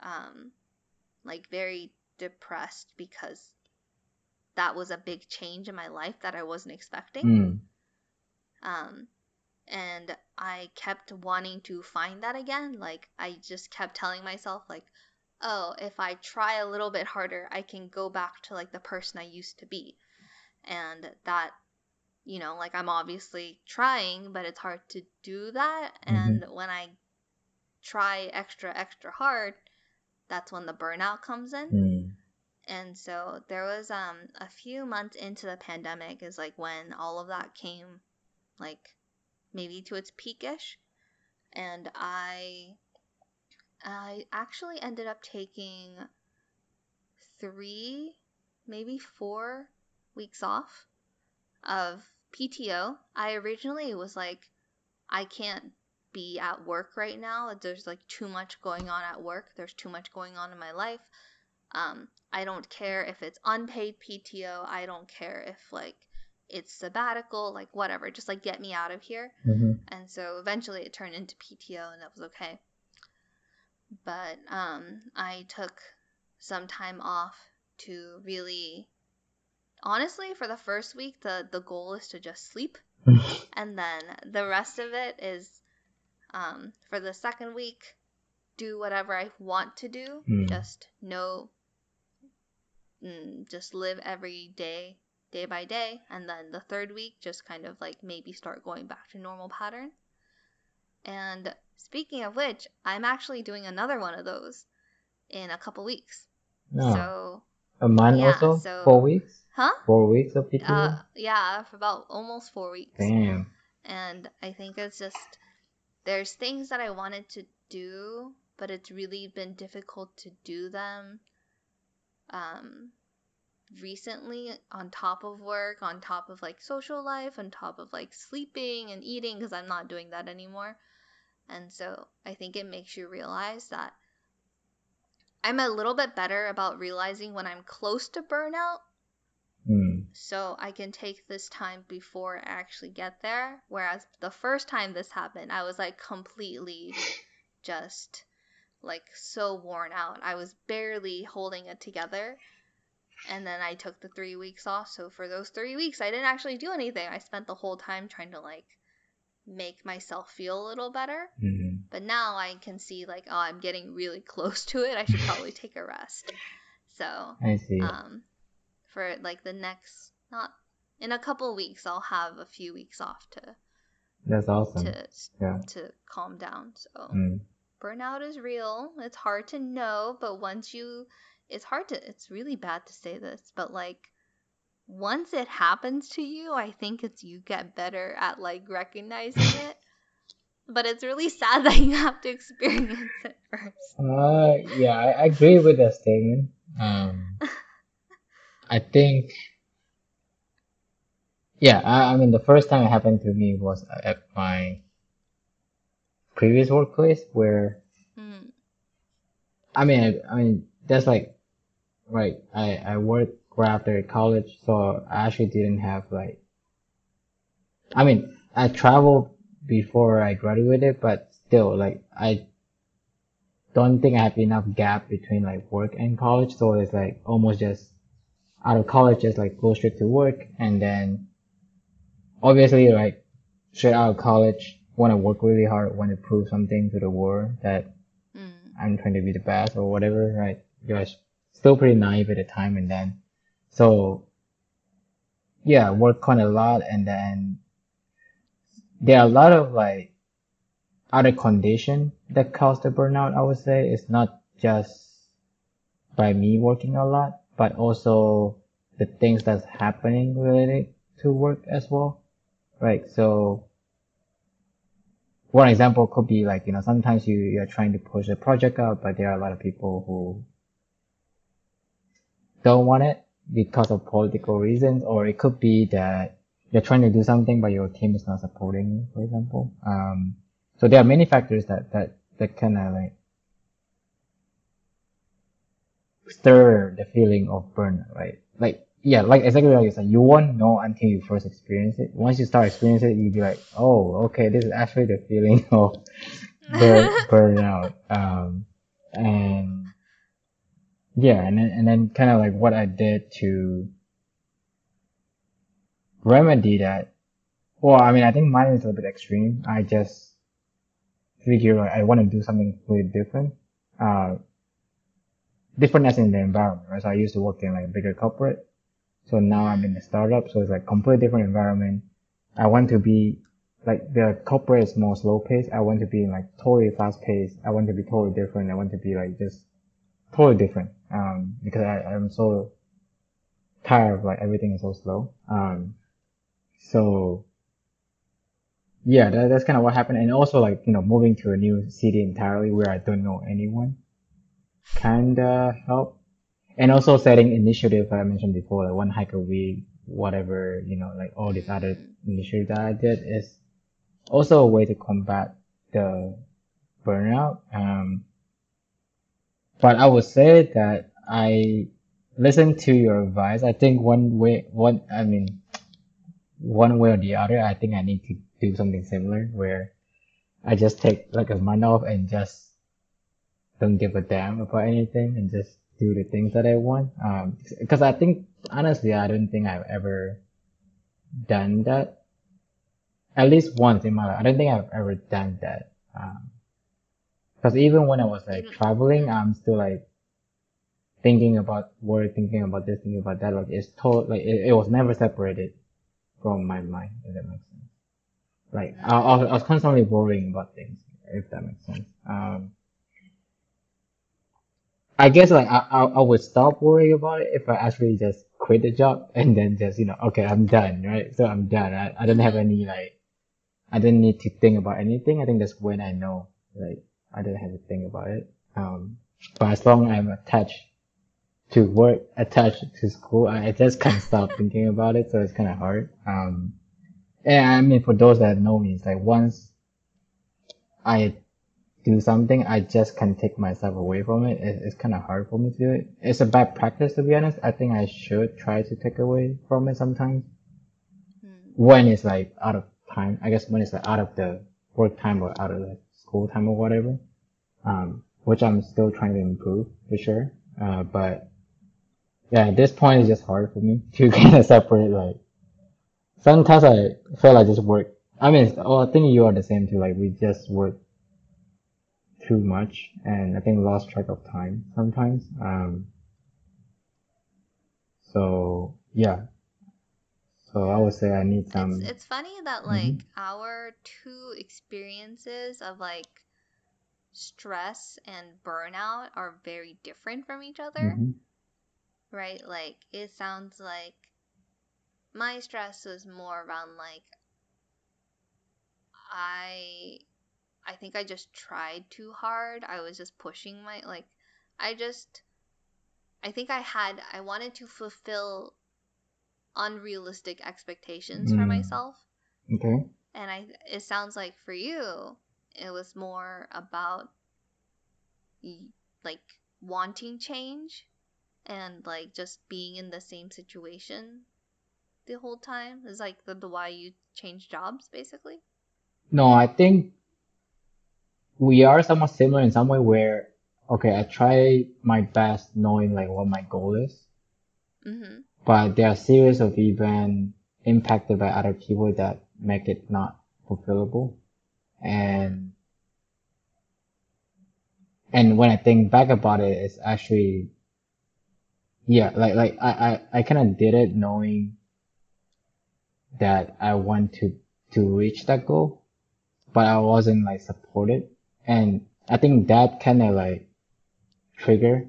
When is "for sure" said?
450.08-450.52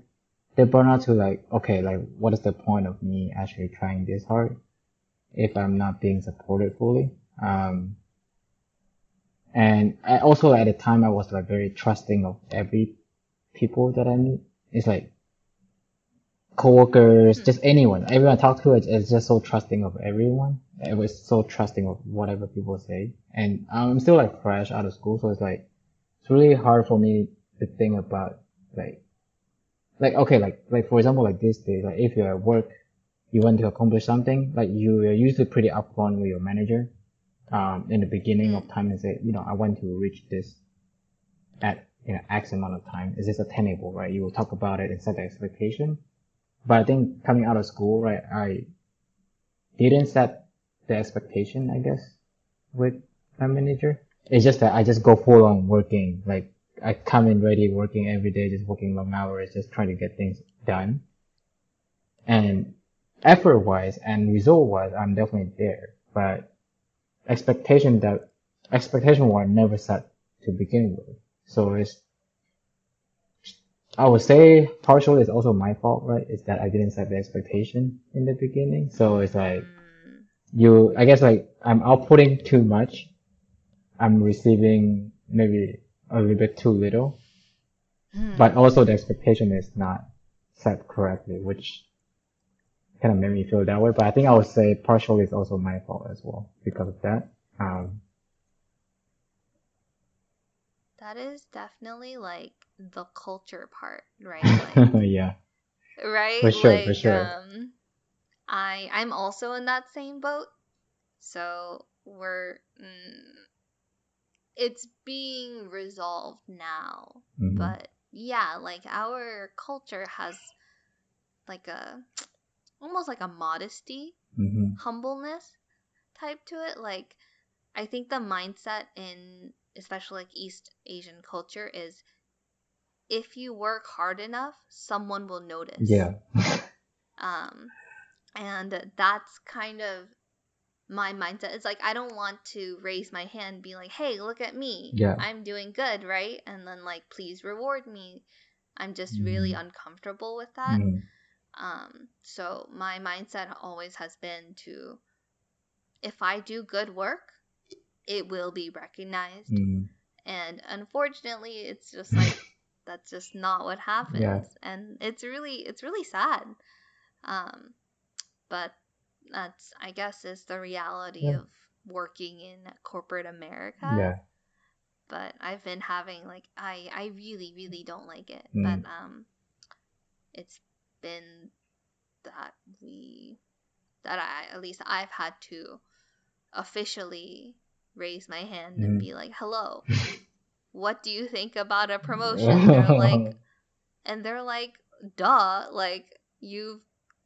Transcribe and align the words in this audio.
they 0.55 0.63
burn 0.63 0.87
out 0.87 1.01
to 1.01 1.13
like, 1.13 1.45
okay, 1.51 1.81
like 1.81 1.99
what 2.17 2.33
is 2.33 2.41
the 2.41 2.51
point 2.51 2.87
of 2.87 3.01
me 3.01 3.33
actually 3.35 3.69
trying 3.69 4.05
this 4.05 4.25
hard 4.25 4.57
if 5.33 5.55
I'm 5.55 5.77
not 5.77 6.01
being 6.01 6.21
supported 6.21 6.75
fully? 6.77 7.11
Um, 7.41 7.95
and 9.57 9.97
I 10.03 10.19
also 10.19 10.53
at 10.53 10.65
the 10.65 10.73
time 10.73 11.03
I 11.03 11.09
was 11.09 11.31
like 11.31 11.47
very 11.47 11.71
trusting 11.71 12.25
of 12.25 12.39
every 12.51 12.93
people 13.55 13.91
that 13.93 14.07
I 14.07 14.15
meet. 14.15 14.41
It's 14.71 14.85
like 14.85 15.11
coworkers, 16.55 17.39
hmm. 17.39 17.43
just 17.43 17.59
anyone, 17.63 18.03
everyone 18.03 18.37
I 18.37 18.39
talk 18.39 18.61
to 18.63 18.73
is, 18.73 18.85
is 18.85 19.09
just 19.09 19.25
so 19.25 19.39
trusting 19.39 19.83
of 19.83 19.97
everyone. 19.97 20.61
It 20.81 20.95
was 20.95 21.25
so 21.25 21.41
trusting 21.41 21.87
of 21.87 21.97
whatever 22.05 22.45
people 22.45 22.77
say. 22.77 23.15
And 23.33 23.65
I'm 23.73 23.99
still 23.99 24.15
like 24.15 24.43
fresh 24.43 24.69
out 24.69 24.85
of 24.85 24.93
school, 24.93 25.17
so 25.17 25.29
it's 25.29 25.41
like 25.41 25.67
it's 26.21 26.29
really 26.29 26.53
hard 26.53 26.85
for 26.85 26.99
me 26.99 27.29
to 27.59 27.65
think 27.65 27.97
about 27.97 28.41
like 28.75 29.01
like 29.99 30.13
okay, 30.13 30.37
like 30.37 30.65
like 30.69 30.87
for 30.87 30.99
example, 30.99 31.23
like 31.23 31.41
this 31.41 31.57
day, 31.57 31.81
like 31.83 31.97
if 31.97 32.15
you're 32.15 32.29
at 32.29 32.43
work, 32.43 32.69
you 33.31 33.41
want 33.41 33.57
to 33.61 33.65
accomplish 33.65 34.05
something, 34.05 34.53
like 34.55 34.69
you 34.69 34.99
are 35.01 35.13
usually 35.13 35.45
pretty 35.45 35.69
upfront 35.69 36.17
with 36.17 36.27
your 36.27 36.39
manager, 36.39 36.91
um, 37.51 37.87
in 37.89 38.01
the 38.01 38.07
beginning 38.07 38.55
of 38.55 38.67
time 38.67 38.89
and 38.89 38.99
say, 38.99 39.19
you 39.23 39.31
know, 39.31 39.45
I 39.47 39.53
want 39.53 39.79
to 39.81 39.97
reach 39.97 40.23
this 40.29 40.55
at 41.61 41.87
you 42.05 42.13
know 42.13 42.19
X 42.29 42.51
amount 42.51 42.75
of 42.75 42.85
time. 42.85 43.15
Is 43.17 43.27
this 43.27 43.39
attainable, 43.39 43.91
right? 43.91 44.11
You 44.11 44.21
will 44.21 44.31
talk 44.31 44.51
about 44.51 44.79
it 44.79 44.91
and 44.91 45.01
set 45.01 45.15
the 45.15 45.23
expectation. 45.23 45.97
But 46.65 46.79
I 46.79 46.83
think 46.83 47.23
coming 47.23 47.45
out 47.45 47.57
of 47.57 47.65
school, 47.65 48.01
right, 48.01 48.21
I 48.33 48.65
didn't 49.77 50.07
set 50.07 50.47
the 50.87 50.95
expectation, 50.95 51.69
I 51.69 51.79
guess, 51.79 52.01
with 52.73 52.95
my 53.39 53.47
manager. 53.47 54.01
It's 54.29 54.43
just 54.43 54.59
that 54.59 54.73
I 54.73 54.83
just 54.83 55.03
go 55.03 55.15
full 55.15 55.45
on 55.45 55.67
working, 55.67 56.23
like 56.25 56.51
I 56.83 56.93
come 56.93 57.27
in 57.27 57.41
ready, 57.41 57.69
working 57.69 58.09
every 58.09 58.31
day, 58.31 58.49
just 58.49 58.65
working 58.65 58.95
long 58.95 59.13
hours, 59.13 59.53
just 59.53 59.71
trying 59.71 59.87
to 59.87 59.93
get 59.93 60.17
things 60.17 60.41
done. 60.65 61.01
And 62.25 62.75
effort 63.23 63.59
wise 63.59 63.97
and 64.05 64.33
result 64.33 64.67
wise, 64.67 64.91
I'm 64.93 65.15
definitely 65.15 65.53
there. 65.57 65.95
But 66.13 66.56
expectation 67.27 67.99
that 68.01 68.29
expectation 68.71 69.29
were 69.29 69.45
never 69.45 69.77
set 69.77 70.11
to 70.43 70.51
begin 70.51 70.95
with. 70.97 71.17
So 71.45 71.73
it's 71.75 72.01
I 73.97 74.07
would 74.07 74.21
say 74.21 74.67
partially 74.83 75.21
it's 75.21 75.29
also 75.29 75.53
my 75.53 75.73
fault, 75.73 76.03
right? 76.03 76.25
Is 76.29 76.43
that 76.43 76.61
I 76.61 76.69
didn't 76.69 76.91
set 76.91 77.09
the 77.09 77.17
expectation 77.17 77.99
in 78.13 78.25
the 78.25 78.33
beginning. 78.33 78.89
So 78.91 79.19
it's 79.19 79.35
like 79.35 79.63
Mm, 80.07 80.23
you 80.53 80.93
I 80.97 81.05
guess 81.05 81.21
like 81.21 81.49
I'm 81.63 81.81
outputting 81.81 82.45
too 82.45 82.63
much. 82.63 83.07
I'm 83.99 84.21
receiving 84.23 85.11
maybe 85.27 85.79
a 86.09 86.21
little 86.21 86.35
bit 86.37 86.57
too 86.57 86.69
little. 86.71 87.19
hmm. 88.13 88.37
But 88.37 88.55
also 88.55 88.83
the 88.83 88.93
expectation 88.93 89.51
is 89.51 89.75
not 89.75 90.05
set 90.53 90.87
correctly, 90.87 91.39
which 91.39 91.86
kind 93.01 93.13
of 93.13 93.19
made 93.19 93.31
me 93.31 93.43
feel 93.49 93.63
that 93.65 93.81
way. 93.81 93.91
But 93.91 94.05
I 94.05 94.11
think 94.11 94.27
I 94.27 94.33
would 94.35 94.45
say 94.47 94.75
partially 94.75 95.23
it's 95.23 95.33
also 95.33 95.57
my 95.57 95.79
fault 95.81 96.07
as 96.11 96.21
well 96.23 96.49
because 96.63 96.87
of 96.89 97.01
that. 97.01 97.29
Um, 97.59 98.01
That 100.97 101.17
is 101.17 101.45
definitely 101.45 102.17
like 102.17 102.67
the 102.77 103.05
culture 103.05 103.67
part, 103.67 104.05
right? 104.19 104.55
Like, 104.57 104.85
yeah, 105.01 105.33
right? 106.03 106.45
for 106.45 106.51
sure, 106.51 106.77
like, 106.77 106.83
for 106.83 106.93
sure. 106.93 107.35
um, 107.37 107.73
I 108.47 108.89
I'm 108.91 109.13
also 109.13 109.53
in 109.53 109.65
that 109.65 109.89
same 109.91 110.19
boat. 110.21 110.47
So 111.19 111.85
we're 112.05 112.59
mm, 112.81 113.45
it's 114.57 114.87
being 115.05 115.69
resolved 115.69 116.41
now, 116.47 117.23
Mhm. 117.37 117.55
but 117.55 117.87
yeah, 118.11 118.55
like 118.59 118.85
our 118.87 119.51
culture 119.55 120.05
has 120.17 120.37
like 121.47 121.67
a 121.67 122.03
almost 122.81 123.07
like 123.07 123.21
a 123.21 123.27
modesty, 123.27 124.17
hmm 124.37 124.79
humbleness 124.79 125.57
type 126.19 126.45
to 126.47 126.55
it. 126.67 126.77
Like 126.77 127.17
I 127.75 127.85
think 127.87 128.09
the 128.09 128.17
mindset 128.17 128.87
in 128.95 129.53
especially 129.77 130.23
like 130.23 130.35
East 130.35 130.75
Asian 130.87 131.21
culture 131.23 131.67
is 131.69 132.03
if 133.09 133.35
you 133.35 133.53
work 133.53 133.85
hard 133.85 134.17
enough, 134.17 134.63
someone 134.69 135.27
will 135.27 135.41
notice. 135.41 135.89
Yeah. 135.89 136.13
Um, 137.19 137.71
and 138.35 138.91
that's 138.97 139.39
kind 139.39 139.81
of 139.81 140.09
my 140.89 141.13
mindset. 141.13 141.55
It's 141.55 141.65
like 141.65 141.83
I 141.83 141.93
don't 141.93 142.15
want 142.15 142.43
to 142.47 142.79
raise 142.81 143.11
my 143.13 143.25
hand 143.25 143.55
and 143.55 143.63
be 143.63 143.75
like, 143.75 143.91
"Hey, 143.91 144.21
look 144.21 144.41
at 144.41 144.55
me. 144.55 144.97
Yeah. 144.97 145.15
I'm 145.19 145.43
doing 145.43 145.71
good, 145.73 146.03
right?" 146.03 146.41
And 146.47 146.67
then 146.67 146.83
like, 146.85 147.09
"Please 147.09 147.43
reward 147.43 147.87
me." 147.87 148.25
I'm 148.77 148.93
just 148.95 149.19
really 149.19 149.53
Mhm. 149.53 149.55
uncomfortable 149.55 150.37
with 150.37 150.53
that. 150.55 150.81
Mhm. 150.81 151.07
Um, 151.59 152.09
so 152.21 152.69
my 152.71 152.99
mindset 152.99 153.55
always 153.61 153.95
has 153.95 154.15
been 154.17 154.53
to 154.65 154.99
if 156.01 156.21
I 156.21 156.39
do 156.39 156.63
good 156.63 156.95
work, 156.95 157.33
it 158.07 158.27
will 158.27 158.51
be 158.51 158.69
recognized. 158.69 159.51
Mhm. 159.51 159.89
And 160.25 160.61
unfortunately, 160.67 161.61
it's 161.61 161.91
just 161.91 162.15
like 162.15 162.37
that's 162.85 163.09
just 163.09 163.35
not 163.35 163.63
what 163.65 163.79
happens. 163.79 164.21
Yeah. 164.21 164.43
And 164.61 164.97
it's 165.01 165.23
really 165.23 165.57
it's 165.65 165.83
really 165.83 166.03
sad. 166.03 166.43
Um, 167.23 167.73
but 168.49 168.73
that's 169.31 169.73
I 169.81 169.91
guess 169.91 170.25
is 170.25 170.45
the 170.45 170.59
reality 170.59 171.27
Yeah. 171.27 171.39
of 171.39 171.47
working 171.85 172.39
in 172.39 172.59
corporate 172.83 173.25
America. 173.25 173.85
Yeah. 173.97 174.15
But 175.09 175.35
I've 175.39 175.63
been 175.63 175.81
having 175.81 176.25
like 176.25 176.47
I 176.57 176.89
I 176.93 177.05
really 177.07 177.53
really 177.55 177.83
don't 177.83 178.07
like 178.07 178.29
it. 178.29 178.47
Mm. 178.55 178.83
But 178.83 178.89
um, 178.89 179.25
it's 180.33 180.59
been 181.01 181.51
that 182.23 182.53
we 182.81 183.39
that 184.03 184.19
I 184.19 184.53
at 184.53 184.61
least 184.61 184.81
I've 184.85 185.11
had 185.11 185.33
to 185.51 185.79
officially 186.53 187.55
raise 187.95 188.29
my 188.29 188.39
hand 188.41 188.83
and 188.83 188.97
Mhm. 188.97 188.99
be 188.99 189.13
like, 189.13 189.33
"Hello, 189.35 189.85
what 190.71 191.03
do 191.03 191.11
you 191.11 191.27
think 191.27 191.55
about 191.55 191.91
a 191.91 191.99
promotion?" 191.99 192.71
They're 192.71 192.91
like, 192.95 193.37
and 194.05 194.23
they're 194.25 194.41
like, 194.43 194.79
"Duh, 195.15 195.67
like 195.71 196.19
you've 196.39 196.81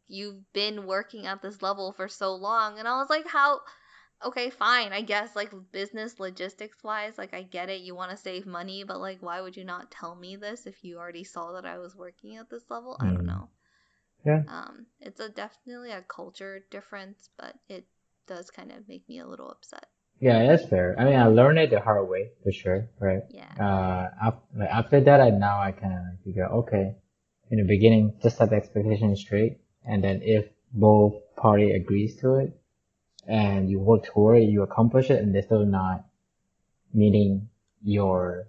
you've 0.08 0.52
been 0.54 0.86
working 0.88 1.26
at 1.28 1.42
this 1.42 1.62
level 1.62 1.94
for 1.94 2.08
so 2.10 2.36
long." 2.36 2.80
And 2.80 2.88
I 2.88 2.98
was 2.98 3.10
like, 3.10 3.28
"How?" 3.28 3.62
Okay, 4.24 4.50
fine. 4.52 4.94
I 4.94 5.02
guess 5.02 5.36
like 5.36 5.52
business 5.72 6.20
logistics 6.20 6.84
wise, 6.84 7.18
like 7.18 7.34
I 7.34 7.44
get 7.44 7.70
it. 7.70 7.82
You 7.82 7.96
want 7.96 8.12
to 8.12 8.18
save 8.18 8.46
money, 8.48 8.84
but 8.84 9.00
like, 9.00 9.22
why 9.22 9.42
would 9.42 9.58
you 9.58 9.66
not 9.66 9.92
tell 9.92 10.16
me 10.16 10.36
this 10.38 10.68
if 10.68 10.84
you 10.84 10.98
already 11.00 11.24
saw 11.26 11.54
that 11.54 11.66
I 11.66 11.78
was 11.80 11.96
working 11.96 12.38
at 12.38 12.50
this 12.50 12.70
level? 12.70 12.98
I 13.02 13.12
don't 13.12 13.26
Mm. 13.26 13.28
know. 13.28 13.50
Yeah. 14.26 14.44
Um, 14.48 14.86
it's 15.00 15.20
a 15.20 15.30
definitely 15.30 15.92
a 15.92 16.02
culture 16.02 16.64
difference, 16.70 17.30
but 17.38 17.56
it 17.68 17.86
does 18.28 18.52
kind 18.52 18.72
of 18.72 18.88
make 18.88 19.08
me 19.10 19.20
a 19.20 19.28
little 19.28 19.50
upset. 19.50 19.88
Yeah, 20.20 20.46
that's 20.46 20.68
fair. 20.70 20.96
I 21.00 21.06
mean, 21.06 21.16
I 21.16 21.26
learned 21.28 21.58
it 21.58 21.72
the 21.72 21.80
hard 21.80 22.08
way 22.08 22.30
for 22.44 22.52
sure, 22.52 22.88
right? 23.00 23.24
Yeah. 23.30 23.52
Uh, 23.60 24.30
af- 24.30 24.68
after 24.70 25.02
that, 25.02 25.20
I 25.20 25.32
now 25.32 25.60
I 25.60 25.72
kind 25.72 25.94
of 25.94 26.24
figure, 26.24 26.46
okay, 26.46 26.96
in 27.50 27.58
the 27.58 27.64
beginning, 27.64 28.14
just 28.22 28.38
set 28.38 28.52
the 28.52 28.56
expectation 28.56 29.16
straight, 29.16 29.58
and 29.84 30.04
then 30.04 30.22
if 30.22 30.46
both 30.74 31.16
party 31.36 31.72
agrees 31.72 32.18
to 32.18 32.36
it, 32.36 32.56
and 33.28 33.70
you 33.70 33.80
work 33.80 34.06
toward 34.06 34.44
it, 34.44 34.50
you 34.50 34.62
accomplish 34.62 35.10
it, 35.10 35.22
and 35.24 35.34
they're 35.34 35.42
still 35.42 35.66
not 35.66 36.06
meeting 36.94 37.50
your 37.84 38.48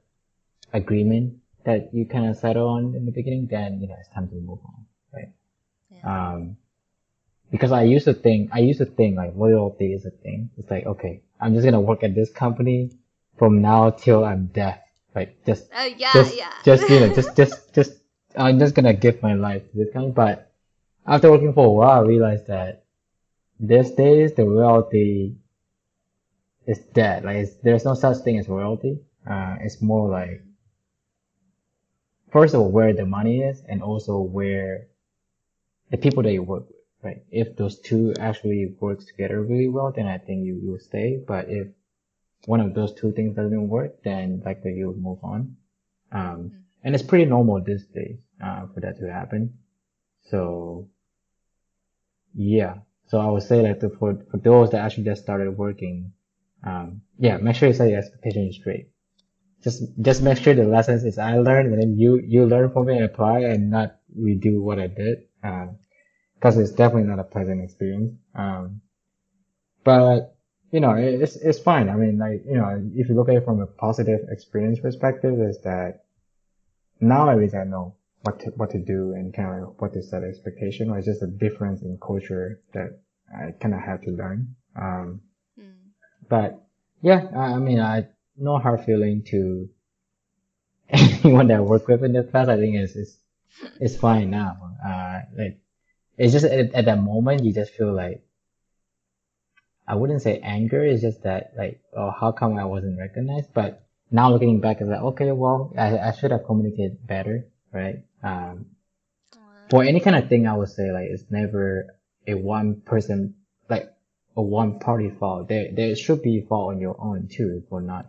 agreement 0.72 1.38
that 1.64 1.94
you 1.94 2.06
kind 2.06 2.26
of 2.26 2.36
settle 2.36 2.68
on 2.68 2.94
in 2.94 3.06
the 3.06 3.12
beginning, 3.12 3.46
then 3.50 3.80
you 3.80 3.88
know 3.88 3.96
it's 3.98 4.08
time 4.08 4.28
to 4.28 4.34
move 4.34 4.58
on. 4.64 4.84
Um, 6.02 6.56
because 7.50 7.70
I 7.70 7.82
used 7.82 8.06
to 8.06 8.14
think, 8.14 8.50
I 8.52 8.60
used 8.60 8.78
to 8.78 8.86
think 8.86 9.16
like 9.16 9.34
loyalty 9.36 9.92
is 9.92 10.06
a 10.06 10.10
thing. 10.10 10.50
It's 10.56 10.70
like, 10.70 10.86
okay, 10.86 11.22
I'm 11.40 11.54
just 11.54 11.64
gonna 11.64 11.80
work 11.80 12.02
at 12.02 12.14
this 12.14 12.30
company 12.30 12.90
from 13.38 13.60
now 13.60 13.90
till 13.90 14.24
I'm 14.24 14.46
deaf. 14.46 14.80
Like 15.14 15.44
just, 15.44 15.68
Oh 15.76 15.84
yeah, 15.84 16.12
just, 16.14 16.36
yeah. 16.36 16.52
just, 16.64 16.88
you 16.88 17.00
know, 17.00 17.12
just, 17.14 17.36
just, 17.36 17.74
just, 17.74 17.92
I'm 18.36 18.58
just 18.58 18.74
gonna 18.74 18.94
give 18.94 19.22
my 19.22 19.34
life 19.34 19.70
to 19.70 19.76
this 19.76 19.92
company. 19.92 20.14
But 20.14 20.50
after 21.06 21.30
working 21.30 21.52
for 21.52 21.66
a 21.66 21.70
while, 21.70 22.00
I 22.00 22.06
realized 22.06 22.46
that 22.46 22.84
these 23.60 23.90
days 23.90 24.34
the 24.34 24.44
loyalty 24.44 25.36
is 26.66 26.78
dead. 26.78 27.24
Like 27.24 27.36
it's, 27.36 27.54
there's 27.56 27.84
no 27.84 27.94
such 27.94 28.18
thing 28.18 28.38
as 28.38 28.48
loyalty. 28.48 28.98
Uh, 29.28 29.56
it's 29.60 29.82
more 29.82 30.08
like, 30.08 30.42
first 32.32 32.54
of 32.54 32.60
all, 32.60 32.70
where 32.70 32.94
the 32.94 33.04
money 33.04 33.42
is 33.42 33.62
and 33.68 33.82
also 33.82 34.18
where 34.18 34.86
the 35.92 35.98
people 35.98 36.22
that 36.22 36.32
you 36.32 36.42
work 36.42 36.66
with, 36.66 36.76
right? 37.02 37.22
If 37.30 37.54
those 37.56 37.78
two 37.78 38.14
actually 38.18 38.74
works 38.80 39.04
together 39.04 39.42
really 39.42 39.68
well, 39.68 39.92
then 39.94 40.06
I 40.06 40.18
think 40.18 40.46
you 40.46 40.58
will 40.64 40.80
stay. 40.80 41.22
But 41.24 41.50
if 41.50 41.68
one 42.46 42.60
of 42.60 42.74
those 42.74 42.94
two 42.94 43.12
things 43.12 43.36
doesn't 43.36 43.68
work, 43.68 44.02
then 44.02 44.42
likely 44.44 44.72
you'll 44.72 44.94
move 44.94 45.18
on. 45.22 45.56
Um, 46.10 46.64
and 46.82 46.94
it's 46.94 47.04
pretty 47.04 47.26
normal 47.26 47.62
these 47.62 47.86
days, 47.86 48.18
uh, 48.42 48.66
for 48.72 48.80
that 48.80 48.98
to 48.98 49.12
happen. 49.12 49.58
So, 50.30 50.88
yeah. 52.34 52.78
So 53.06 53.20
I 53.20 53.26
would 53.26 53.42
say 53.42 53.60
like 53.60 53.80
the, 53.80 53.90
for, 53.90 54.18
for 54.30 54.38
those 54.38 54.70
that 54.70 54.80
actually 54.80 55.04
just 55.04 55.22
started 55.22 55.56
working, 55.58 56.12
um, 56.64 57.02
yeah, 57.18 57.36
make 57.36 57.56
sure 57.56 57.68
you 57.68 57.74
set 57.74 57.90
your 57.90 57.98
expectations 57.98 58.56
straight. 58.56 58.88
Just, 59.62 59.82
just 60.00 60.22
make 60.22 60.38
sure 60.38 60.54
the 60.54 60.64
lessons 60.64 61.04
is 61.04 61.18
I 61.18 61.36
learned 61.36 61.72
and 61.72 61.80
then 61.80 61.98
you, 61.98 62.18
you 62.26 62.46
learn 62.46 62.72
from 62.72 62.88
it 62.88 62.96
and 62.96 63.04
apply 63.04 63.40
and 63.40 63.70
not 63.70 63.96
redo 64.18 64.60
what 64.60 64.80
I 64.80 64.86
did, 64.86 65.24
because 66.42 66.58
it's 66.58 66.72
definitely 66.72 67.08
not 67.08 67.20
a 67.20 67.24
pleasant 67.24 67.62
experience. 67.62 68.14
Um, 68.34 68.80
but 69.84 70.34
you 70.72 70.80
know, 70.80 70.94
it's 70.94 71.36
it's 71.36 71.60
fine. 71.60 71.88
I 71.88 71.94
mean, 71.94 72.18
like 72.18 72.42
you 72.44 72.56
know, 72.56 72.82
if 72.96 73.08
you 73.08 73.14
look 73.14 73.28
at 73.28 73.36
it 73.36 73.44
from 73.44 73.60
a 73.60 73.66
positive 73.66 74.26
experience 74.28 74.80
perspective, 74.80 75.38
is 75.40 75.60
that 75.60 76.04
now 77.00 77.30
at 77.30 77.38
least 77.38 77.54
I 77.54 77.62
know 77.62 77.94
what 78.22 78.40
to, 78.40 78.50
what 78.56 78.70
to 78.70 78.78
do 78.78 79.12
and 79.12 79.32
kind 79.32 79.62
of 79.62 79.74
what 79.78 79.92
to 79.92 80.02
set 80.02 80.24
expectation, 80.24 80.90
or 80.90 80.98
it's 80.98 81.06
just 81.06 81.22
a 81.22 81.28
difference 81.28 81.82
in 81.82 81.96
culture 82.04 82.60
that 82.74 82.98
I 83.32 83.52
kind 83.52 83.74
of 83.74 83.80
have 83.80 84.02
to 84.02 84.10
learn. 84.10 84.56
Um, 84.76 85.20
Mm. 85.60 85.90
but 86.30 86.64
yeah, 87.02 87.28
I, 87.36 87.52
I 87.52 87.58
mean, 87.58 87.78
I 87.78 88.08
no 88.38 88.58
hard 88.58 88.84
feeling 88.84 89.22
to 89.26 89.68
anyone 90.88 91.48
that 91.48 91.58
I 91.58 91.60
work 91.60 91.86
with 91.86 92.02
in 92.02 92.14
the 92.14 92.22
past. 92.22 92.48
I 92.48 92.56
think 92.56 92.74
it's 92.76 92.96
it's, 92.96 93.18
it's 93.78 93.96
fine 93.96 94.30
now. 94.30 94.56
Uh, 94.84 95.20
like 95.36 95.61
it's 96.22 96.32
just 96.32 96.44
at, 96.44 96.72
at 96.72 96.84
that 96.84 97.02
moment 97.02 97.42
you 97.42 97.52
just 97.52 97.72
feel 97.72 97.92
like 97.92 98.22
I 99.88 99.96
wouldn't 99.96 100.22
say 100.22 100.38
anger. 100.38 100.84
It's 100.84 101.02
just 101.02 101.24
that 101.24 101.52
like, 101.58 101.80
oh, 101.96 102.12
how 102.12 102.30
come 102.30 102.56
I 102.56 102.64
wasn't 102.64 102.96
recognized? 102.96 103.52
But 103.52 103.84
now 104.12 104.30
looking 104.30 104.60
back, 104.60 104.80
it's 104.80 104.88
like, 104.88 105.00
okay, 105.00 105.32
well, 105.32 105.72
I, 105.76 105.98
I 105.98 106.12
should 106.12 106.30
have 106.30 106.44
communicated 106.46 107.04
better, 107.04 107.48
right? 107.72 108.04
Um, 108.22 108.66
for 109.68 109.82
any 109.82 109.98
kind 109.98 110.14
of 110.14 110.28
thing, 110.28 110.46
I 110.46 110.56
would 110.56 110.68
say 110.68 110.92
like 110.92 111.08
it's 111.10 111.24
never 111.28 111.88
a 112.28 112.34
one 112.34 112.82
person, 112.82 113.34
like 113.68 113.92
a 114.36 114.42
one 114.42 114.78
party 114.78 115.10
fault. 115.10 115.48
There, 115.48 115.70
there 115.74 115.96
should 115.96 116.22
be 116.22 116.46
fault 116.48 116.74
on 116.74 116.80
your 116.80 116.94
own 117.00 117.28
too, 117.28 117.64
for 117.68 117.80
not, 117.80 118.06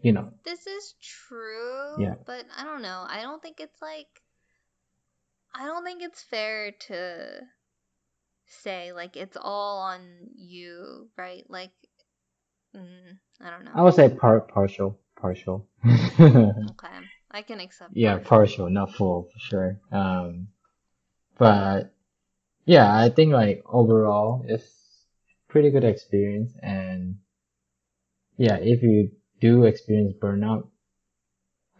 you 0.00 0.12
know. 0.12 0.30
This 0.44 0.68
is 0.68 0.94
true, 1.02 1.96
Yeah. 1.98 2.14
but 2.24 2.44
I 2.56 2.62
don't 2.62 2.82
know. 2.82 3.04
I 3.08 3.22
don't 3.22 3.42
think 3.42 3.58
it's 3.58 3.82
like 3.82 4.06
I 5.54 5.64
don't 5.66 5.84
think 5.84 6.02
it's 6.02 6.22
fair 6.22 6.72
to 6.72 7.40
say 8.46 8.92
like 8.92 9.16
it's 9.16 9.36
all 9.40 9.78
on 9.80 10.00
you, 10.36 11.08
right? 11.16 11.44
Like 11.48 11.72
mm, 12.76 13.18
I 13.40 13.50
don't 13.50 13.64
know. 13.64 13.72
I 13.74 13.82
would 13.82 13.94
say 13.94 14.08
part 14.08 14.48
partial, 14.48 14.98
partial. 15.16 15.66
Okay. 16.70 16.98
I 17.30 17.42
can 17.42 17.60
accept 17.60 17.94
Yeah, 17.94 18.16
partial. 18.16 18.28
partial, 18.28 18.70
not 18.70 18.92
full 18.94 19.28
for 19.32 19.38
sure. 19.38 19.80
Um, 19.92 20.48
but 21.38 21.94
yeah, 22.66 22.94
I 22.96 23.08
think 23.10 23.32
like 23.32 23.62
overall 23.66 24.44
it's 24.48 25.06
pretty 25.48 25.70
good 25.70 25.84
experience 25.84 26.52
and 26.62 27.16
yeah, 28.36 28.56
if 28.56 28.82
you 28.82 29.10
do 29.40 29.64
experience 29.64 30.14
burnout, 30.20 30.68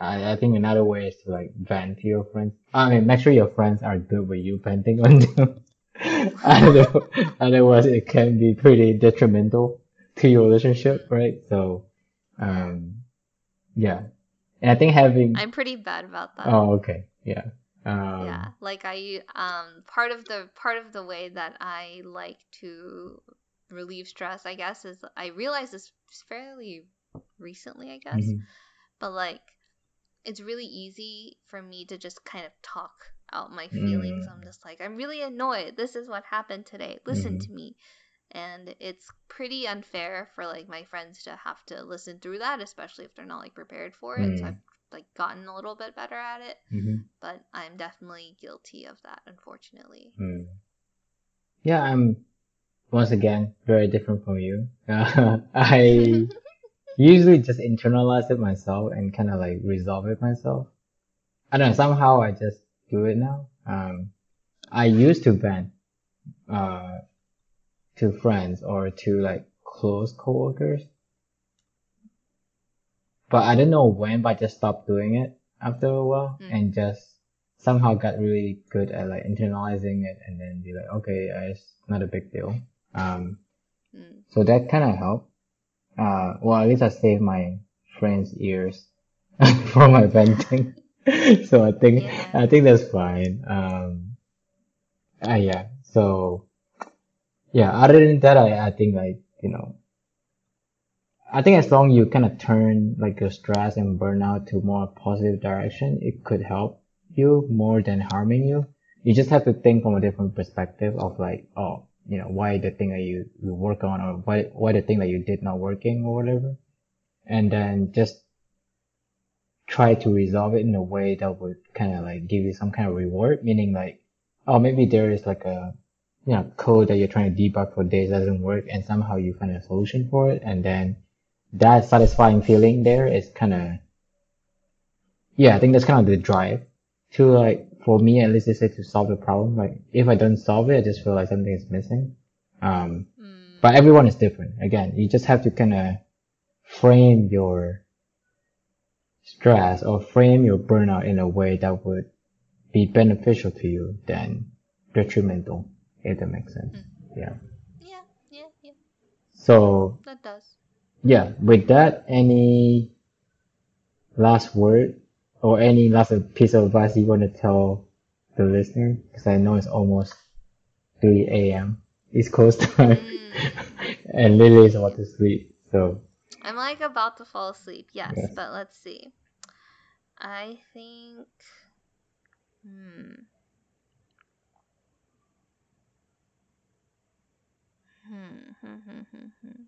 I, 0.00 0.32
I 0.32 0.36
think 0.36 0.56
another 0.56 0.84
way 0.84 1.08
is 1.08 1.16
to 1.24 1.30
like 1.30 1.54
vent 1.56 1.98
to 2.00 2.06
your 2.06 2.24
friends. 2.24 2.52
I 2.72 2.90
mean, 2.90 3.06
make 3.06 3.20
sure 3.20 3.32
your 3.32 3.48
friends 3.48 3.82
are 3.82 3.98
good 3.98 4.28
with 4.28 4.40
you 4.40 4.58
venting 4.62 5.04
on 5.04 5.18
them. 5.20 5.60
Other- 6.44 7.08
Otherwise, 7.40 7.86
it 7.86 8.08
can 8.08 8.38
be 8.38 8.54
pretty 8.54 8.94
detrimental 8.94 9.80
to 10.16 10.28
your 10.28 10.44
relationship, 10.44 11.06
right? 11.10 11.40
So, 11.48 11.86
um, 12.38 13.02
yeah. 13.76 14.02
And 14.62 14.70
I 14.70 14.74
think 14.74 14.92
having, 14.94 15.36
I'm 15.36 15.50
pretty 15.50 15.76
bad 15.76 16.04
about 16.04 16.36
that. 16.36 16.46
oh, 16.48 16.74
okay. 16.74 17.04
Yeah. 17.24 17.44
Yeah, 17.86 18.44
Um, 18.46 18.54
like 18.60 18.82
I 18.84 19.20
um 19.34 19.82
part 19.86 20.10
of 20.10 20.24
the 20.24 20.48
part 20.54 20.78
of 20.78 20.92
the 20.92 21.04
way 21.04 21.28
that 21.28 21.56
I 21.60 22.00
like 22.04 22.38
to 22.60 23.20
relieve 23.70 24.08
stress, 24.08 24.46
I 24.46 24.54
guess, 24.54 24.84
is 24.86 25.04
I 25.16 25.26
realized 25.28 25.72
this 25.72 25.92
fairly 26.28 26.84
recently, 27.38 27.90
I 27.92 27.98
guess. 27.98 28.24
mhm, 28.24 28.40
But 29.00 29.12
like 29.12 29.42
it's 30.24 30.40
really 30.40 30.66
easy 30.66 31.38
for 31.46 31.62
me 31.62 31.84
to 31.86 31.98
just 31.98 32.24
kind 32.24 32.44
of 32.46 32.52
talk 32.62 32.92
out 33.32 33.52
my 33.52 33.68
feelings. 33.68 34.26
I'm 34.28 34.40
mm, 34.40 34.44
just 34.44 34.64
like, 34.64 34.80
I'm 34.80 34.96
really 34.96 35.22
annoyed. 35.22 35.76
This 35.76 35.96
is 35.96 36.08
what 36.08 36.24
happened 36.24 36.66
today. 36.66 36.98
Listen 37.06 37.38
mhm, 37.38 37.40
to 37.40 37.52
me. 37.52 37.76
And 38.32 38.74
it's 38.80 39.12
pretty 39.28 39.66
unfair 39.68 40.30
for 40.34 40.46
like 40.46 40.68
my 40.68 40.84
friends 40.84 41.22
to 41.24 41.36
have 41.36 41.64
to 41.66 41.82
listen 41.84 42.18
through 42.20 42.38
that, 42.40 42.60
especially 42.60 43.04
if 43.06 43.14
they're 43.14 43.26
not 43.26 43.40
like 43.42 43.54
prepared 43.54 43.94
for 43.94 44.18
it. 44.20 44.38
So 44.38 44.46
I've 44.48 44.54
mm, 44.54 44.60
like 44.92 45.06
gotten 45.16 45.46
a 45.48 45.54
little 45.54 45.76
bit 45.76 45.96
better 45.96 46.16
at 46.16 46.40
it, 46.42 46.58
mhm, 46.70 47.04
but 47.20 47.44
I'm 47.54 47.76
definitely 47.76 48.36
guilty 48.40 48.86
of 48.86 49.00
that, 49.02 49.22
unfortunately. 49.26 50.14
mm. 50.20 50.46
Yeah, 51.62 51.82
I'm 51.82 52.24
once 52.92 53.10
again 53.12 53.54
very 53.66 53.88
different 53.88 54.24
from 54.24 54.38
you. 54.40 54.68
I 54.88 56.28
usually 56.96 57.38
just 57.38 57.60
internalize 57.60 58.30
it 58.30 58.38
myself 58.38 58.92
and 58.92 59.12
kind 59.14 59.30
of 59.30 59.40
like 59.40 59.58
resolve 59.64 60.06
it 60.06 60.20
myself. 60.20 60.66
I 61.50 61.58
don't 61.58 61.68
know, 61.70 61.74
somehow 61.74 62.22
I 62.22 62.32
just 62.32 62.58
do 62.90 63.04
it 63.06 63.16
now. 63.16 63.46
Um, 63.66 64.10
I 64.70 64.86
used 64.86 65.24
to 65.24 65.32
vent, 65.32 65.70
uh, 66.48 66.98
to 67.96 68.12
friends 68.12 68.62
or 68.62 68.90
to 68.90 69.20
like 69.20 69.46
close 69.64 70.12
coworkers, 70.12 70.82
but 73.30 73.42
I 73.44 73.54
don't 73.54 73.70
know 73.70 73.86
when, 73.86 74.22
but 74.22 74.30
I 74.30 74.34
just 74.34 74.56
stopped 74.56 74.86
doing 74.86 75.16
it 75.16 75.36
after 75.60 75.86
a 75.86 76.04
while 76.04 76.38
Mm. 76.40 76.52
and 76.52 76.74
just 76.74 77.02
somehow 77.58 77.94
got 77.94 78.18
really 78.18 78.58
good 78.70 78.90
at 78.90 79.08
like 79.08 79.24
internalizing 79.24 80.04
it 80.04 80.18
and 80.26 80.40
then 80.40 80.60
be 80.62 80.72
like, 80.74 80.88
okay, 80.96 81.30
it's 81.50 81.64
not 81.88 82.02
a 82.02 82.06
big 82.06 82.32
deal. 82.32 82.60
Um, 82.94 83.38
Mm. 83.94 84.22
so 84.28 84.42
that 84.44 84.68
kind 84.68 84.84
of 84.84 84.96
helped. 84.96 85.30
Uh, 85.98 86.34
well, 86.42 86.60
at 86.60 86.68
least 86.68 86.82
I 86.82 86.88
saved 86.88 87.22
my 87.22 87.58
friends' 87.98 88.34
ears 88.36 88.86
for 89.72 89.88
my 89.88 90.06
venting. 90.06 90.74
so 91.46 91.64
I 91.64 91.72
think 91.72 92.04
Yeah. 92.04 92.30
I 92.34 92.46
think 92.46 92.64
that's 92.64 92.88
fine. 92.88 93.44
Um, 93.46 94.16
uh, 95.26 95.34
yeah. 95.34 95.66
So 95.82 96.46
yeah. 97.52 97.70
Other 97.72 98.06
than 98.06 98.20
that, 98.20 98.36
I 98.36 98.66
I 98.66 98.70
think 98.70 98.94
like 98.94 99.20
you 99.42 99.50
know, 99.50 99.76
I 101.32 101.42
think 101.42 101.58
as 101.58 101.70
long 101.70 101.90
you 101.90 102.06
kind 102.06 102.24
of 102.24 102.38
turn 102.38 102.96
like 102.98 103.20
your 103.20 103.30
stress 103.30 103.76
and 103.76 103.98
burnout 104.00 104.46
to 104.48 104.60
more 104.60 104.86
positive 104.86 105.40
direction, 105.40 105.98
it 106.02 106.24
could 106.24 106.42
help 106.42 106.82
you 107.10 107.46
more 107.50 107.82
than 107.82 108.00
harming 108.00 108.44
you. 108.44 108.66
You 109.02 109.14
just 109.14 109.30
have 109.30 109.44
to 109.44 109.52
think 109.52 109.82
from 109.82 109.94
a 109.94 110.00
different 110.00 110.34
perspective 110.34 110.96
of 110.98 111.18
like, 111.18 111.46
oh, 111.56 111.86
you 112.08 112.18
know, 112.18 112.26
why 112.26 112.58
the 112.58 112.70
thing 112.70 112.90
that 112.90 113.00
you, 113.00 113.30
you 113.42 113.54
work 113.54 113.82
on 113.84 114.00
or 114.00 114.14
why, 114.24 114.42
why 114.52 114.72
the 114.72 114.82
thing 114.82 114.98
that 114.98 115.08
you 115.08 115.24
did 115.24 115.42
not 115.42 115.58
working 115.58 116.04
or 116.04 116.14
whatever. 116.14 116.56
And 117.26 117.50
then 117.50 117.92
just 117.92 118.22
try 119.66 119.94
to 119.94 120.12
resolve 120.12 120.54
it 120.54 120.60
in 120.60 120.74
a 120.74 120.82
way 120.82 121.14
that 121.14 121.40
would 121.40 121.56
kind 121.72 121.94
of 121.94 122.04
like 122.04 122.26
give 122.26 122.42
you 122.42 122.52
some 122.52 122.70
kind 122.70 122.88
of 122.88 122.94
reward, 122.94 123.42
meaning 123.42 123.72
like, 123.72 124.02
oh, 124.46 124.58
maybe 124.58 124.84
there 124.84 125.10
is 125.10 125.24
like 125.24 125.44
a, 125.44 125.74
you 126.26 126.34
know, 126.34 126.50
code 126.56 126.88
that 126.88 126.96
you're 126.96 127.08
trying 127.08 127.34
to 127.34 127.42
debug 127.42 127.74
for 127.74 127.84
days 127.84 128.10
doesn't 128.10 128.42
work 128.42 128.64
and 128.70 128.84
somehow 128.84 129.16
you 129.16 129.34
find 129.34 129.56
a 129.56 129.62
solution 129.62 130.08
for 130.10 130.30
it. 130.30 130.42
And 130.44 130.64
then 130.64 130.96
that 131.54 131.86
satisfying 131.86 132.42
feeling 132.42 132.82
there 132.82 133.06
is 133.06 133.30
kind 133.30 133.54
of, 133.54 133.70
yeah, 135.36 135.56
I 135.56 135.58
think 135.58 135.72
that's 135.72 135.84
kind 135.84 136.00
of 136.00 136.06
the 136.06 136.16
drive 136.16 136.62
to 137.12 137.26
like, 137.26 137.68
for 137.84 137.98
me 137.98 138.20
at 138.20 138.30
least, 138.30 138.46
they 138.46 138.54
say 138.54 138.68
to 138.68 138.82
solve 138.84 139.08
the 139.08 139.16
problem. 139.16 139.56
Like, 139.56 139.78
if 139.92 140.08
I 140.08 140.14
don't 140.14 140.36
solve 140.36 140.70
it, 140.70 140.78
I 140.78 140.80
just 140.82 141.04
feel 141.04 141.14
like 141.14 141.28
something 141.28 141.52
is 141.52 141.70
missing. 141.70 142.16
Um, 142.62 143.08
Mm. 143.20 143.60
but 143.60 143.74
everyone 143.74 144.06
is 144.06 144.14
different. 144.16 144.62
Again, 144.62 144.94
you 144.96 145.08
just 145.08 145.26
have 145.26 145.42
to 145.42 145.50
kind 145.50 145.74
of 145.74 145.96
frame 146.62 147.28
your 147.30 147.84
stress 149.22 149.82
or 149.82 150.00
frame 150.00 150.44
your 150.44 150.58
burnout 150.58 151.04
in 151.06 151.18
a 151.18 151.28
way 151.28 151.56
that 151.58 151.84
would 151.84 152.10
be 152.72 152.86
beneficial 152.86 153.50
to 153.50 153.66
you 153.68 153.98
than 154.06 154.50
detrimental, 154.94 155.68
if 156.02 156.18
that 156.18 156.26
makes 156.26 156.54
sense. 156.54 156.76
Mm. 156.76 156.84
Yeah. 157.16 157.32
Yeah, 157.80 158.00
yeah, 158.30 158.46
yeah. 158.62 158.72
So, 159.34 159.98
That 160.04 160.22
does. 160.22 160.56
yeah, 161.02 161.32
with 161.40 161.68
that, 161.68 162.04
any 162.08 162.92
last 164.16 164.54
word 164.54 165.00
or 165.44 165.60
any 165.60 165.88
last 165.88 166.12
piece 166.34 166.54
of 166.54 166.64
advice 166.66 166.96
you 166.96 167.06
want 167.06 167.22
to 167.22 167.28
tell 167.28 167.86
the 168.36 168.44
listener? 168.44 168.94
Because 169.10 169.26
I 169.26 169.36
know 169.38 169.56
it's 169.56 169.66
almost 169.68 170.14
3 171.00 171.52
a.m. 171.54 171.82
East 172.12 172.32
Coast 172.32 172.60
time, 172.76 172.98
Mm. 173.00 173.96
and 174.14 174.38
Lily 174.38 174.66
is 174.66 174.74
about 174.76 174.96
to 174.96 175.06
sleep. 175.06 175.54
So, 175.72 176.02
I'm 176.42 176.56
like 176.56 176.80
about 176.80 177.16
to 177.18 177.24
fall 177.24 177.50
asleep, 177.50 177.90
yes, 177.92 178.28
Yes. 178.28 178.34
but 178.34 178.52
let's 178.52 178.78
see. 178.78 179.12
I 180.18 180.60
think. 180.72 181.28
Hmm. 182.64 183.26
Hmm. 188.08 188.52
hmm, 188.60 188.76
hmm, 188.86 189.00
hmm, 189.10 189.28
hmm. 189.42 189.62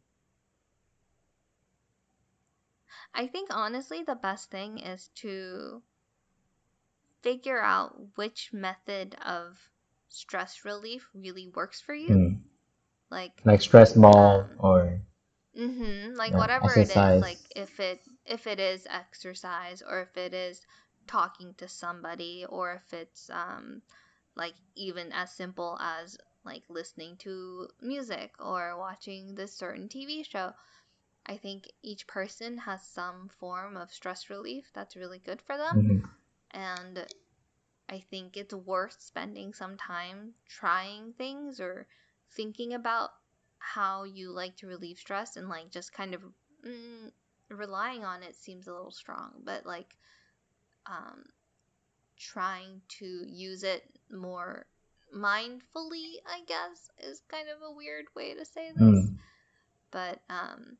I 3.14 3.26
think 3.26 3.48
honestly, 3.54 4.02
the 4.02 4.14
best 4.14 4.50
thing 4.50 4.78
is 4.78 5.09
to 5.16 5.82
figure 7.22 7.61
out 7.61 8.16
which 8.16 8.52
method 8.52 9.14
of 9.24 9.70
stress 10.09 10.64
relief 10.64 11.11
really 11.14 11.46
works 11.48 11.80
for 11.80 11.94
you. 11.94 12.18
mm, 12.18 12.38
Like, 13.11 13.44
like 13.44 13.61
stress 13.62 13.92
ball 13.94 14.48
um, 14.48 14.59
or 14.59 15.00
Mm-hmm. 15.57 16.14
Like 16.16 16.34
or 16.34 16.38
whatever 16.38 16.76
it 16.78 16.90
is, 16.90 17.18
like 17.20 17.40
if 17.54 17.80
it 17.80 18.00
if 18.24 18.46
it 18.46 18.59
is 18.61 18.86
exercise 18.90 19.82
or 19.82 20.00
if 20.02 20.16
it 20.16 20.32
is 20.34 20.61
talking 21.07 21.54
to 21.59 21.68
somebody 21.68 22.44
or 22.48 22.74
if 22.74 22.92
it's 22.92 23.30
um 23.30 23.82
like 24.36 24.54
even 24.76 25.12
as 25.12 25.30
simple 25.32 25.78
as 25.80 26.18
like 26.44 26.62
listening 26.68 27.16
to 27.18 27.68
music 27.80 28.34
or 28.38 28.76
watching 28.78 29.34
this 29.34 29.52
certain 29.57 29.88
TV 29.88 30.22
show. 30.24 30.52
I 31.27 31.37
think 31.37 31.70
each 31.83 32.07
person 32.07 32.59
has 32.59 32.83
some 32.87 33.29
form 33.29 33.77
of 33.77 33.93
stress 33.93 34.31
relief 34.31 34.70
that's 34.72 34.97
really 34.97 35.18
good 35.18 35.43
for 35.43 35.57
them. 35.57 35.77
hmm 35.83 35.99
And 36.53 37.07
I 37.89 38.01
think 38.01 38.37
it's 38.37 38.55
worth 38.55 39.01
spending 39.01 39.53
some 39.53 39.77
time 39.77 40.35
trying 40.49 41.12
things 41.14 41.61
or 41.61 41.87
thinking 42.33 42.74
about 42.74 43.11
how 43.59 44.05
you 44.05 44.31
like 44.31 44.57
to 44.57 44.66
relieve 44.66 44.99
stress 44.99 45.37
and 45.37 45.49
like 45.49 45.70
just 45.70 45.93
kind 45.93 46.14
of 46.14 46.22
mm, 46.66 47.11
relying 47.49 48.05
on 48.05 48.22
it 48.22 48.35
seems 48.37 48.66
a 48.66 48.72
little 48.72 48.91
strong, 48.93 49.33
but 49.45 49.66
like 49.66 49.97
um, 50.87 51.24
trying 52.16 52.81
to 52.89 53.07
use 53.29 53.62
it 53.64 53.83
more 54.11 54.66
mindfully, 55.14 56.16
I 56.27 56.43
guess, 56.47 56.91
is 56.99 57.22
kind 57.29 57.49
of 57.49 57.62
a 57.62 57.72
weird 57.74 58.07
way 58.14 58.35
to 58.35 58.45
say 58.45 58.70
this. 58.72 58.81
Mm. 58.83 59.16
But 59.91 60.20
um, 60.31 60.77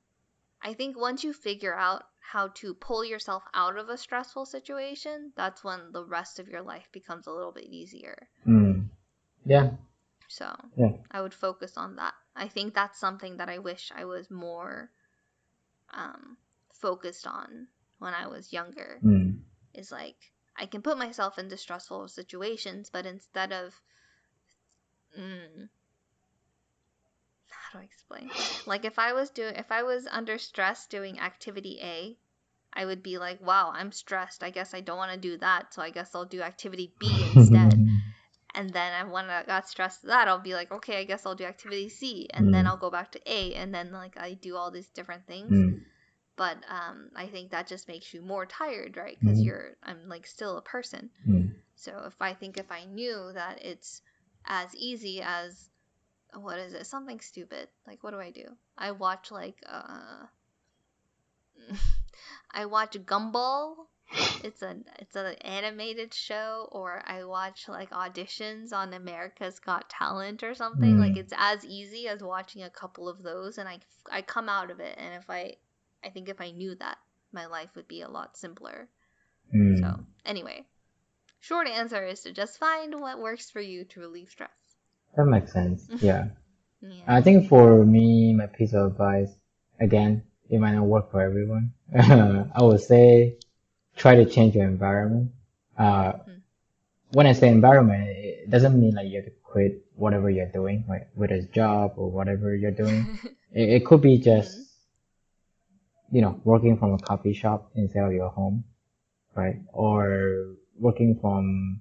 I 0.63 0.75
think 0.75 0.99
once 0.99 1.23
you 1.25 1.33
figure 1.33 1.75
out 1.75 2.05
how 2.21 2.49
to 2.49 2.75
pull 2.75 3.05
yourself 3.05 3.45
out 3.55 3.77
of 3.77 3.89
a 3.89 3.97
stressful 3.97 4.47
situation, 4.47 5.33
that's 5.37 5.63
when 5.63 5.93
the 5.93 6.05
rest 6.05 6.39
of 6.39 6.49
your 6.49 6.63
life 6.63 6.89
becomes 6.93 7.27
a 7.27 7.33
little 7.33 7.53
bit 7.53 7.65
easier. 7.65 8.29
Mm. 8.47 8.89
Yeah. 9.45 9.71
So 10.29 10.55
Yeah. 10.77 10.93
I 11.11 11.21
would 11.21 11.35
focus 11.35 11.77
on 11.77 11.97
that. 11.97 12.15
I 12.35 12.49
think 12.49 12.75
that's 12.75 12.99
something 12.99 13.37
that 13.37 13.49
I 13.49 13.59
wish 13.59 13.93
I 13.95 14.05
was 14.05 14.31
more 14.31 14.91
um, 15.93 16.37
focused 16.73 17.27
on 17.27 17.69
when 17.99 18.13
I 18.15 18.27
was 18.27 18.53
younger. 18.53 19.01
Mm. 19.05 19.41
Is 19.75 19.93
like 19.93 20.17
I 20.57 20.67
can 20.67 20.83
put 20.83 20.99
myself 20.99 21.39
into 21.39 21.57
stressful 21.57 22.09
situations, 22.09 22.91
but 22.91 23.07
instead 23.07 23.53
of 23.53 23.81
mm, 25.19 25.69
how 27.73 27.79
do 27.79 27.83
I 27.83 27.85
explain? 27.85 28.33
Like 28.64 28.85
if 28.85 28.99
I 28.99 29.12
was 29.12 29.31
doing 29.31 29.55
if 29.57 29.71
I 29.73 29.83
was 29.83 30.07
under 30.07 30.39
stress 30.39 30.87
doing 30.87 31.19
activity 31.21 31.79
A, 31.83 32.19
I 32.73 32.85
would 32.87 33.03
be 33.03 33.19
like, 33.19 33.41
"Wow, 33.41 33.73
I'm 33.75 33.93
stressed. 33.93 34.43
I 34.43 34.51
guess 34.51 34.75
I 34.75 34.81
don't 34.81 34.97
want 34.99 35.12
to 35.12 35.19
do 35.19 35.37
that, 35.39 35.75
so 35.75 35.83
I 35.83 35.91
guess 35.91 36.14
I'll 36.14 36.25
do 36.27 36.43
activity 36.43 36.95
B 36.99 37.25
instead." 37.25 37.81
and 38.55 38.73
then 38.73 38.93
I 38.95 39.05
when 39.11 39.31
I 39.31 39.45
got 39.45 39.69
stressed 39.69 40.05
at 40.05 40.09
that, 40.09 40.29
I'll 40.29 40.41
be 40.41 40.55
like, 40.55 40.73
"Okay, 40.73 40.99
I 41.01 41.05
guess 41.05 41.27
I'll 41.27 41.35
do 41.35 41.45
activity 41.45 41.89
C." 41.89 42.29
And 42.33 42.53
then 42.53 42.67
Mm. 42.67 42.69
I'll 42.69 42.77
go 42.79 42.91
back 42.91 43.12
to 43.12 43.21
A 43.33 43.55
and 43.55 43.75
then 43.75 43.93
like 43.93 44.17
I 44.19 44.35
do 44.35 44.57
all 44.57 44.71
these 44.71 44.91
different 44.91 45.27
things. 45.27 45.53
Mm. 45.53 45.85
But 46.37 46.59
um 46.69 47.11
I 47.17 47.29
think 47.29 47.51
that 47.51 47.67
just 47.67 47.89
makes 47.89 48.14
you 48.14 48.23
more 48.23 48.47
tired, 48.47 48.97
right? 48.97 49.19
Cuz 49.23 49.39
Mhm. 49.39 49.45
you're 49.45 49.77
I'm 49.83 50.09
like 50.09 50.27
still 50.27 50.57
a 50.59 50.62
person. 50.62 51.11
Mm. 51.29 51.55
So 51.75 52.05
if 52.07 52.21
I 52.21 52.35
think 52.35 52.59
if 52.59 52.71
I 52.73 52.85
knew 52.87 53.33
that 53.33 53.62
it's 53.64 54.03
as 54.47 54.75
easy 54.75 55.21
as 55.23 55.71
what 56.43 56.59
is 56.59 56.74
it? 56.74 56.87
Something 56.87 57.20
stupid. 57.20 57.68
Like 57.87 58.03
what 58.03 58.12
do 58.12 58.20
I 58.20 58.30
do? 58.30 58.45
I 58.76 58.93
watch 58.93 59.30
like 59.30 59.57
uh 59.66 60.26
I 62.53 62.66
watch 62.66 62.93
Gumball. 62.93 63.87
It's 64.45 64.62
an 64.62 64.84
it's 64.99 65.16
an 65.16 65.34
animated 65.43 66.14
show 66.14 66.68
or 66.70 67.03
I 67.05 67.24
watch 67.24 67.68
like 67.68 67.91
auditions 67.91 68.72
on 68.72 68.93
America's 68.93 69.59
Got 69.59 69.91
Talent 69.91 70.43
or 70.43 70.55
something. 70.55 70.99
Like 70.99 71.14
Mm. 71.14 71.18
it's 71.18 71.32
as 71.37 71.64
easy 71.64 72.09
as 72.09 72.22
watching 72.22 72.62
a 72.62 72.70
couple 72.70 73.09
of 73.09 73.22
those 73.22 73.59
and 73.59 73.68
I 73.68 73.80
I 74.11 74.22
come 74.22 74.49
out 74.49 74.70
of 74.70 74.80
it 74.80 74.97
and 74.99 75.14
if 75.14 75.28
I 75.30 75.57
I 76.05 76.11
think 76.11 76.28
if 76.28 76.41
I 76.41 76.51
knew 76.51 76.74
that 76.76 76.99
my 77.32 77.47
life 77.47 77.70
would 77.74 77.89
be 77.89 78.03
a 78.03 78.09
lot 78.09 78.37
simpler. 78.37 78.89
Mm. 79.55 79.78
So, 79.80 80.05
anyway, 80.24 80.64
short 81.41 81.68
answer 81.68 82.05
is 82.05 82.22
to 82.22 82.32
just 82.32 82.59
find 82.59 83.01
what 83.01 83.18
works 83.18 83.51
for 83.51 83.61
you 83.61 83.84
to 83.87 84.01
relieve 84.01 84.30
stress. 84.30 84.51
That 85.15 85.27
makes 85.27 85.53
sense. 85.53 85.89
Yeah. 86.01 86.29
Yeah. 86.81 86.91
I 87.07 87.23
think 87.23 87.49
for 87.49 87.85
me, 87.85 88.33
my 88.35 88.47
piece 88.47 88.73
of 88.75 88.93
advice, 88.93 89.31
again, 89.81 90.23
it 90.51 90.59
might 90.59 90.75
not 90.75 90.85
work 90.85 91.11
for 91.11 91.21
everyone. 91.23 91.73
I 91.95 92.63
would 92.63 92.81
say 92.81 93.37
try 93.97 94.15
to 94.17 94.25
change 94.27 94.55
your 94.55 94.67
environment. 94.67 95.33
Uh, 95.79 96.13
Mhm. 96.13 96.41
when 97.13 97.27
I 97.27 97.33
say 97.33 97.49
environment, 97.49 98.09
it 98.09 98.51
doesn't 98.51 98.79
mean 98.81 98.95
like 98.95 99.09
you 99.09 99.17
have 99.17 99.25
to 99.27 99.31
quit 99.43 99.85
whatever 99.95 100.29
you're 100.31 100.53
doing, 100.53 100.85
like 100.89 101.09
whether 101.15 101.35
it's 101.35 101.47
job 101.49 101.95
or 101.97 102.11
whatever 102.11 102.55
you're 102.55 102.71
doing. 102.85 103.07
It, 103.53 103.69
it 103.77 103.87
could 103.87 104.03
be 104.03 104.19
just, 104.19 104.59
you 106.11 106.21
know, 106.21 106.41
working 106.45 106.77
from 106.77 106.93
a 106.95 106.99
coffee 106.99 107.33
shop 107.33 107.71
instead 107.75 108.05
of 108.05 108.13
your 108.13 108.29
home, 108.29 108.65
right? 109.35 109.57
Or 109.73 110.55
working 110.79 111.19
from 111.21 111.81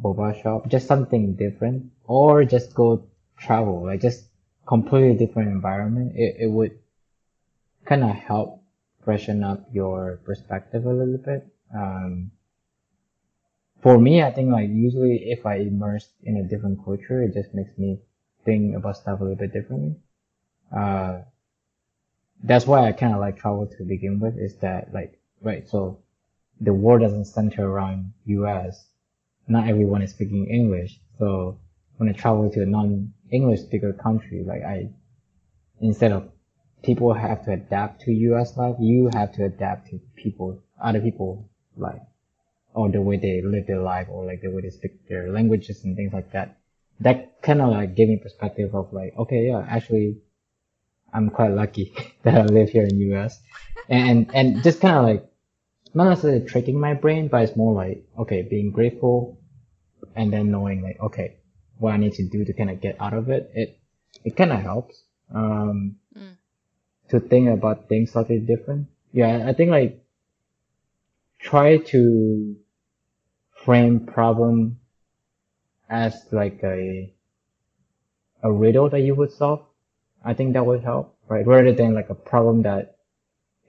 boba 0.00 0.40
shop, 0.42 0.68
just 0.68 0.86
something 0.86 1.34
different, 1.34 1.90
or 2.04 2.44
just 2.44 2.74
go 2.74 3.04
travel, 3.38 3.86
like 3.86 4.00
just 4.00 4.24
completely 4.66 5.14
different 5.14 5.48
environment. 5.48 6.12
It, 6.14 6.36
it 6.40 6.50
would 6.50 6.78
kind 7.84 8.04
of 8.04 8.10
help 8.10 8.62
freshen 9.04 9.42
up 9.42 9.68
your 9.72 10.20
perspective 10.24 10.86
a 10.86 10.92
little 10.92 11.18
bit. 11.18 11.46
Um, 11.74 12.30
for 13.82 13.98
me, 13.98 14.22
I 14.22 14.30
think 14.30 14.52
like 14.52 14.70
usually 14.70 15.30
if 15.30 15.44
I 15.44 15.56
immerse 15.56 16.08
in 16.22 16.36
a 16.36 16.44
different 16.44 16.84
culture, 16.84 17.22
it 17.22 17.34
just 17.34 17.52
makes 17.52 17.76
me 17.76 17.98
think 18.44 18.76
about 18.76 18.96
stuff 18.96 19.20
a 19.20 19.24
little 19.24 19.38
bit 19.38 19.52
differently. 19.52 19.96
Uh, 20.74 21.22
that's 22.44 22.66
why 22.66 22.86
I 22.86 22.92
kind 22.92 23.12
of 23.12 23.20
like 23.20 23.38
travel 23.38 23.66
to 23.66 23.84
begin 23.84 24.20
with 24.20 24.38
is 24.38 24.56
that 24.56 24.92
like, 24.92 25.18
right, 25.40 25.68
so 25.68 25.98
the 26.60 26.72
world 26.72 27.02
doesn't 27.02 27.26
center 27.26 27.68
around 27.68 28.12
US. 28.26 28.86
Not 29.48 29.68
everyone 29.68 30.02
is 30.02 30.10
speaking 30.10 30.46
English. 30.48 30.98
So 31.18 31.58
when 31.96 32.08
I 32.08 32.12
travel 32.12 32.50
to 32.50 32.62
a 32.62 32.66
non-English 32.66 33.60
speaker 33.60 33.92
country, 33.92 34.44
like 34.46 34.62
I, 34.62 34.90
instead 35.80 36.12
of 36.12 36.30
people 36.82 37.12
have 37.12 37.44
to 37.44 37.52
adapt 37.52 38.02
to 38.02 38.12
US 38.12 38.56
life, 38.56 38.76
you 38.80 39.10
have 39.14 39.32
to 39.34 39.44
adapt 39.44 39.90
to 39.90 40.00
people, 40.16 40.58
other 40.82 41.00
people 41.00 41.48
life, 41.76 42.02
or 42.74 42.90
the 42.90 43.00
way 43.00 43.16
they 43.16 43.42
live 43.42 43.66
their 43.66 43.80
life, 43.82 44.08
or 44.10 44.24
like 44.24 44.42
the 44.42 44.50
way 44.50 44.62
they 44.62 44.70
speak 44.70 45.08
their 45.08 45.30
languages 45.30 45.84
and 45.84 45.96
things 45.96 46.12
like 46.12 46.32
that. 46.32 46.58
That 47.00 47.42
kind 47.42 47.60
of 47.60 47.70
like 47.70 47.96
gave 47.96 48.08
me 48.08 48.16
perspective 48.16 48.74
of 48.74 48.92
like, 48.92 49.14
okay, 49.18 49.46
yeah, 49.48 49.64
actually, 49.68 50.18
I'm 51.12 51.30
quite 51.30 51.52
lucky 51.52 51.94
that 52.22 52.34
I 52.34 52.44
live 52.44 52.70
here 52.70 52.84
in 52.84 53.00
US, 53.12 53.40
and 53.88 54.30
and 54.34 54.62
just 54.62 54.80
kind 54.80 54.96
of 54.96 55.04
like 55.04 55.31
not 55.94 56.08
necessarily 56.08 56.44
tricking 56.46 56.78
my 56.80 56.94
brain, 56.94 57.28
but 57.28 57.42
it's 57.42 57.56
more 57.56 57.74
like 57.74 58.04
okay, 58.18 58.42
being 58.42 58.70
grateful, 58.70 59.38
and 60.16 60.32
then 60.32 60.50
knowing 60.50 60.82
like 60.82 60.98
okay, 61.00 61.36
what 61.78 61.92
I 61.94 61.96
need 61.96 62.14
to 62.14 62.28
do 62.28 62.44
to 62.44 62.52
kind 62.52 62.70
of 62.70 62.80
get 62.80 63.00
out 63.00 63.14
of 63.14 63.28
it. 63.28 63.50
It 63.54 63.78
it 64.24 64.36
kind 64.36 64.52
of 64.52 64.60
helps 64.60 65.02
um, 65.34 65.96
Mm. 66.16 66.36
to 67.08 67.20
think 67.20 67.48
about 67.48 67.88
things 67.88 68.12
slightly 68.12 68.38
different. 68.38 68.88
Yeah, 69.12 69.44
I 69.48 69.54
think 69.54 69.70
like 69.70 70.04
try 71.40 71.78
to 71.78 72.56
frame 73.64 74.06
problem 74.06 74.78
as 75.88 76.14
like 76.32 76.60
a 76.62 77.12
a 78.42 78.52
riddle 78.52 78.88
that 78.90 79.00
you 79.00 79.14
would 79.14 79.32
solve. 79.32 79.64
I 80.24 80.34
think 80.34 80.52
that 80.54 80.66
would 80.66 80.82
help, 80.82 81.16
right? 81.28 81.46
Rather 81.46 81.72
than 81.72 81.94
like 81.94 82.10
a 82.10 82.14
problem 82.14 82.62
that 82.62 82.96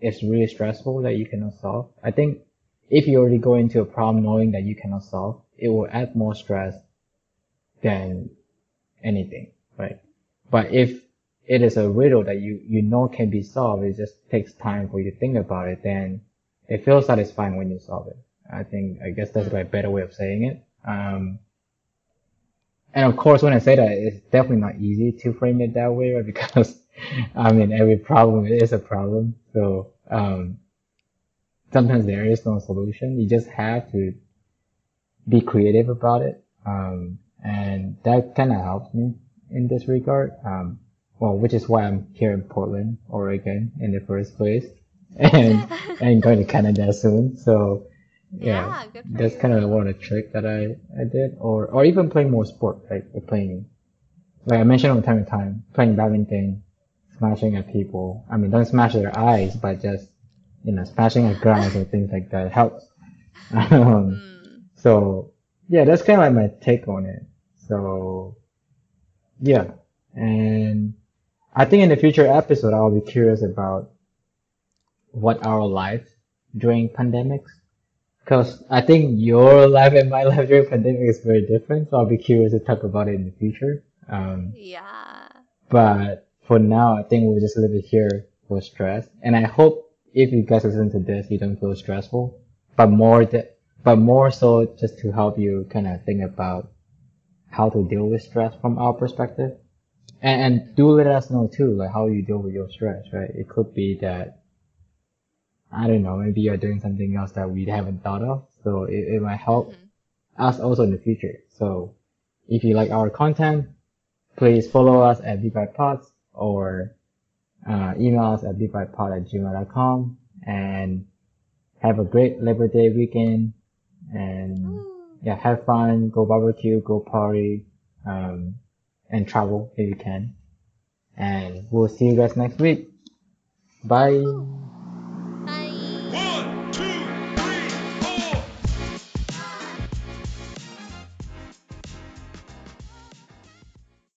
is 0.04 0.22
really 0.22 0.48
stressful 0.48 1.02
that 1.02 1.16
you 1.16 1.26
cannot 1.26 1.54
solve. 1.62 1.90
I 2.04 2.12
think 2.12 2.40
if 2.90 3.08
you 3.08 3.20
already 3.20 3.38
go 3.38 3.56
into 3.56 3.82
a 3.82 3.86
problem 3.86 4.24
knowing 4.24 4.52
that 4.52 4.64
you 4.64 4.76
cannot 4.76 5.04
solve, 5.04 5.42
it 5.58 5.70
will 5.70 5.88
add 5.90 6.16
more 6.16 6.36
stress 6.36 6.76
than 7.82 8.30
anything, 9.04 9.52
right? 9.78 10.00
But 10.52 10.74
if 10.74 11.02
it 11.48 11.62
is 11.62 11.78
a 11.78 11.90
riddle 11.90 12.24
that 12.26 12.42
you, 12.42 12.60
you 12.68 12.82
know 12.82 13.08
can 13.08 13.30
be 13.30 13.44
solved, 13.44 13.84
it 13.84 13.98
just 13.98 14.30
takes 14.30 14.54
time 14.54 14.90
for 14.90 15.00
you 15.00 15.12
to 15.12 15.18
think 15.18 15.38
about 15.38 15.70
it, 15.70 15.82
then 15.84 16.22
it 16.68 16.84
feels 16.84 17.08
satisfying 17.08 17.56
when 17.56 17.72
you 17.72 17.80
solve 17.80 18.08
it. 18.08 18.18
I 18.52 18.64
think, 18.64 19.02
I 19.02 19.12
guess 19.12 19.32
that's 19.32 19.52
like 19.52 19.68
a 19.68 19.70
better 19.70 19.90
way 19.90 20.02
of 20.02 20.14
saying 20.14 20.44
it. 20.44 20.64
Um, 20.86 21.40
and 22.94 23.06
of 23.10 23.18
course, 23.18 23.42
when 23.42 23.54
I 23.54 23.60
say 23.60 23.76
that, 23.76 23.92
it's 23.92 24.20
definitely 24.32 24.58
not 24.58 24.76
easy 24.76 25.12
to 25.14 25.34
frame 25.34 25.62
it 25.62 25.74
that 25.74 25.94
way, 25.94 26.14
right? 26.14 26.26
Because, 26.34 26.78
I 27.36 27.52
mean, 27.52 27.72
every 27.72 27.98
problem 27.98 28.46
is 28.46 28.72
a 28.74 28.78
problem. 28.78 29.36
So, 29.54 29.93
um, 30.10 30.60
sometimes 31.74 32.06
there 32.06 32.26
is 32.26 32.46
no 32.46 32.60
solution. 32.60 33.20
You 33.20 33.28
just 33.28 33.48
have 33.50 33.92
to 33.92 34.14
be 35.28 35.42
creative 35.42 35.90
about 35.90 36.22
it. 36.22 36.44
Um, 36.66 37.20
and 37.44 37.98
that 38.04 38.36
kind 38.36 38.52
of 38.52 38.62
helps 38.62 38.94
me 38.94 39.16
in 39.52 39.68
this 39.68 39.88
regard. 39.88 40.34
Um, 40.46 40.80
well, 41.20 41.38
which 41.38 41.54
is 41.54 41.68
why 41.70 41.84
I'm 41.86 42.08
here 42.14 42.34
in 42.34 42.42
Portland, 42.44 42.98
Oregon 43.10 43.72
in 43.80 43.92
the 43.92 44.02
first 44.02 44.38
place 44.38 44.66
and, 45.18 45.68
and 46.00 46.22
going 46.22 46.40
to 46.40 46.46
Canada 46.46 46.92
soon. 46.94 47.38
So, 47.38 47.88
yeah, 48.40 48.74
Yeah, 48.96 49.02
that's 49.06 49.36
kind 49.36 49.54
of 49.54 49.70
one 49.70 49.88
of 49.88 49.96
the 49.98 50.02
trick 50.04 50.34
that 50.34 50.46
I, 50.46 50.76
I 51.00 51.06
did, 51.06 51.38
or 51.40 51.68
or 51.68 51.86
even 51.86 52.10
playing 52.10 52.32
more 52.32 52.46
sport, 52.46 52.80
like 52.90 53.06
like 53.14 53.28
playing, 53.28 53.68
like 54.46 54.60
I 54.60 54.64
mentioned 54.64 54.94
from 54.94 55.04
time 55.04 55.24
to 55.24 55.30
time, 55.30 55.64
playing 55.74 55.96
badminton, 55.96 56.64
smashing 57.18 57.56
at 57.56 57.72
people. 57.72 58.26
I 58.30 58.38
mean, 58.38 58.52
don't 58.52 58.66
smash 58.66 58.94
their 58.94 59.18
eyes, 59.18 59.56
but 59.56 59.82
just 59.82 60.10
you 60.64 60.72
know, 60.74 60.84
smashing 60.86 61.26
at 61.28 61.42
grounds 61.42 61.76
or 61.76 61.84
things 61.86 62.12
like 62.12 62.30
that 62.32 62.52
helps 62.52 62.88
Um, 63.52 64.22
Mm. 64.22 64.64
so 64.76 65.32
yeah, 65.70 65.84
that's 65.86 66.02
kind 66.04 66.20
of 66.22 66.26
like 66.26 66.34
my 66.52 66.56
take 66.66 66.88
on 66.88 67.06
it. 67.06 67.24
So 67.56 68.38
yeah, 69.42 69.72
and 70.16 70.94
I 71.56 71.66
think 71.66 71.84
in 71.84 71.90
the 71.90 71.98
future 71.98 72.26
episode 72.28 72.74
I'll 72.74 72.92
be 72.92 73.02
curious 73.02 73.44
about 73.44 73.92
what 75.12 75.46
our 75.46 75.66
life 75.66 76.08
during 76.58 76.90
pandemics, 76.90 77.52
because 78.24 78.64
I 78.70 78.82
think 78.82 79.14
your 79.20 79.68
life 79.80 79.94
and 79.94 80.10
my 80.10 80.24
life 80.24 80.48
during 80.48 80.66
pandemic 80.68 81.02
is 81.10 81.20
very 81.20 81.46
different. 81.46 81.90
So 81.90 81.98
I'll 81.98 82.06
be 82.06 82.18
curious 82.18 82.52
to 82.54 82.60
talk 82.60 82.84
about 82.84 83.08
it 83.08 83.16
in 83.16 83.26
the 83.26 83.32
future. 83.32 83.84
Um, 84.10 84.54
Yeah. 84.56 85.28
but 85.70 86.28
for 86.46 86.60
now, 86.60 86.98
I 86.98 87.04
think 87.04 87.26
we'll 87.26 87.40
just 87.40 87.58
leave 87.58 87.74
it 87.74 87.86
here 87.86 88.28
for 88.48 88.62
stress. 88.62 89.08
And 89.22 89.36
I 89.36 89.44
hope 89.44 89.92
if 90.14 90.32
you 90.32 90.44
guys 90.44 90.64
listen 90.64 90.92
to 90.92 91.00
this, 91.00 91.28
you 91.30 91.40
don't 91.40 91.60
feel 91.60 91.76
stressful, 91.76 92.40
but 92.76 92.88
more 92.88 93.26
that, 93.26 93.58
but 93.84 93.98
more 93.98 94.32
so 94.32 94.66
just 94.80 95.00
to 95.00 95.12
help 95.12 95.38
you 95.40 95.68
kind 95.70 95.88
of 95.88 96.04
think 96.04 96.22
about 96.22 96.72
how 97.50 97.70
to 97.70 97.88
deal 97.88 98.08
with 98.08 98.22
stress 98.22 98.54
from 98.62 98.78
our 98.78 98.94
perspective. 98.94 99.58
And, 100.22 100.42
and 100.42 100.76
do 100.76 100.90
let 100.90 101.08
us 101.08 101.30
know 101.30 101.50
too, 101.54 101.74
like 101.76 101.92
how 101.92 102.08
you 102.08 102.22
deal 102.22 102.40
with 102.40 102.54
your 102.54 102.70
stress, 102.70 103.06
right? 103.12 103.30
It 103.34 103.50
could 103.50 103.74
be 103.74 103.98
that, 104.02 104.40
I 105.72 105.88
don't 105.88 106.04
know, 106.04 106.18
maybe 106.18 106.42
you're 106.42 106.58
doing 106.58 106.80
something 106.80 107.16
else 107.16 107.32
that 107.34 107.50
we 107.50 107.66
haven't 107.66 108.04
thought 108.04 108.22
of. 108.22 108.48
So 108.64 108.84
it, 108.84 109.16
it 109.16 109.22
might 109.22 109.38
help 109.38 109.72
Mhm. 109.72 109.76
us 110.38 110.60
also 110.60 110.84
in 110.84 110.92
the 110.92 110.98
future. 110.98 111.40
So 111.50 111.96
if 112.48 112.64
you 112.64 112.76
like 112.76 112.92
our 112.92 113.10
content, 113.10 113.70
please 114.36 114.70
follow 114.70 115.02
us 115.02 115.20
at 115.22 115.42
BeByPods 115.42 116.13
or 116.34 116.96
uh, 117.68 117.94
email 117.98 118.26
us 118.26 118.44
at 118.44 118.58
bbypod 118.58 119.18
at 119.18 119.32
gmail.com 119.32 120.18
and 120.46 121.06
have 121.80 122.00
a 122.00 122.04
great 122.04 122.42
Labor 122.42 122.68
Day 122.68 122.90
weekend 122.90 123.54
and 124.14 124.80
yeah, 125.24 125.36
have 125.36 125.66
fun, 125.66 126.10
go 126.10 126.26
barbecue, 126.26 126.82
go 126.82 127.00
party, 127.00 127.66
um, 128.06 128.56
and 129.10 129.28
travel 129.28 129.72
if 129.78 129.88
you 129.88 129.96
can. 129.96 130.36
And 131.16 131.68
we'll 131.72 131.88
see 131.88 132.06
you 132.06 132.16
guys 132.16 132.36
next 132.36 132.60
week. 132.60 132.90
Bye. 133.84 134.24